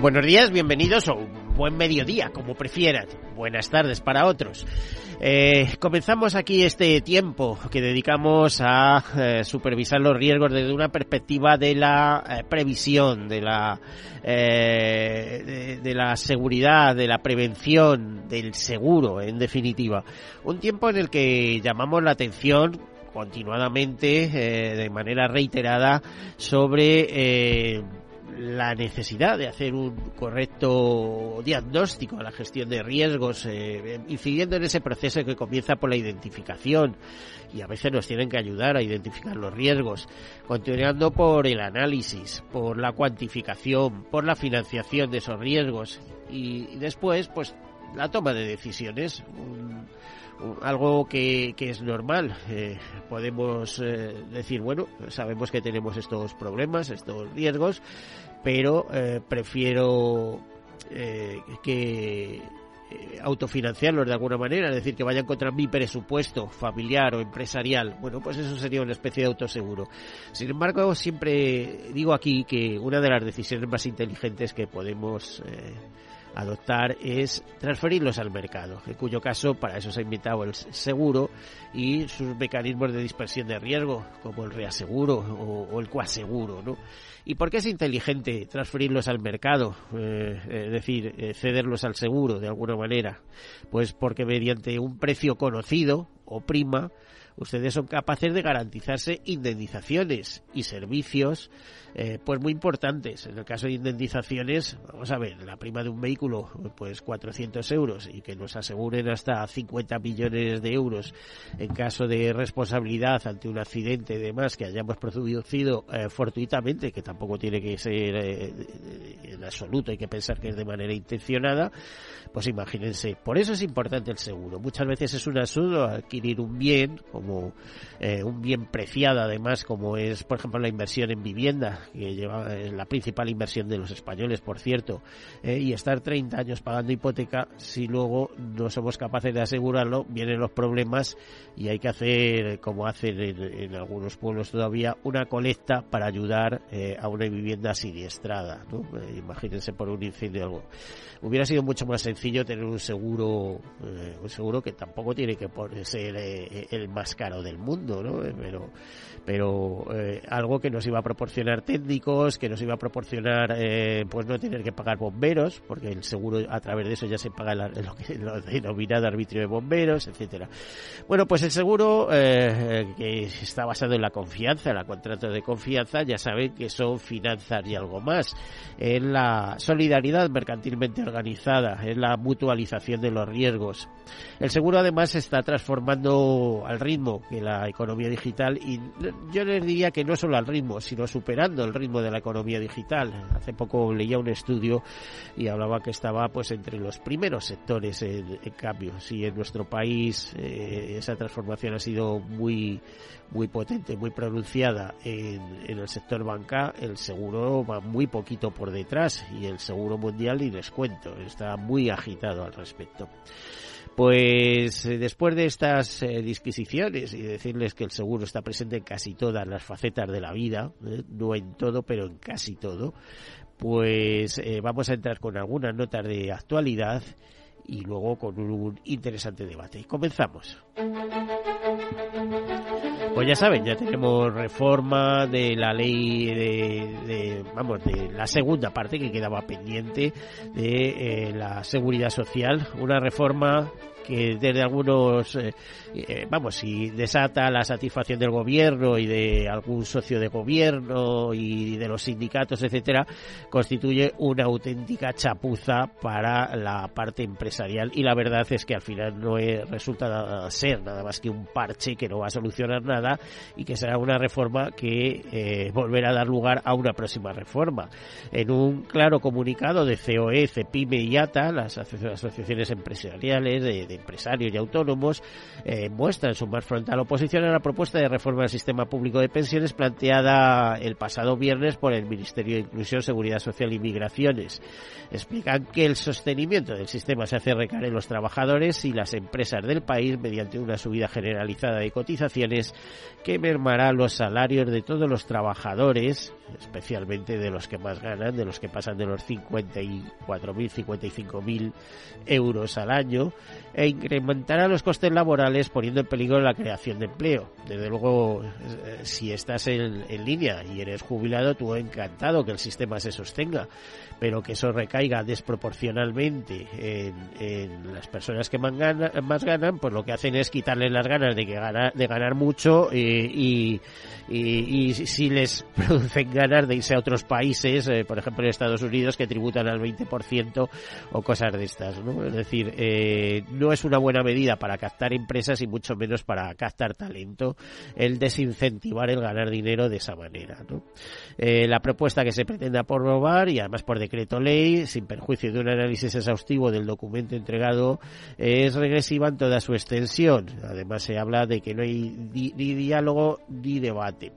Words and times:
Buenos 0.00 0.24
días, 0.24 0.50
bienvenidos 0.52 1.08
o 1.08 1.16
buen 1.56 1.76
mediodía, 1.76 2.30
como 2.32 2.54
prefieran. 2.54 3.06
Buenas 3.34 3.68
tardes 3.68 4.00
para 4.00 4.26
otros. 4.26 4.66
Eh, 5.20 5.76
comenzamos 5.80 6.36
aquí 6.36 6.62
este 6.62 7.00
tiempo 7.00 7.58
que 7.70 7.80
dedicamos 7.80 8.60
a 8.60 9.02
eh, 9.16 9.44
supervisar 9.44 10.00
los 10.00 10.16
riesgos 10.16 10.52
desde 10.52 10.72
una 10.72 10.90
perspectiva 10.90 11.56
de 11.56 11.74
la 11.74 12.22
eh, 12.28 12.44
previsión, 12.48 13.28
de 13.28 13.40
la 13.40 13.80
de, 14.22 15.80
de, 15.82 15.94
la 15.94 16.14
seguridad, 16.16 16.94
de 16.94 17.08
la 17.08 17.18
prevención, 17.18 18.28
del 18.28 18.54
seguro, 18.54 19.20
en 19.20 19.38
definitiva. 19.38 20.04
Un 20.44 20.58
tiempo 20.58 20.90
en 20.90 20.98
el 20.98 21.10
que 21.10 21.60
llamamos 21.60 22.02
la 22.02 22.10
atención 22.12 22.78
continuadamente, 23.12 24.28
de 24.28 24.90
manera 24.90 25.28
reiterada, 25.28 26.02
sobre 26.36 27.82
la 28.36 28.74
necesidad 28.74 29.38
de 29.38 29.48
hacer 29.48 29.74
un 29.74 29.94
correcto 30.16 31.40
diagnóstico 31.44 32.18
a 32.18 32.22
la 32.22 32.32
gestión 32.32 32.68
de 32.68 32.82
riesgos, 32.82 33.46
eh, 33.46 34.00
incidiendo 34.08 34.56
en 34.56 34.64
ese 34.64 34.80
proceso 34.80 35.24
que 35.24 35.36
comienza 35.36 35.76
por 35.76 35.90
la 35.90 35.96
identificación. 35.96 36.96
Y 37.52 37.62
a 37.62 37.66
veces 37.66 37.90
nos 37.92 38.06
tienen 38.06 38.28
que 38.28 38.38
ayudar 38.38 38.76
a 38.76 38.82
identificar 38.82 39.36
los 39.36 39.54
riesgos, 39.54 40.08
continuando 40.46 41.10
por 41.10 41.46
el 41.46 41.60
análisis, 41.60 42.42
por 42.52 42.78
la 42.78 42.92
cuantificación, 42.92 44.04
por 44.04 44.24
la 44.24 44.36
financiación 44.36 45.10
de 45.10 45.18
esos 45.18 45.38
riesgos. 45.40 46.00
Y, 46.30 46.76
después 46.76 47.28
pues 47.28 47.54
la 47.94 48.10
toma 48.10 48.32
de 48.32 48.46
decisiones. 48.46 49.22
algo 50.62 51.06
que, 51.06 51.54
que, 51.56 51.70
es 51.70 51.82
normal. 51.82 52.36
Eh, 52.48 52.78
podemos 53.08 53.80
eh, 53.84 54.14
decir, 54.30 54.60
bueno, 54.60 54.86
sabemos 55.08 55.50
que 55.50 55.60
tenemos 55.60 55.96
estos 55.96 56.34
problemas, 56.34 56.90
estos 56.90 57.32
riesgos, 57.32 57.82
pero 58.44 58.86
eh, 58.92 59.20
prefiero 59.26 60.40
eh, 60.90 61.40
que 61.62 62.40
autofinanciarlos 63.22 64.06
de 64.06 64.14
alguna 64.14 64.38
manera, 64.38 64.70
es 64.70 64.76
decir, 64.76 64.94
que 64.94 65.04
vayan 65.04 65.26
contra 65.26 65.50
mi 65.50 65.66
presupuesto 65.66 66.48
familiar 66.48 67.14
o 67.14 67.20
empresarial. 67.20 67.98
Bueno, 68.00 68.20
pues 68.20 68.38
eso 68.38 68.56
sería 68.56 68.80
una 68.80 68.92
especie 68.92 69.24
de 69.24 69.28
autoseguro. 69.28 69.88
Sin 70.32 70.48
embargo, 70.48 70.94
siempre 70.94 71.92
digo 71.92 72.14
aquí 72.14 72.44
que 72.44 72.78
una 72.78 73.00
de 73.00 73.10
las 73.10 73.22
decisiones 73.22 73.68
más 73.68 73.84
inteligentes 73.84 74.54
que 74.54 74.66
podemos 74.66 75.42
adoptar 76.38 76.96
es 77.02 77.44
transferirlos 77.58 78.18
al 78.18 78.30
mercado, 78.30 78.80
en 78.86 78.94
cuyo 78.94 79.20
caso 79.20 79.54
para 79.54 79.76
eso 79.76 79.90
se 79.90 80.00
ha 80.00 80.04
inventado 80.04 80.44
el 80.44 80.54
seguro 80.54 81.30
y 81.74 82.06
sus 82.06 82.36
mecanismos 82.36 82.92
de 82.92 83.02
dispersión 83.02 83.48
de 83.48 83.58
riesgo, 83.58 84.06
como 84.22 84.44
el 84.44 84.52
reaseguro 84.52 85.16
o, 85.16 85.68
o 85.68 85.80
el 85.80 85.88
coaseguro, 85.88 86.62
¿no? 86.62 86.76
¿Y 87.24 87.34
por 87.34 87.50
qué 87.50 87.58
es 87.58 87.66
inteligente 87.66 88.46
transferirlos 88.50 89.06
al 89.06 89.18
mercado? 89.18 89.74
Eh, 89.94 90.40
es 90.48 90.72
decir, 90.72 91.12
eh, 91.18 91.34
cederlos 91.34 91.84
al 91.84 91.94
seguro 91.94 92.38
de 92.38 92.48
alguna 92.48 92.74
manera. 92.74 93.20
Pues 93.70 93.92
porque 93.92 94.24
mediante 94.24 94.78
un 94.78 94.98
precio 94.98 95.34
conocido 95.34 96.08
o 96.24 96.40
prima, 96.40 96.90
ustedes 97.38 97.74
son 97.74 97.86
capaces 97.86 98.34
de 98.34 98.42
garantizarse 98.42 99.20
indemnizaciones 99.24 100.42
y 100.54 100.64
servicios 100.64 101.50
eh, 101.94 102.18
pues 102.24 102.40
muy 102.40 102.52
importantes. 102.52 103.26
En 103.26 103.38
el 103.38 103.44
caso 103.44 103.66
de 103.66 103.72
indemnizaciones, 103.72 104.78
vamos 104.92 105.10
a 105.10 105.18
ver, 105.18 105.42
la 105.42 105.56
prima 105.56 105.82
de 105.82 105.88
un 105.88 106.00
vehículo, 106.00 106.48
pues 106.76 107.00
400 107.02 107.72
euros 107.72 108.08
y 108.12 108.20
que 108.20 108.36
nos 108.36 108.56
aseguren 108.56 109.08
hasta 109.08 109.46
50 109.46 109.98
millones 109.98 110.62
de 110.62 110.72
euros 110.72 111.14
en 111.58 111.68
caso 111.74 112.06
de 112.06 112.32
responsabilidad 112.32 113.26
ante 113.26 113.48
un 113.48 113.58
accidente 113.58 114.14
y 114.14 114.18
demás 114.18 114.56
que 114.56 114.66
hayamos 114.66 114.96
producido 114.96 115.84
eh, 115.92 116.08
fortuitamente, 116.08 116.92
que 116.92 117.02
tampoco 117.02 117.38
tiene 117.38 117.60
que 117.60 117.76
ser 117.78 118.16
eh, 118.16 118.52
en 119.24 119.44
absoluto, 119.44 119.90
hay 119.90 119.98
que 119.98 120.08
pensar 120.08 120.38
que 120.40 120.48
es 120.48 120.56
de 120.56 120.64
manera 120.64 120.92
intencionada, 120.92 121.72
pues 122.32 122.46
imagínense. 122.46 123.16
Por 123.16 123.38
eso 123.38 123.54
es 123.54 123.62
importante 123.62 124.10
el 124.10 124.18
seguro. 124.18 124.60
Muchas 124.60 124.86
veces 124.86 125.14
es 125.14 125.26
un 125.26 125.38
asunto 125.38 125.84
adquirir 125.84 126.40
un 126.40 126.58
bien, 126.58 127.00
como 127.10 127.27
un 127.28 128.40
bien 128.40 128.66
preciado 128.66 129.20
además, 129.20 129.64
como 129.64 129.96
es, 129.96 130.24
por 130.24 130.38
ejemplo, 130.38 130.60
la 130.60 130.68
inversión 130.68 131.10
en 131.10 131.22
vivienda, 131.22 131.80
que 131.92 132.14
lleva 132.14 132.54
eh, 132.54 132.70
la 132.72 132.84
principal 132.84 133.28
inversión 133.28 133.68
de 133.68 133.78
los 133.78 133.90
españoles, 133.90 134.40
por 134.40 134.58
cierto, 134.58 135.02
eh, 135.42 135.58
y 135.58 135.72
estar 135.72 136.00
30 136.00 136.38
años 136.38 136.60
pagando 136.60 136.92
hipoteca, 136.92 137.48
si 137.56 137.86
luego 137.86 138.30
no 138.36 138.70
somos 138.70 138.98
capaces 138.98 139.34
de 139.34 139.40
asegurarlo, 139.40 140.04
vienen 140.08 140.40
los 140.40 140.50
problemas 140.50 141.16
y 141.56 141.68
hay 141.68 141.78
que 141.78 141.88
hacer, 141.88 142.60
como 142.60 142.86
hacen 142.86 143.20
en, 143.20 143.74
algunos 143.74 144.16
pueblos 144.16 144.50
todavía, 144.50 144.96
una 145.04 145.26
colecta 145.26 145.82
para 145.82 146.06
ayudar 146.06 146.62
eh, 146.70 146.96
a 146.98 147.08
una 147.08 147.28
vivienda 147.28 147.74
siniestrada. 147.74 148.64
¿no? 148.70 148.82
imagínense 149.16 149.72
por 149.72 149.88
un 149.88 150.02
incendio. 150.02 150.62
Hubiera 151.20 151.44
sido 151.44 151.62
mucho 151.62 151.84
más 151.84 152.02
sencillo 152.02 152.44
tener 152.44 152.64
un 152.64 152.78
seguro, 152.78 153.60
un 154.22 154.28
seguro 154.28 154.62
que 154.62 154.72
tampoco 154.72 155.14
tiene 155.14 155.36
que 155.36 155.48
ser 155.84 156.16
el 156.16 156.88
más 156.88 157.16
caro 157.18 157.42
del 157.42 157.58
mundo, 157.58 158.02
¿no? 158.02 158.20
pero, 158.38 158.70
pero 159.26 159.84
algo 160.30 160.60
que 160.60 160.70
nos 160.70 160.86
iba 160.86 161.00
a 161.00 161.02
proporcionar 161.02 161.62
técnicos, 161.62 162.38
que 162.38 162.48
nos 162.48 162.62
iba 162.62 162.74
a 162.74 162.76
proporcionar 162.76 163.54
eh, 163.56 164.06
pues 164.08 164.26
no 164.26 164.38
tener 164.38 164.62
que 164.62 164.72
pagar 164.72 164.98
bomberos, 164.98 165.60
porque 165.66 165.88
el 165.88 166.04
seguro 166.04 166.38
a 166.48 166.60
través 166.60 166.86
de 166.86 166.94
eso 166.94 167.06
ya 167.06 167.18
se 167.18 167.30
paga 167.30 167.54
lo 167.54 167.94
que 167.96 168.14
lo 168.14 168.40
denomina 168.40 169.00
de 169.00 169.08
arbitrio 169.08 169.40
de 169.40 169.46
bomberos, 169.46 170.06
etcétera. 170.06 170.48
Bueno, 171.08 171.26
pues 171.26 171.42
el 171.42 171.50
seguro 171.50 172.08
eh, 172.12 172.94
que 172.96 173.24
está 173.24 173.66
basado 173.66 173.94
en 173.94 174.02
la 174.02 174.10
confianza, 174.10 174.70
en 174.70 174.76
la 174.76 174.84
contrato 174.84 175.28
de 175.28 175.42
confianza, 175.42 176.02
ya 176.02 176.18
saben 176.18 176.54
que 176.54 176.68
son 176.68 176.98
finanzas 177.00 177.66
y 177.66 177.74
algo 177.74 178.00
más, 178.00 178.36
en 178.78 179.12
la 179.12 179.56
solidaridad 179.58 180.30
mercantilmente 180.30 181.02
organizada, 181.02 181.80
en 181.82 182.00
la 182.00 182.16
mutualización 182.16 183.00
de 183.00 183.10
los 183.10 183.28
riesgos. 183.28 183.88
El 184.38 184.50
seguro 184.50 184.78
además 184.78 185.10
se 185.10 185.18
está 185.18 185.42
transformando 185.42 186.62
al 186.66 186.78
ritmo 186.78 187.07
que 187.28 187.40
la 187.40 187.68
economía 187.68 188.08
digital 188.08 188.58
y 188.58 188.80
yo 189.32 189.44
les 189.44 189.64
diría 189.64 189.90
que 189.90 190.04
no 190.04 190.16
solo 190.16 190.36
al 190.36 190.46
ritmo, 190.46 190.80
sino 190.80 191.06
superando 191.06 191.64
el 191.64 191.74
ritmo 191.74 192.00
de 192.00 192.10
la 192.10 192.18
economía 192.18 192.60
digital. 192.60 193.28
Hace 193.34 193.52
poco 193.52 193.92
leía 193.92 194.18
un 194.18 194.28
estudio 194.28 194.82
y 195.36 195.48
hablaba 195.48 195.80
que 195.80 195.90
estaba 195.90 196.28
pues 196.28 196.50
entre 196.50 196.78
los 196.78 196.98
primeros 196.98 197.44
sectores 197.44 198.02
en, 198.02 198.38
cambio. 198.56 198.98
Si 199.00 199.24
en 199.24 199.34
nuestro 199.34 199.64
país 199.64 200.34
eh, 200.36 200.96
esa 200.98 201.16
transformación 201.16 201.74
ha 201.74 201.78
sido 201.78 202.18
muy 202.18 202.80
muy 203.30 203.48
potente, 203.48 203.96
muy 203.96 204.10
pronunciada 204.10 204.94
en, 205.04 205.40
en 205.66 205.78
el 205.78 205.88
sector 205.88 206.24
banca, 206.24 206.72
el 206.80 206.96
seguro 206.96 207.64
va 207.64 207.80
muy 207.80 208.06
poquito 208.06 208.50
por 208.50 208.70
detrás 208.70 209.26
y 209.38 209.44
el 209.44 209.58
seguro 209.58 209.98
mundial 209.98 210.40
y 210.40 210.50
les 210.50 210.70
cuento, 210.70 211.14
está 211.18 211.56
muy 211.56 211.90
agitado 211.90 212.44
al 212.44 212.54
respecto. 212.54 213.06
Pues 213.98 214.86
eh, 214.86 214.96
después 214.96 215.34
de 215.34 215.46
estas 215.46 216.04
eh, 216.04 216.22
disquisiciones 216.22 217.12
y 217.14 217.20
decirles 217.20 217.74
que 217.74 217.82
el 217.82 217.90
seguro 217.90 218.22
está 218.22 218.42
presente 218.42 218.76
en 218.76 218.84
casi 218.84 219.14
todas 219.14 219.44
las 219.44 219.64
facetas 219.64 220.08
de 220.08 220.20
la 220.20 220.32
vida, 220.32 220.70
eh, 220.86 221.02
no 221.08 221.34
en 221.34 221.54
todo, 221.54 221.82
pero 221.82 222.06
en 222.06 222.16
casi 222.18 222.54
todo, 222.54 222.94
pues 223.56 224.40
vamos 224.62 224.88
a 224.88 224.94
entrar 224.94 225.18
con 225.18 225.36
algunas 225.36 225.74
notas 225.74 226.06
de 226.06 226.30
actualidad 226.30 227.02
y 227.66 227.80
luego 227.80 228.16
con 228.16 228.38
un 228.38 228.78
interesante 228.84 229.44
debate. 229.44 229.84
Comenzamos. 229.84 230.56
Pues 233.18 233.26
ya 233.26 233.34
saben, 233.34 233.64
ya 233.64 233.74
tenemos 233.74 234.32
reforma 234.32 235.26
de 235.26 235.56
la 235.56 235.72
ley 235.72 236.26
de, 236.26 237.44
vamos, 237.52 237.82
de 237.82 238.12
la 238.12 238.28
segunda 238.28 238.70
parte 238.70 238.96
que 238.96 239.10
quedaba 239.10 239.42
pendiente 239.42 240.12
de 240.54 241.32
la 241.34 241.64
seguridad 241.64 242.10
social, 242.10 242.68
una 242.78 243.00
reforma 243.00 243.72
que 244.08 244.38
desde 244.40 244.62
algunos, 244.62 245.36
eh, 245.36 245.52
eh, 245.94 246.26
vamos, 246.30 246.54
si 246.54 246.88
desata 246.90 247.50
la 247.50 247.62
satisfacción 247.62 248.18
del 248.18 248.30
gobierno 248.30 248.96
y 248.96 249.06
de 249.06 249.48
algún 249.48 249.84
socio 249.84 250.18
de 250.18 250.28
gobierno 250.28 251.34
y 251.34 251.76
de 251.76 251.88
los 251.88 252.02
sindicatos, 252.02 252.62
etcétera, 252.62 253.06
constituye 253.50 254.14
una 254.18 254.44
auténtica 254.44 255.12
chapuza 255.12 255.90
para 256.00 256.56
la 256.56 256.88
parte 256.88 257.22
empresarial 257.22 257.90
y 257.94 258.02
la 258.02 258.14
verdad 258.14 258.46
es 258.50 258.64
que 258.64 258.74
al 258.74 258.80
final 258.80 259.20
no 259.20 259.36
resulta 259.36 260.50
ser 260.50 260.82
nada 260.82 261.02
más 261.02 261.20
que 261.20 261.28
un 261.28 261.46
parche 261.52 261.94
que 261.94 262.08
no 262.08 262.20
va 262.20 262.28
a 262.28 262.30
solucionar 262.30 262.82
nada 262.82 263.18
y 263.56 263.64
que 263.64 263.76
será 263.76 263.98
una 263.98 264.16
reforma 264.16 264.70
que 264.70 265.20
eh, 265.30 265.70
volverá 265.74 266.10
a 266.10 266.14
dar 266.14 266.26
lugar 266.26 266.62
a 266.64 266.74
una 266.74 266.92
próxima 266.92 267.32
reforma. 267.32 267.90
En 268.32 268.50
un 268.50 268.82
claro 268.82 269.20
comunicado 269.20 269.84
de 269.84 269.96
COE, 269.96 270.46
CEPIME 270.46 271.02
y 271.02 271.16
ATA, 271.16 271.52
las 271.52 271.76
asociaciones 271.78 272.70
empresariales 272.70 273.62
de, 273.62 273.97
empresarios 273.98 274.52
y 274.52 274.56
autónomos, 274.56 275.22
eh, 275.64 275.88
muestran 275.88 276.34
su 276.34 276.46
más 276.46 276.64
frontal 276.64 277.00
oposición 277.00 277.44
a 277.44 277.52
la 277.52 277.60
propuesta 277.60 277.98
de 277.98 278.08
reforma 278.08 278.42
del 278.42 278.50
sistema 278.50 278.86
público 278.86 279.20
de 279.20 279.28
pensiones 279.28 279.72
planteada 279.72 280.76
el 280.76 280.96
pasado 280.96 281.36
viernes 281.36 281.76
por 281.76 281.92
el 281.92 282.06
Ministerio 282.06 282.56
de 282.56 282.62
Inclusión, 282.62 283.02
Seguridad 283.02 283.38
Social 283.38 283.72
y 283.72 283.78
Migraciones. 283.78 284.62
Explican 285.10 285.66
que 285.66 285.86
el 285.86 285.96
sostenimiento 285.96 286.74
del 286.74 286.86
sistema 286.86 287.26
se 287.26 287.36
hace 287.36 287.54
recaer 287.54 287.84
en 287.84 287.94
los 287.94 288.06
trabajadores 288.06 288.84
y 288.84 288.92
las 288.92 289.14
empresas 289.14 289.66
del 289.66 289.82
país 289.82 290.18
mediante 290.18 290.58
una 290.58 290.78
subida 290.78 291.08
generalizada 291.08 291.78
de 291.78 291.90
cotizaciones 291.90 292.74
que 293.24 293.38
mermará 293.38 293.92
los 293.92 294.14
salarios 294.14 294.70
de 294.70 294.82
todos 294.82 295.08
los 295.08 295.26
trabajadores, 295.26 296.32
especialmente 296.58 297.36
de 297.36 297.50
los 297.50 297.68
que 297.68 297.78
más 297.78 298.00
ganan, 298.00 298.36
de 298.36 298.44
los 298.44 298.60
que 298.60 298.68
pasan 298.68 298.96
de 298.96 299.06
los 299.06 299.28
54.000, 299.28 300.12
55.000 300.26 301.72
euros 302.26 302.78
al 302.78 302.90
año, 302.90 303.32
e 303.74 303.87
incrementará 303.88 304.68
los 304.68 304.82
costes 304.82 305.12
laborales 305.12 305.68
poniendo 305.68 306.00
en 306.00 306.06
peligro 306.06 306.40
la 306.40 306.54
creación 306.54 306.98
de 306.98 307.06
empleo. 307.06 307.52
Desde 307.66 307.88
luego, 307.88 308.42
eh, 308.44 309.00
si 309.02 309.32
estás 309.32 309.66
en, 309.66 310.04
en 310.08 310.24
línea 310.24 310.62
y 310.64 310.80
eres 310.80 311.02
jubilado, 311.02 311.54
tú 311.54 311.74
encantado 311.74 312.44
que 312.44 312.52
el 312.52 312.58
sistema 312.58 313.00
se 313.00 313.12
sostenga 313.12 313.68
pero 314.18 314.42
que 314.42 314.52
eso 314.52 314.72
recaiga 314.72 315.22
desproporcionalmente 315.22 316.66
en, 316.78 317.92
las 317.92 318.06
personas 318.08 318.48
que 318.50 318.58
más 318.58 318.76
ganan, 318.76 319.10
más 319.24 319.44
ganan, 319.44 319.78
pues 319.78 319.92
lo 319.92 320.04
que 320.04 320.12
hacen 320.12 320.34
es 320.34 320.50
quitarles 320.50 320.92
las 320.92 321.06
ganas 321.06 321.34
de, 321.34 321.44
ganar 322.06 322.34
mucho 322.34 322.88
y, 322.92 323.80
y, 324.28 324.94
si 324.94 325.30
les 325.30 325.64
producen 325.76 326.30
ganas 326.30 326.68
de 326.68 326.76
irse 326.76 326.94
a 326.94 326.98
otros 326.98 327.24
países, 327.24 327.88
eh, 327.88 328.04
por 328.04 328.18
ejemplo 328.18 328.44
en 328.44 328.50
Estados 328.50 328.82
Unidos, 328.82 329.16
que 329.16 329.26
tributan 329.26 329.68
al 329.68 329.80
20% 329.80 330.68
o 331.12 331.22
cosas 331.22 331.52
de 331.52 331.64
estas. 331.64 331.98
Es 331.98 332.32
decir, 332.32 332.74
eh, 332.76 333.44
no 333.50 333.72
es 333.72 333.84
una 333.84 333.98
buena 333.98 334.22
medida 334.22 334.56
para 334.56 334.78
captar 334.78 335.12
empresas 335.12 335.60
y 335.62 335.66
mucho 335.66 335.94
menos 335.96 336.22
para 336.22 336.54
captar 336.54 336.94
talento 336.94 337.56
el 337.96 338.18
desincentivar 338.18 339.10
el 339.10 339.20
ganar 339.20 339.50
dinero 339.50 339.88
de 339.88 339.96
esa 339.96 340.14
manera. 340.14 340.58
Eh, 341.36 341.66
la 341.66 341.80
propuesta 341.80 342.24
que 342.24 342.32
se 342.32 342.44
pretende 342.44 342.78
aprobar 342.78 343.48
y 343.48 343.60
además 343.60 343.82
por 343.82 343.98
decreto 344.08 344.40
ley, 344.40 344.86
sin 344.86 345.06
perjuicio 345.06 345.52
de 345.52 345.60
un 345.60 345.68
análisis 345.68 346.14
exhaustivo 346.14 346.70
del 346.70 346.86
documento 346.86 347.36
entregado, 347.36 348.00
es 348.38 348.74
regresiva 348.74 349.28
en 349.28 349.36
toda 349.36 349.60
su 349.60 349.74
extensión. 349.74 350.46
Además, 350.64 351.02
se 351.02 351.18
habla 351.18 351.46
de 351.46 351.60
que 351.60 351.74
no 351.74 351.82
hay 351.82 352.16
ni, 352.32 352.50
diálogo 352.74 353.40
ni 353.48 353.78
debate. 353.78 354.32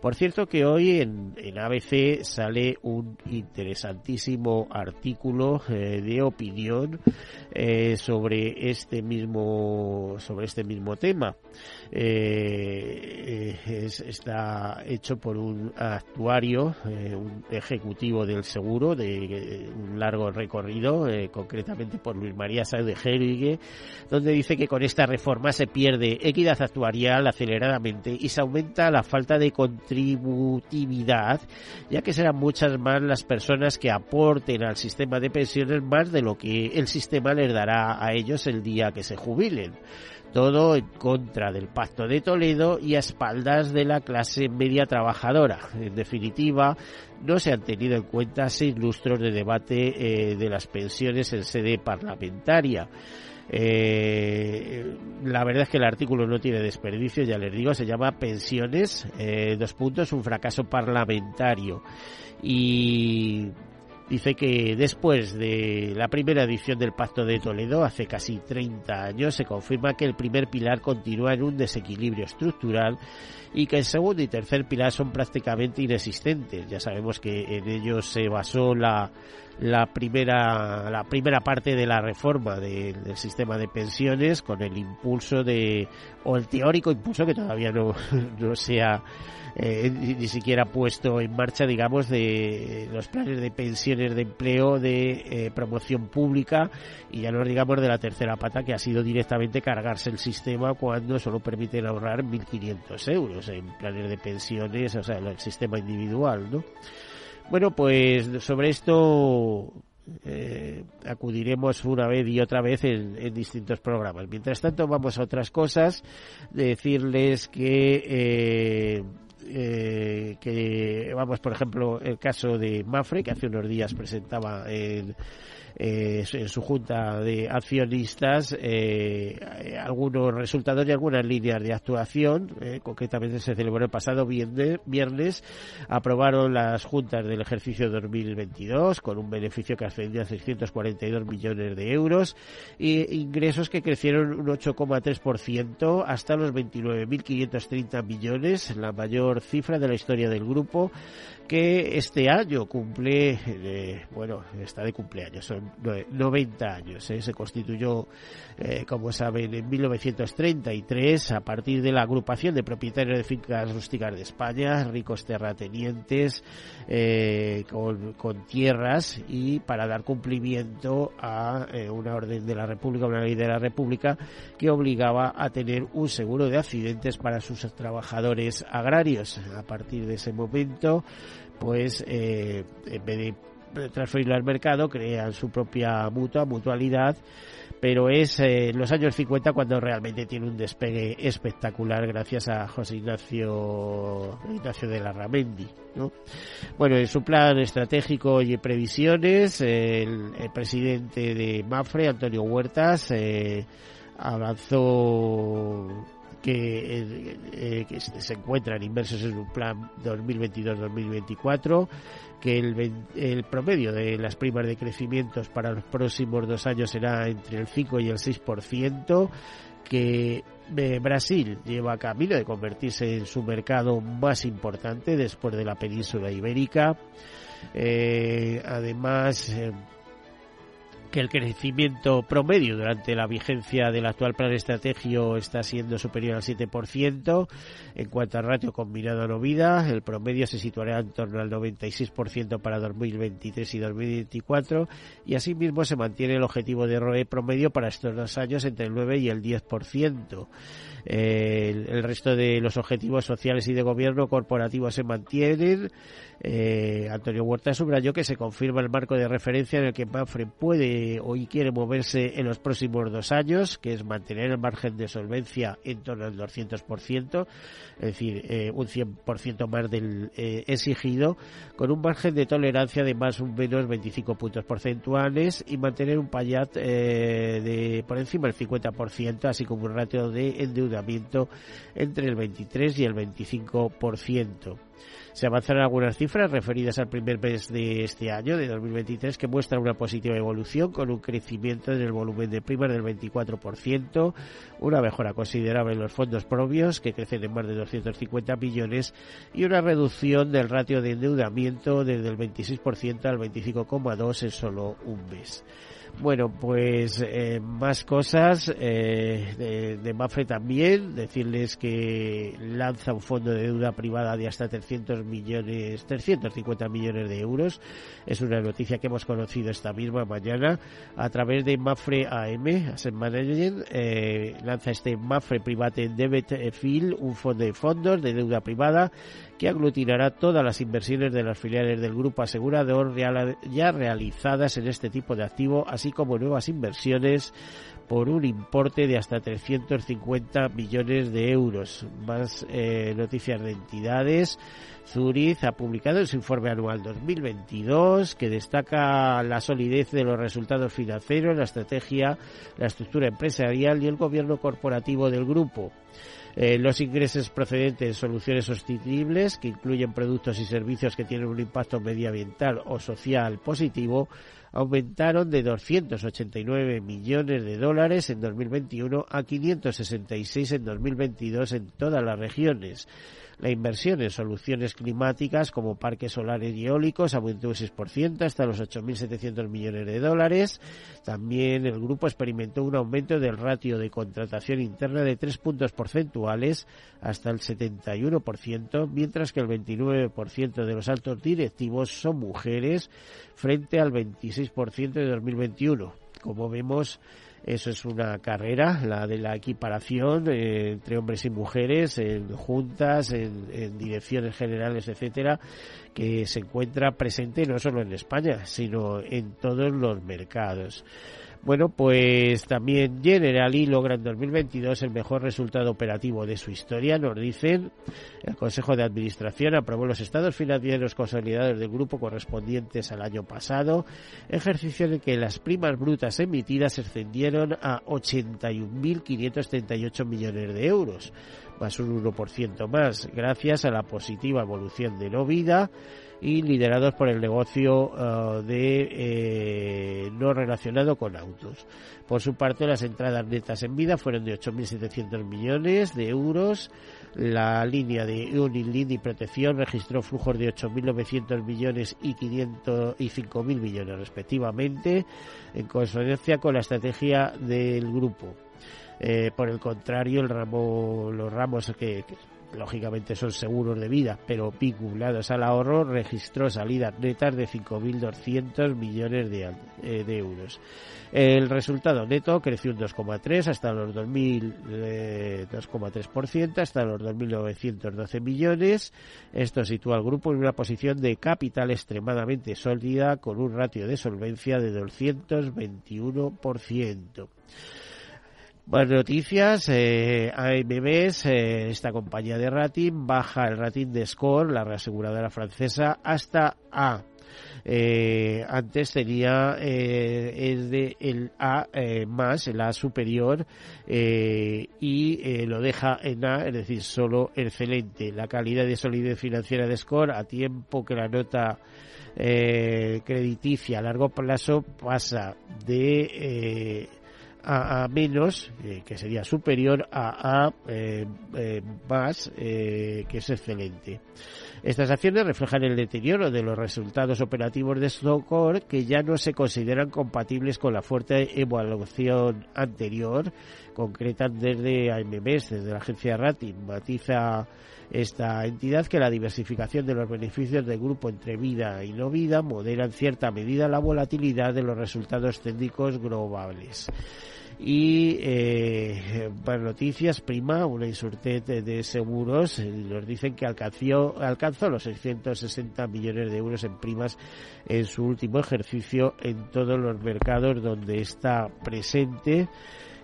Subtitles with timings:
[0.00, 7.00] Por cierto que hoy en, ABC sale un interesantísimo artículo eh, de opinión
[7.52, 11.36] eh, sobre este mismo sobre este mismo tema.
[11.90, 13.58] Eh,
[14.06, 22.16] está hecho por un actuario, un ejecutivo del seguro de un largo recorrido, concretamente por
[22.16, 23.58] Luis María Sáenz de
[24.10, 29.02] donde dice que con esta reforma se pierde equidad actuarial aceleradamente y se aumenta la
[29.02, 31.40] falta de contributividad,
[31.90, 36.22] ya que serán muchas más las personas que aporten al sistema de pensiones más de
[36.22, 39.72] lo que el sistema les dará a ellos el día que se jubilen.
[40.32, 45.58] Todo en contra del Pacto de Toledo y a espaldas de la clase media trabajadora.
[45.74, 46.74] En definitiva,
[47.22, 51.44] no se han tenido en cuenta seis lustros de debate eh, de las pensiones en
[51.44, 52.88] sede parlamentaria.
[53.48, 58.12] Eh, la verdad es que el artículo no tiene desperdicio, ya les digo, se llama
[58.12, 61.82] Pensiones, eh, dos puntos, un fracaso parlamentario.
[62.42, 63.50] Y
[64.08, 69.34] dice que después de la primera edición del Pacto de Toledo, hace casi 30 años,
[69.34, 72.98] se confirma que el primer pilar continúa en un desequilibrio estructural
[73.54, 76.66] y que el segundo y tercer pilar son prácticamente inexistentes.
[76.68, 79.10] Ya sabemos que en ellos se basó la
[79.60, 85.44] la primera, la primera parte de la reforma del sistema de pensiones con el impulso
[85.44, 85.88] de,
[86.24, 87.94] o el teórico impulso que todavía no,
[88.38, 88.82] no se
[89.56, 95.10] eh, ni siquiera puesto en marcha, digamos, de los planes de pensiones de empleo de
[95.10, 96.70] eh, promoción pública
[97.10, 100.74] y ya no digamos de la tercera pata que ha sido directamente cargarse el sistema
[100.74, 106.50] cuando solo permiten ahorrar 1.500 euros en planes de pensiones, o sea, el sistema individual,
[106.50, 106.64] ¿no?
[107.50, 109.72] Bueno, pues sobre esto
[110.24, 114.28] eh, acudiremos una vez y otra vez en, distintos programas.
[114.28, 116.02] Mientras tanto, vamos a otras cosas.
[116.50, 119.04] Decirles que, eh,
[119.48, 125.14] eh, que, vamos, por ejemplo, el caso de Mafre, que hace unos días presentaba en
[125.76, 129.38] eh, en su junta de accionistas eh,
[129.80, 132.50] algunos resultados y algunas líneas de actuación.
[132.60, 135.44] Eh, concretamente se celebró el pasado viernes,
[135.88, 141.92] aprobaron las juntas del ejercicio 2022 con un beneficio que ascendía a 642 millones de
[141.92, 142.36] euros
[142.78, 149.94] e ingresos que crecieron un 8,3% hasta los 29.530 millones, la mayor cifra de la
[149.94, 150.90] historia del grupo
[151.46, 155.72] que este año cumple, eh, bueno, está de cumpleaños, son
[156.10, 157.10] 90 años.
[157.10, 157.20] ¿eh?
[157.20, 158.08] Se constituyó,
[158.58, 164.14] eh, como saben, en 1933 a partir de la agrupación de propietarios de fincas rústicas
[164.14, 166.42] de España, ricos terratenientes
[167.70, 173.34] con, con, tierras y para dar cumplimiento a una orden de la República, una ley
[173.34, 174.18] de la República
[174.58, 179.40] que obligaba a tener un seguro de accidentes para sus trabajadores agrarios.
[179.56, 181.04] A partir de ese momento,
[181.62, 183.34] pues eh, en vez
[183.72, 187.16] de transferirlo al mercado, crean su propia mutua, mutualidad,
[187.80, 192.66] pero es eh, en los años 50 cuando realmente tiene un despegue espectacular gracias a
[192.66, 195.68] José Ignacio, Ignacio de la Ramendi.
[195.94, 196.10] ¿no?
[196.76, 203.64] Bueno, en su plan estratégico y previsiones, el, presidente de Mafre, Antonio Huertas, eh,
[204.18, 205.88] avanzó
[206.42, 211.88] que, eh, eh, que, se encuentran inmersos en un plan 2022-2024,
[212.40, 217.28] que el, el, promedio de las primas de crecimientos para los próximos dos años será
[217.28, 219.30] entre el 5 y el 6%,
[219.84, 220.42] que
[220.76, 226.30] eh, Brasil lleva camino de convertirse en su mercado más importante después de la península
[226.30, 226.98] ibérica.
[228.64, 229.54] además,
[231.12, 236.42] que el crecimiento promedio durante la vigencia del actual plan estratégico está siendo superior al
[236.42, 237.48] 7%.
[237.94, 242.60] En cuanto al ratio combinado no vida, el promedio se situará en torno al 96%
[242.60, 244.88] para 2023 y 2024
[245.26, 248.94] y asimismo se mantiene el objetivo de ROE promedio para estos dos años entre el
[248.94, 250.48] 9 y el 10%.
[251.04, 255.90] Eh, el, resto de los objetivos sociales y de gobierno corporativo se mantienen.
[256.44, 260.48] Eh, Antonio Huerta subrayó que se confirma el marco de referencia en el que Manfred
[260.48, 265.06] puede o quiere moverse en los próximos dos años, que es mantener el margen de
[265.06, 267.46] solvencia en torno al 200%,
[267.94, 271.36] es decir, eh, un 100% más del eh, exigido,
[271.76, 276.26] con un margen de tolerancia de más o menos 25 puntos porcentuales y mantener un
[276.26, 281.48] payat de por encima del 50%, así como un ratio de endeudamiento
[281.94, 284.78] entre el 23 y el 25%.
[285.32, 289.80] Se avanzan algunas cifras referidas al primer mes de este año, de 2023, que muestran
[289.80, 294.34] una positiva evolución con un crecimiento en el volumen de primas del 24%,
[294.80, 299.14] una mejora considerable en los fondos propios, que crecen en más de 250 millones,
[299.54, 305.24] y una reducción del ratio de endeudamiento desde el 26% al 25,2% en solo un
[305.30, 305.64] mes.
[306.20, 311.16] Bueno, pues eh, más cosas eh, de, de, Mafre también.
[311.16, 317.40] Decirles que lanza un fondo de deuda privada de hasta 300 millones, 350 millones de
[317.40, 317.80] euros.
[318.24, 320.78] Es una noticia que hemos conocido esta misma mañana
[321.16, 323.84] a través de Mafre AM, Asset Management.
[323.90, 329.10] Eh, lanza este Mafre Private Debit Field, un fondo de fondos de deuda privada
[329.58, 333.14] que aglutinará todas las inversiones de las filiales del grupo asegurador
[333.70, 337.54] ya realizadas en este tipo de activo, así como nuevas inversiones
[338.08, 342.06] por un importe de hasta 350 millones de euros.
[342.26, 344.58] Más eh, noticias de entidades.
[345.06, 350.92] Zurich ha publicado en su informe anual 2022 que destaca la solidez de los resultados
[350.92, 352.38] financieros, la estrategia,
[352.78, 355.90] la estructura empresarial y el gobierno corporativo del grupo.
[356.54, 361.60] Eh, los ingresos procedentes de soluciones sostenibles, que incluyen productos y servicios que tienen un
[361.60, 364.28] impacto medioambiental o social positivo,
[364.72, 372.38] aumentaron de 289 millones de dólares en 2021 a 566 en 2022 en todas las
[372.38, 373.08] regiones.
[373.58, 378.80] La inversión en soluciones climáticas como parques solares y eólicos aumentó un 6% hasta los
[378.80, 380.80] 8.700 millones de dólares.
[381.24, 386.86] También el grupo experimentó un aumento del ratio de contratación interna de 3 puntos porcentuales
[387.20, 393.10] hasta el 71%, mientras que el 29% de los altos directivos son mujeres
[393.54, 396.14] frente al 26% de 2021.
[396.42, 397.20] Como vemos,
[397.64, 403.32] eso es una carrera, la de la equiparación eh, entre hombres y mujeres en juntas,
[403.32, 405.60] en, direcciones generales, etcétera,
[406.12, 411.04] que se encuentra presente no solo en España, sino en todos los mercados.
[411.64, 417.36] Bueno, pues también Generali logra en 2022 el mejor resultado operativo de su historia, nos
[417.36, 417.92] dicen.
[418.42, 424.04] El Consejo de Administración aprobó los estados financieros consolidados del grupo correspondientes al año pasado,
[424.48, 431.32] ejercicio en el que las primas brutas emitidas ascendieron a 81.538 millones de euros,
[431.78, 435.92] más un 1% más, gracias a la positiva evolución de no vida
[436.42, 441.86] y liderados por el negocio eh, de eh, no relacionado con autos.
[442.26, 446.90] Por su parte, las entradas netas en vida fueron de 8.700 millones de euros.
[447.36, 453.80] La línea de Unilin y Protección registró flujos de 8.900 millones y 500 y 5.000
[453.80, 455.24] millones respectivamente,
[455.74, 458.56] en consonancia con la estrategia del grupo.
[459.20, 462.24] Eh, por el contrario, el ramo, los ramos que
[462.76, 469.50] lógicamente son seguros de vida, pero vinculados al ahorro, registró salidas netas de 5.200 millones
[469.50, 470.80] de, eh, de, euros.
[471.32, 479.12] El resultado neto creció un 2,3 hasta los 2.000 2,3% eh, hasta los 2.912 millones.
[479.52, 484.16] Esto sitúa al grupo en una posición de capital extremadamente sólida con un ratio de
[484.16, 487.48] solvencia de 221%.
[488.84, 494.82] Buenas noticias, eh, AMBs, eh, esta compañía de rating, baja el rating de Score, la
[494.82, 497.22] reaseguradora francesa, hasta A.
[497.84, 503.64] Eh, antes tenía eh, el de el A eh, más, el A superior,
[504.08, 508.32] eh, y eh, lo deja en A, es decir, solo excelente.
[508.32, 511.78] La calidad de solidez financiera de Score, a tiempo que la nota
[512.34, 515.54] eh, crediticia a largo plazo pasa
[515.86, 517.08] de
[517.64, 524.20] a, a menos, eh, que sería superior a A eh, eh, más, que es excelente.
[524.82, 529.54] Estas acciones reflejan el deterioro de los resultados operativos de Stockcore que ya no se
[529.54, 533.52] consideran compatibles con la fuerte evaluación anterior,
[533.94, 536.74] concretan desde AMBS, desde la agencia Rating.
[536.84, 537.68] Matiza
[538.10, 542.60] esta entidad que la diversificación de los beneficios del grupo entre vida y no vida
[542.60, 547.08] modera en cierta medida la volatilidad de los resultados técnicos globales.
[547.84, 556.06] Y eh, noticias, Prima, una insurtet de seguros, nos dicen que alcanzó, alcanzó los 660
[556.06, 557.36] millones de euros en primas
[557.88, 562.68] en su último ejercicio en todos los mercados donde está presente.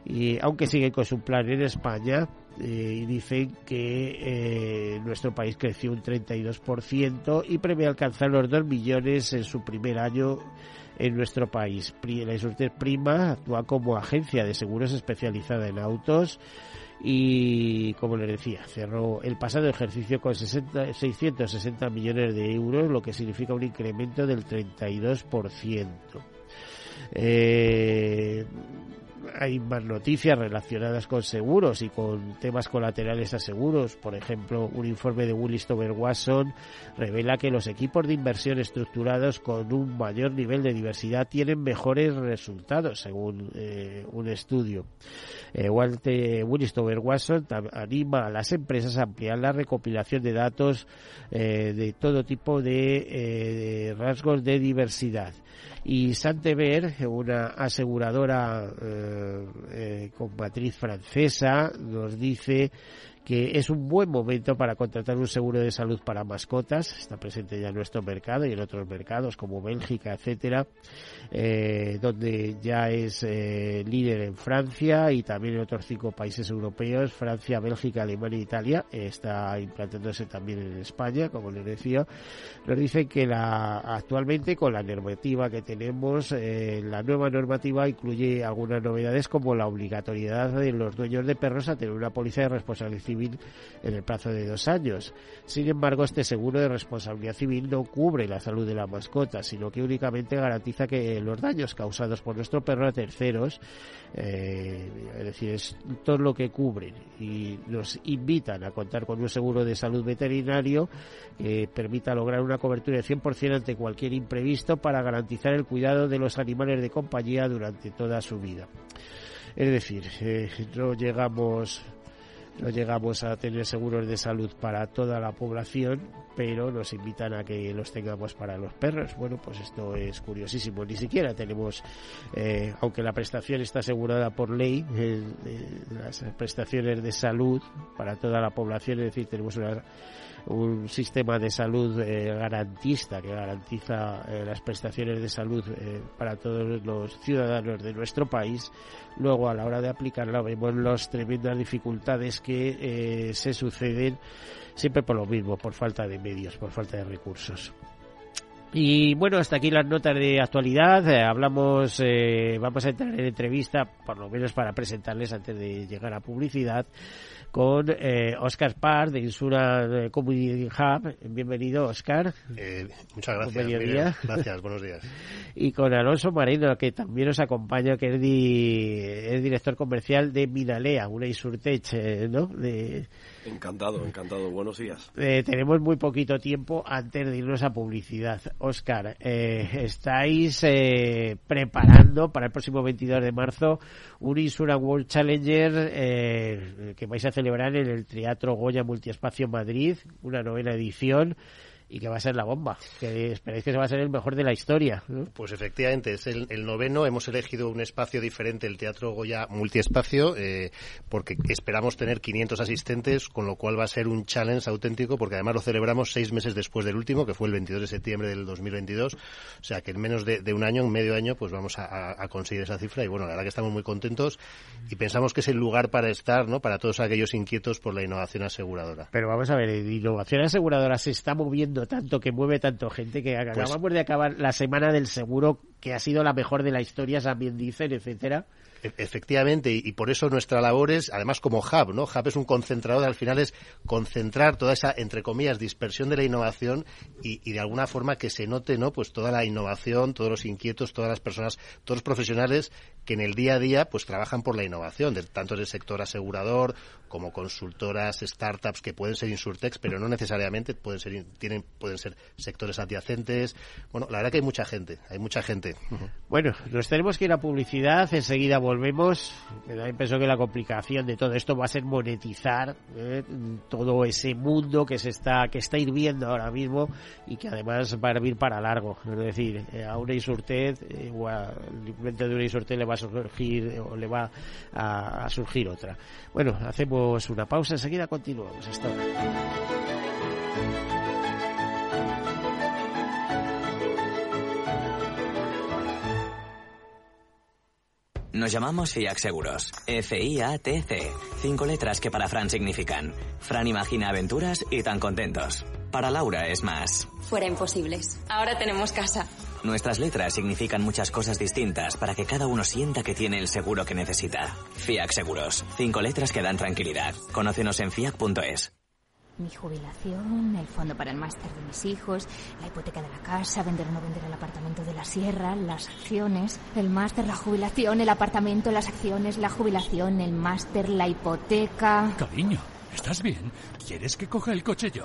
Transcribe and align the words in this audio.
Y 0.04 0.38
aunque 0.40 0.66
sigue 0.66 0.90
con 0.90 1.04
su 1.04 1.20
plan 1.20 1.48
en 1.48 1.62
España, 1.62 2.28
eh, 2.60 3.02
y 3.02 3.06
dicen 3.06 3.56
que 3.64 4.96
eh, 4.96 5.00
nuestro 5.04 5.32
país 5.32 5.56
creció 5.56 5.92
un 5.92 6.02
32% 6.02 7.44
y 7.48 7.58
prevé 7.58 7.86
alcanzar 7.86 8.30
los 8.30 8.50
2 8.50 8.64
millones 8.64 9.32
en 9.32 9.44
su 9.44 9.62
primer 9.62 9.98
año 10.00 10.38
en 10.98 11.16
nuestro 11.16 11.50
país. 11.50 11.94
La 12.02 12.32
Insurtech 12.32 12.72
Prima 12.72 13.32
actúa 13.32 13.64
como 13.64 13.96
agencia 13.96 14.44
de 14.44 14.54
seguros 14.54 14.92
especializada 14.92 15.68
en 15.68 15.78
autos 15.78 16.40
y, 17.00 17.94
como 17.94 18.16
les 18.16 18.28
decía, 18.28 18.64
cerró 18.66 19.22
el 19.22 19.38
pasado 19.38 19.68
ejercicio 19.68 20.20
con 20.20 20.34
60, 20.34 20.92
660 20.92 21.90
millones 21.90 22.34
de 22.34 22.52
euros, 22.52 22.90
lo 22.90 23.00
que 23.00 23.12
significa 23.12 23.54
un 23.54 23.62
incremento 23.62 24.26
del 24.26 24.44
32%. 24.44 25.86
Eh, 27.12 28.44
hay 29.38 29.58
más 29.58 29.84
noticias 29.84 30.38
relacionadas 30.38 31.06
con 31.06 31.22
seguros 31.22 31.82
y 31.82 31.88
con 31.88 32.38
temas 32.40 32.68
colaterales 32.68 33.34
a 33.34 33.38
seguros. 33.38 33.96
Por 33.96 34.14
ejemplo, 34.14 34.70
un 34.72 34.86
informe 34.86 35.26
de 35.26 35.32
Willis 35.32 35.66
Tober 35.66 35.92
Watson 35.92 36.52
revela 36.96 37.36
que 37.36 37.50
los 37.50 37.66
equipos 37.66 38.06
de 38.06 38.14
inversión 38.14 38.58
estructurados 38.58 39.40
con 39.40 39.72
un 39.72 39.96
mayor 39.96 40.32
nivel 40.32 40.62
de 40.62 40.72
diversidad 40.72 41.28
tienen 41.28 41.62
mejores 41.62 42.14
resultados, 42.14 43.00
según 43.00 43.50
eh, 43.54 44.06
un 44.12 44.28
estudio. 44.28 44.84
Eh, 45.54 45.68
Willis 45.70 46.72
Tober 46.72 46.98
Watson 46.98 47.46
anima 47.72 48.26
a 48.26 48.30
las 48.30 48.52
empresas 48.52 48.96
a 48.98 49.02
ampliar 49.02 49.38
la 49.38 49.52
recopilación 49.52 50.22
de 50.22 50.32
datos 50.32 50.86
eh, 51.30 51.72
de 51.74 51.92
todo 51.92 52.24
tipo 52.24 52.62
de, 52.62 52.96
eh, 52.96 53.54
de 53.54 53.94
rasgos 53.94 54.44
de 54.44 54.58
diversidad 54.58 55.32
y 55.84 56.14
Santever, 56.14 56.94
una 57.06 57.46
aseguradora 57.48 58.70
eh, 58.80 59.46
eh, 59.70 60.10
con 60.16 60.34
matriz 60.36 60.76
francesa, 60.76 61.70
nos 61.78 62.18
dice 62.18 62.70
que 63.28 63.58
es 63.58 63.68
un 63.68 63.88
buen 63.88 64.08
momento 64.08 64.56
para 64.56 64.74
contratar 64.74 65.18
un 65.18 65.26
seguro 65.26 65.60
de 65.60 65.70
salud 65.70 66.00
para 66.02 66.24
mascotas. 66.24 66.98
Está 66.98 67.18
presente 67.18 67.60
ya 67.60 67.68
en 67.68 67.74
nuestro 67.74 68.00
mercado 68.00 68.46
y 68.46 68.52
en 68.52 68.60
otros 68.60 68.88
mercados 68.88 69.36
como 69.36 69.60
Bélgica, 69.60 70.14
etcétera, 70.14 70.66
eh, 71.30 71.98
donde 72.00 72.56
ya 72.62 72.88
es 72.88 73.22
eh, 73.24 73.84
líder 73.86 74.22
en 74.22 74.34
Francia 74.34 75.12
y 75.12 75.22
también 75.22 75.56
en 75.56 75.60
otros 75.60 75.84
cinco 75.84 76.10
países 76.10 76.48
europeos, 76.48 77.12
Francia, 77.12 77.60
Bélgica, 77.60 78.04
Alemania 78.04 78.38
e 78.38 78.42
Italia. 78.42 78.86
está 78.90 79.60
implantándose 79.60 80.24
también 80.24 80.60
en 80.60 80.78
España, 80.78 81.28
como 81.28 81.50
les 81.50 81.66
decía. 81.66 82.06
Nos 82.66 82.78
dicen 82.78 83.08
que 83.08 83.26
la, 83.26 83.80
actualmente 83.80 84.56
con 84.56 84.72
la 84.72 84.82
normativa 84.82 85.50
que 85.50 85.60
tenemos, 85.60 86.32
eh, 86.32 86.80
la 86.82 87.02
nueva 87.02 87.28
normativa 87.28 87.86
incluye 87.86 88.42
algunas 88.42 88.82
novedades 88.82 89.28
como 89.28 89.54
la 89.54 89.66
obligatoriedad 89.66 90.50
de 90.50 90.72
los 90.72 90.96
dueños 90.96 91.26
de 91.26 91.34
perros 91.34 91.68
a 91.68 91.76
tener 91.76 91.92
una 91.92 92.08
póliza 92.08 92.40
de 92.40 92.48
responsabilidad 92.48 93.17
en 93.24 93.94
el 93.94 94.02
plazo 94.02 94.30
de 94.30 94.46
dos 94.46 94.68
años. 94.68 95.14
Sin 95.44 95.68
embargo, 95.68 96.04
este 96.04 96.24
seguro 96.24 96.60
de 96.60 96.68
responsabilidad 96.68 97.34
civil 97.34 97.68
no 97.68 97.84
cubre 97.84 98.26
la 98.26 98.40
salud 98.40 98.66
de 98.66 98.74
la 98.74 98.86
mascota, 98.86 99.42
sino 99.42 99.70
que 99.70 99.82
únicamente 99.82 100.36
garantiza 100.36 100.86
que 100.86 101.20
los 101.20 101.40
daños 101.40 101.74
causados 101.74 102.22
por 102.22 102.36
nuestro 102.36 102.62
perro 102.62 102.88
a 102.88 102.92
terceros, 102.92 103.60
eh, 104.14 104.88
es 105.18 105.24
decir, 105.24 105.50
es 105.50 105.76
todo 106.04 106.18
lo 106.18 106.34
que 106.34 106.50
cubren 106.50 106.94
y 107.18 107.58
nos 107.66 107.98
invitan 108.04 108.64
a 108.64 108.70
contar 108.70 109.06
con 109.06 109.20
un 109.20 109.28
seguro 109.28 109.64
de 109.64 109.74
salud 109.74 110.04
veterinario 110.04 110.88
que 111.36 111.68
permita 111.72 112.14
lograr 112.14 112.40
una 112.40 112.58
cobertura 112.58 112.98
de 112.98 113.02
100% 113.02 113.56
ante 113.56 113.76
cualquier 113.76 114.12
imprevisto 114.12 114.76
para 114.76 115.02
garantizar 115.02 115.52
el 115.54 115.64
cuidado 115.64 116.08
de 116.08 116.18
los 116.18 116.38
animales 116.38 116.80
de 116.80 116.90
compañía 116.90 117.48
durante 117.48 117.90
toda 117.90 118.20
su 118.20 118.38
vida. 118.38 118.68
Es 119.56 119.70
decir, 119.70 120.04
eh, 120.20 120.48
no 120.76 120.94
llegamos 120.94 121.82
no 122.60 122.70
llegamos 122.70 123.22
a 123.24 123.36
tener 123.36 123.64
seguros 123.64 124.06
de 124.06 124.16
salud 124.16 124.50
para 124.60 124.86
toda 124.86 125.20
la 125.20 125.32
población, 125.32 126.08
pero 126.36 126.70
nos 126.70 126.92
invitan 126.92 127.34
a 127.34 127.44
que 127.44 127.72
los 127.72 127.92
tengamos 127.92 128.34
para 128.34 128.56
los 128.56 128.72
perros. 128.74 129.16
Bueno, 129.16 129.40
pues 129.42 129.60
esto 129.60 129.94
es 129.94 130.20
curiosísimo. 130.20 130.84
Ni 130.84 130.96
siquiera 130.96 131.34
tenemos, 131.34 131.82
eh, 132.34 132.74
aunque 132.80 133.02
la 133.02 133.12
prestación 133.12 133.60
está 133.60 133.80
asegurada 133.80 134.30
por 134.30 134.50
ley, 134.50 134.84
eh, 134.94 135.22
eh, 135.46 135.80
las 135.90 136.24
prestaciones 136.36 137.02
de 137.02 137.12
salud 137.12 137.62
para 137.96 138.16
toda 138.16 138.40
la 138.40 138.50
población, 138.50 139.00
es 139.00 139.06
decir, 139.06 139.26
tenemos 139.26 139.56
una 139.56 139.82
un 140.48 140.88
sistema 140.88 141.38
de 141.38 141.50
salud 141.50 142.00
eh, 142.00 142.34
garantista 142.34 143.20
que 143.20 143.28
garantiza 143.28 144.22
eh, 144.28 144.44
las 144.44 144.60
prestaciones 144.60 145.20
de 145.20 145.28
salud 145.28 145.64
eh, 145.68 146.00
para 146.16 146.36
todos 146.36 146.82
los 146.84 147.18
ciudadanos 147.20 147.82
de 147.82 147.92
nuestro 147.92 148.26
país, 148.26 148.70
luego 149.18 149.48
a 149.48 149.54
la 149.54 149.66
hora 149.66 149.80
de 149.80 149.88
aplicarla 149.88 150.40
vemos 150.42 150.74
las 150.74 151.10
tremendas 151.10 151.56
dificultades 151.56 152.40
que 152.40 153.30
se 153.34 153.52
suceden 153.52 154.18
siempre 154.74 155.02
por 155.02 155.16
lo 155.16 155.26
mismo, 155.26 155.56
por 155.56 155.72
falta 155.72 156.06
de 156.06 156.18
medios, 156.18 156.56
por 156.56 156.70
falta 156.70 156.98
de 156.98 157.04
recursos. 157.04 157.72
Y 158.72 159.14
bueno, 159.14 159.38
hasta 159.38 159.56
aquí 159.56 159.70
las 159.70 159.86
notas 159.86 160.14
de 160.14 160.40
actualidad. 160.40 161.06
hablamos, 161.26 162.02
vamos 162.60 162.84
a 162.84 162.90
entrar 162.90 163.14
en 163.14 163.26
entrevista, 163.26 163.84
por 164.04 164.18
lo 164.18 164.28
menos 164.28 164.52
para 164.52 164.72
presentarles 164.72 165.32
antes 165.32 165.58
de 165.58 165.86
llegar 165.86 166.12
a 166.12 166.20
publicidad, 166.20 166.86
con 167.50 167.86
eh, 167.88 168.34
Oscar 168.38 168.74
Parr 168.78 169.10
de 169.10 169.20
Insura 169.20 170.10
Community 170.10 170.66
Hub. 170.66 171.16
Bienvenido, 171.22 171.86
Oscar. 171.86 172.32
Eh, 172.56 172.86
muchas 173.14 173.36
gracias. 173.36 174.16
Gracias, 174.22 174.60
buenos 174.60 174.82
días. 174.82 175.02
y 175.54 175.72
con 175.72 175.92
Alonso 175.94 176.30
Marino, 176.30 176.76
que 176.76 176.92
también 176.92 177.28
nos 177.28 177.40
acompaña, 177.40 177.96
que 177.96 178.14
es, 178.14 179.42
director 179.42 179.76
comercial 179.76 180.32
de 180.32 180.46
Minalea, 180.46 181.08
una 181.08 181.26
Insurtech, 181.26 181.92
eh, 181.92 182.28
¿no? 182.28 182.46
De, 182.46 183.08
Encantado, 183.48 184.04
encantado. 184.04 184.50
Buenos 184.50 184.78
días. 184.78 185.10
Eh, 185.16 185.42
tenemos 185.44 185.80
muy 185.80 185.96
poquito 185.96 186.38
tiempo 186.38 186.82
antes 186.86 187.26
de 187.26 187.36
irnos 187.36 187.62
a 187.62 187.70
publicidad. 187.70 188.40
Oscar, 188.58 189.16
eh, 189.20 189.68
estáis 189.82 190.62
eh, 190.64 191.36
preparando 191.46 192.30
para 192.30 192.46
el 192.46 192.52
próximo 192.52 192.82
22 192.82 193.22
de 193.22 193.32
marzo 193.32 193.80
un 194.20 194.38
Insura 194.38 194.76
World 194.76 195.06
Challenger 195.06 195.72
eh, 195.92 196.94
que 196.96 197.06
vais 197.06 197.24
a 197.24 197.32
celebrar 197.32 197.74
en 197.76 197.88
el 197.88 198.06
Teatro 198.06 198.54
Goya 198.54 198.84
Multiespacio 198.84 199.48
Madrid, 199.48 199.96
una 200.22 200.42
novena 200.42 200.72
edición 200.72 201.36
y 201.88 202.00
que 202.00 202.08
va 202.08 202.16
a 202.16 202.20
ser 202.20 202.36
la 202.36 202.44
bomba, 202.44 202.78
que 203.00 203.32
esperéis 203.32 203.64
que 203.64 203.72
se 203.72 203.78
va 203.78 203.84
a 203.84 203.88
ser 203.88 204.00
el 204.00 204.10
mejor 204.10 204.36
de 204.36 204.44
la 204.44 204.52
historia. 204.52 205.02
Pues 205.32 205.52
efectivamente, 205.52 206.12
es 206.12 206.26
el, 206.26 206.46
noveno, 206.64 207.06
hemos 207.06 207.28
elegido 207.28 207.68
un 207.70 207.80
espacio 207.80 208.20
diferente, 208.20 208.66
el 208.66 208.76
Teatro 208.76 209.12
Goya 209.12 209.46
Multiespacio, 209.48 210.36
eh, 210.36 210.70
porque 211.08 211.36
esperamos 211.48 211.96
tener 211.96 212.20
500 212.20 212.60
asistentes, 212.60 213.28
con 213.28 213.46
lo 213.46 213.56
cual 213.56 213.78
va 213.78 213.84
a 213.84 213.88
ser 213.88 214.08
un 214.08 214.26
challenge 214.26 214.68
auténtico, 214.68 215.16
porque 215.16 215.36
además 215.36 215.54
lo 215.54 215.60
celebramos 215.60 216.12
seis 216.12 216.32
meses 216.32 216.54
después 216.54 216.84
del 216.84 216.96
último, 216.96 217.24
que 217.24 217.34
fue 217.34 217.48
el 217.48 217.52
22 217.52 217.82
de 217.82 217.86
septiembre 217.86 218.28
del 218.28 218.44
2022, 218.44 219.14
o 219.14 219.18
sea 219.62 219.80
que 219.80 219.92
en 219.92 220.00
menos 220.00 220.24
de, 220.24 220.52
un 220.52 220.64
año, 220.64 220.84
un 220.84 220.92
medio 220.92 221.14
año, 221.14 221.34
pues 221.36 221.52
vamos 221.52 221.78
a, 221.78 222.22
a, 222.22 222.28
conseguir 222.28 222.64
esa 222.64 222.78
cifra 222.78 223.04
y 223.04 223.06
bueno, 223.06 223.24
la 223.24 223.30
verdad 223.30 223.44
que 223.44 223.48
estamos 223.48 223.72
muy 223.72 223.82
contentos 223.82 224.38
y 224.90 224.96
pensamos 224.96 225.32
que 225.32 225.40
es 225.40 225.48
el 225.48 225.56
lugar 225.56 225.90
para 225.90 226.10
estar, 226.10 226.48
¿no?, 226.48 226.60
para 226.60 226.78
todos 226.78 227.00
aquellos 227.00 227.34
inquietos 227.34 227.80
por 227.80 227.94
la 227.94 228.02
innovación 228.02 228.42
aseguradora. 228.42 229.08
Pero 229.10 229.28
vamos 229.28 229.50
a 229.50 229.56
ver, 229.56 229.68
innovación 229.70 230.42
aseguradora 230.42 230.98
se 230.98 231.10
está 231.10 231.34
moviendo 231.34 231.77
tanto, 231.86 232.20
que 232.20 232.32
mueve 232.32 232.58
tanto 232.58 232.90
gente, 232.90 233.22
que 233.22 233.36
pues 233.36 233.58
acabamos 233.58 233.92
de 233.92 234.00
acabar 234.00 234.34
la 234.38 234.52
semana 234.52 234.92
del 234.92 235.06
seguro, 235.06 235.60
que 235.80 235.94
ha 235.94 235.98
sido 235.98 236.22
la 236.22 236.32
mejor 236.32 236.62
de 236.62 236.70
la 236.70 236.80
historia, 236.80 237.20
también 237.20 237.56
dicen, 237.56 237.92
etcétera. 237.92 238.46
E-, 238.82 238.92
efectivamente, 238.98 239.72
y, 239.72 239.92
por 239.92 240.10
eso 240.10 240.28
nuestra 240.28 240.60
labor 240.60 240.90
es, 240.90 241.10
además 241.12 241.40
como 241.40 241.58
hub, 241.58 241.94
¿no? 241.94 242.04
Hub 242.04 242.26
es 242.26 242.36
un 242.36 242.44
concentrador, 242.44 243.04
al 243.04 243.14
final 243.14 243.38
es 243.38 243.54
concentrar 243.86 244.56
toda 244.56 244.72
esa, 244.72 244.94
entre 244.96 245.22
comillas, 245.22 245.58
dispersión 245.58 246.08
de 246.08 246.16
la 246.16 246.24
innovación 246.24 246.84
y, 247.22 247.40
y, 247.48 247.52
de 247.52 247.60
alguna 247.60 247.86
forma 247.86 248.16
que 248.16 248.30
se 248.30 248.46
note, 248.46 248.78
¿no? 248.78 248.92
Pues 248.92 249.12
toda 249.12 249.30
la 249.30 249.44
innovación, 249.44 250.14
todos 250.14 250.30
los 250.30 250.44
inquietos, 250.44 250.92
todas 250.92 251.10
las 251.10 251.20
personas, 251.20 251.58
todos 251.84 251.98
los 251.98 252.02
profesionales 252.02 252.72
que 253.08 253.14
en 253.14 253.22
el 253.22 253.32
día 253.32 253.54
a 253.54 253.58
día 253.58 253.86
pues 253.86 254.04
trabajan 254.04 254.42
por 254.42 254.54
la 254.54 254.64
innovación, 254.64 255.14
de, 255.14 255.22
tanto 255.22 255.54
en 255.54 255.60
el 255.60 255.66
sector 255.66 256.02
asegurador 256.02 256.74
como 257.08 257.32
consultoras, 257.32 258.20
startups 258.20 258.82
que 258.82 258.92
pueden 258.92 259.16
ser 259.16 259.30
insurtex, 259.30 259.78
pero 259.78 259.98
no 259.98 260.08
necesariamente 260.08 260.74
pueden 260.74 261.00
ser 261.00 261.24
tienen 261.38 261.64
pueden 261.78 261.96
ser 261.96 262.18
sectores 262.36 262.78
adyacentes. 262.78 263.56
Bueno, 263.92 264.08
la 264.10 264.18
verdad 264.18 264.30
que 264.30 264.36
hay 264.36 264.42
mucha 264.42 264.66
gente, 264.66 264.98
hay 265.08 265.18
mucha 265.18 265.40
gente. 265.40 265.74
Bueno, 266.28 266.52
nos 266.70 266.86
tenemos 266.86 267.16
que 267.16 267.24
ir 267.24 267.32
a 267.32 267.38
publicidad, 267.38 268.12
enseguida 268.12 268.58
volvemos. 268.58 269.34
Me 269.66 269.74
da 269.74 269.88
impresión 269.88 270.20
que 270.20 270.26
la 270.26 270.36
complicación 270.36 271.06
de 271.06 271.16
todo 271.16 271.32
esto 271.32 271.56
va 271.56 271.64
a 271.64 271.68
ser 271.68 271.84
monetizar 271.84 272.76
¿eh? 272.94 273.22
todo 273.70 274.04
ese 274.04 274.34
mundo 274.34 274.84
que 274.84 274.98
se 274.98 275.08
está 275.08 275.48
que 275.50 275.58
está 275.58 275.78
hirviendo 275.78 276.26
ahora 276.26 276.50
mismo 276.50 276.90
y 277.26 277.38
que 277.38 277.48
además 277.48 277.96
va 278.04 278.10
a 278.10 278.12
servir 278.12 278.36
para 278.36 278.60
largo. 278.60 278.98
Es 279.10 279.16
decir, 279.16 279.64
eh, 279.72 279.84
a 279.84 279.96
una 279.96 280.12
insurtez 280.12 280.82
eh, 280.82 281.10
o 281.10 281.26
al 281.26 281.54
de 282.12 282.34
una 282.34 282.42
insurtez 282.42 282.76
le 282.76 282.84
va 282.84 282.97
surgir 282.98 283.80
o 283.80 283.96
le 283.96 284.06
va 284.06 284.30
a, 284.74 285.28
surgir 285.28 285.68
otra. 285.68 285.96
Bueno, 286.32 286.58
hacemos 286.66 287.30
una 287.30 287.46
pausa, 287.46 287.74
enseguida 287.74 288.06
continuamos. 288.06 288.66
Hasta. 288.66 288.88
Nos 298.38 298.52
llamamos 298.52 298.92
FIAC 298.92 299.18
Seguros. 299.18 299.72
F-I-A-T-C. 299.86 301.10
Cinco 301.40 301.66
letras 301.66 302.00
que 302.00 302.10
para 302.10 302.28
Fran 302.28 302.48
significan. 302.48 303.12
Fran 303.40 303.66
imagina 303.66 304.10
aventuras 304.10 304.64
y 304.70 304.82
tan 304.84 305.00
contentos. 305.00 305.64
Para 305.90 306.10
Laura 306.10 306.46
es 306.48 306.62
más. 306.62 307.08
Fuera 307.22 307.46
imposibles. 307.46 308.20
Ahora 308.28 308.58
tenemos 308.58 308.92
casa. 308.92 309.26
Nuestras 309.64 309.98
letras 309.98 310.34
significan 310.34 310.82
muchas 310.82 311.10
cosas 311.10 311.38
distintas 311.38 311.96
para 311.96 312.14
que 312.14 312.26
cada 312.26 312.46
uno 312.46 312.62
sienta 312.62 313.02
que 313.02 313.14
tiene 313.14 313.38
el 313.38 313.48
seguro 313.48 313.84
que 313.84 313.94
necesita. 313.94 314.54
FIAC 314.76 315.12
Seguros. 315.12 315.64
Cinco 315.76 316.00
letras 316.00 316.32
que 316.32 316.42
dan 316.42 316.56
tranquilidad. 316.56 317.14
Conócenos 317.32 317.80
en 317.80 317.90
fiac.es. 317.90 318.72
Mi 319.38 319.50
jubilación, 319.50 320.56
el 320.56 320.66
fondo 320.66 320.96
para 320.96 321.12
el 321.12 321.16
máster 321.16 321.48
de 321.54 321.60
mis 321.60 321.84
hijos, 321.84 322.26
la 322.60 322.66
hipoteca 322.66 323.00
de 323.00 323.08
la 323.08 323.18
casa, 323.18 323.62
vender 323.62 323.86
o 323.86 323.92
no 323.92 324.00
vender 324.00 324.24
el 324.24 324.32
apartamento 324.32 324.84
de 324.84 324.92
la 324.92 325.04
sierra, 325.04 325.54
las 325.54 325.88
acciones, 325.88 326.58
el 326.74 326.90
máster, 326.90 327.24
la 327.24 327.36
jubilación, 327.36 328.00
el 328.00 328.08
apartamento, 328.08 328.72
las 328.72 328.88
acciones, 328.88 329.38
la 329.38 329.48
jubilación, 329.48 330.20
el 330.20 330.32
máster, 330.32 330.88
la 330.88 331.06
hipoteca. 331.06 332.12
Cariño, 332.18 332.58
¿estás 332.92 333.22
bien? 333.22 333.52
¿Quieres 333.86 334.16
que 334.16 334.28
coja 334.28 334.52
el 334.52 334.64
coche 334.64 334.90
yo? 334.90 335.04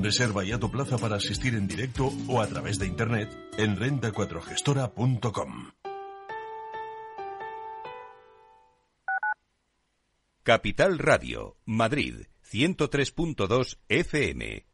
Reserva 0.00 0.44
ya 0.44 0.58
tu 0.58 0.70
plaza 0.70 0.98
para 0.98 1.16
asistir 1.16 1.54
en 1.54 1.66
directo 1.66 2.12
o 2.28 2.40
a 2.40 2.46
través 2.46 2.78
de 2.78 2.86
internet 2.86 3.28
en 3.58 3.76
renta4gestora.com. 3.76 5.72
Capital 10.42 10.98
Radio, 10.98 11.56
Madrid, 11.64 12.26
103.2 12.42 13.78
FM. 13.88 14.73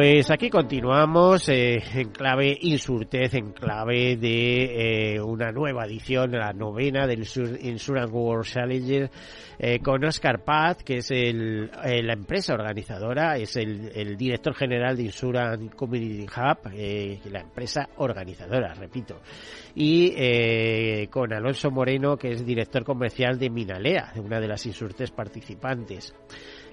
Pues 0.00 0.30
aquí 0.30 0.48
continuamos 0.48 1.46
eh, 1.50 1.76
en 1.92 2.08
clave 2.08 2.56
Insurtez, 2.62 3.34
en 3.34 3.52
clave 3.52 4.16
de 4.16 5.16
eh, 5.16 5.20
una 5.20 5.52
nueva 5.52 5.84
edición, 5.84 6.32
la 6.32 6.54
novena 6.54 7.06
del 7.06 7.18
Insurance 7.18 8.10
World 8.10 8.46
Challenger, 8.46 9.10
eh, 9.58 9.78
con 9.80 10.02
Oscar 10.02 10.42
Paz, 10.42 10.78
que 10.82 10.96
es 10.96 11.10
el, 11.10 11.70
la 11.70 12.14
empresa 12.14 12.54
organizadora, 12.54 13.36
es 13.36 13.56
el, 13.56 13.90
el, 13.94 14.16
director 14.16 14.54
general 14.54 14.96
de 14.96 15.02
Insurance 15.02 15.68
Community 15.76 16.24
Hub, 16.24 16.72
la 17.30 17.40
empresa 17.40 17.86
organizadora, 17.98 18.72
repito, 18.72 19.20
y 19.74 21.06
con 21.08 21.30
Alonso 21.34 21.70
Moreno, 21.70 22.16
que 22.16 22.30
es 22.30 22.46
director 22.46 22.84
comercial 22.84 23.38
de 23.38 23.50
Minalea, 23.50 24.14
una 24.16 24.40
de 24.40 24.48
las 24.48 24.64
Insurtes 24.64 25.10
participantes. 25.10 26.14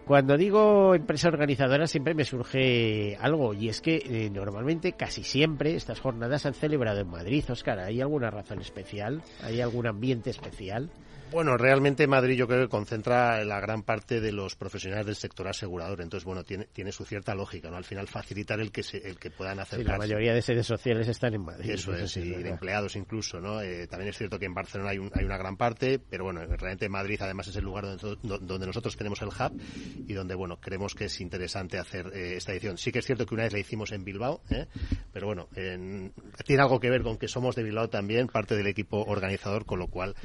Cuando 0.07 0.37
digo 0.37 0.95
empresa 0.95 1.27
organizadora 1.27 1.85
siempre 1.85 2.13
me 2.13 2.23
surge 2.23 3.17
algo 3.19 3.53
y 3.53 3.67
es 3.67 3.81
que 3.81 3.97
eh, 3.97 4.29
normalmente 4.29 4.93
casi 4.93 5.21
siempre 5.21 5.75
estas 5.75 5.99
jornadas 5.99 6.43
se 6.43 6.47
han 6.47 6.53
celebrado 6.53 7.01
en 7.01 7.09
Madrid. 7.09 7.43
Oscar, 7.49 7.79
¿hay 7.79 7.99
alguna 7.99 8.31
razón 8.31 8.61
especial? 8.61 9.21
¿Hay 9.43 9.59
algún 9.59 9.85
ambiente 9.85 10.29
especial? 10.29 10.89
Bueno, 11.31 11.57
realmente 11.57 12.07
Madrid 12.07 12.37
yo 12.37 12.47
creo 12.47 12.61
que 12.61 12.69
concentra 12.69 13.43
la 13.43 13.59
gran 13.59 13.83
parte 13.83 14.21
de 14.21 14.31
los 14.31 14.55
profesionales 14.55 15.05
del 15.05 15.15
sector 15.15 15.47
asegurador. 15.47 16.01
Entonces, 16.01 16.23
bueno, 16.25 16.43
tiene, 16.43 16.65
tiene 16.71 16.91
su 16.91 17.03
cierta 17.03 17.35
lógica, 17.35 17.69
¿no? 17.69 17.75
Al 17.75 17.83
final 17.83 18.07
facilitar 18.07 18.59
el 18.59 18.71
que 18.71 18.81
se, 18.81 18.97
el 18.97 19.19
que 19.19 19.29
puedan 19.29 19.59
hacer. 19.59 19.85
la 19.85 19.97
mayoría 19.97 20.33
de 20.33 20.41
sedes 20.41 20.65
sociales 20.65 21.07
están 21.07 21.33
en 21.33 21.43
Madrid. 21.43 21.71
Eso 21.71 21.93
es, 21.93 22.15
y 22.17 22.29
de 22.29 22.49
empleados 22.49 22.95
incluso, 22.95 23.41
¿no? 23.41 23.61
Eh, 23.61 23.87
también 23.87 24.09
es 24.09 24.17
cierto 24.17 24.39
que 24.39 24.45
en 24.45 24.53
Barcelona 24.53 24.91
hay, 24.91 24.99
hay 25.13 25.25
una 25.25 25.37
gran 25.37 25.57
parte, 25.57 25.99
pero 25.99 26.23
bueno, 26.23 26.45
realmente 26.45 26.87
Madrid 26.87 27.19
además 27.21 27.47
es 27.49 27.55
el 27.57 27.65
lugar 27.65 27.85
donde, 27.85 28.17
donde 28.41 28.65
nosotros 28.65 28.95
tenemos 28.95 29.21
el 29.21 29.29
hub 29.29 29.61
y 30.07 30.13
donde, 30.13 30.33
bueno, 30.33 30.59
creemos 30.61 30.95
que 30.95 31.05
es 31.05 31.19
interesante 31.19 31.77
hacer 31.77 32.07
eh, 32.13 32.35
esta 32.37 32.53
edición. 32.53 32.77
Sí 32.77 32.91
que 32.91 32.99
es 32.99 33.05
cierto 33.05 33.25
que 33.25 33.35
una 33.35 33.43
vez 33.43 33.53
la 33.53 33.59
hicimos 33.59 33.91
en 33.91 34.05
Bilbao, 34.05 34.41
¿eh? 34.49 34.67
pero 35.11 35.27
bueno, 35.27 35.49
tiene 36.45 36.61
algo 36.61 36.79
que 36.79 36.89
ver 36.89 37.01
con 37.03 37.17
que 37.17 37.27
somos 37.27 37.55
de 37.55 37.63
Bilbao 37.63 37.89
también, 37.89 38.27
parte 38.27 38.55
del 38.55 38.67
equipo 38.67 39.03
organizador, 39.03 39.65
con 39.65 39.79
lo 39.79 39.87
cual... 39.87 40.15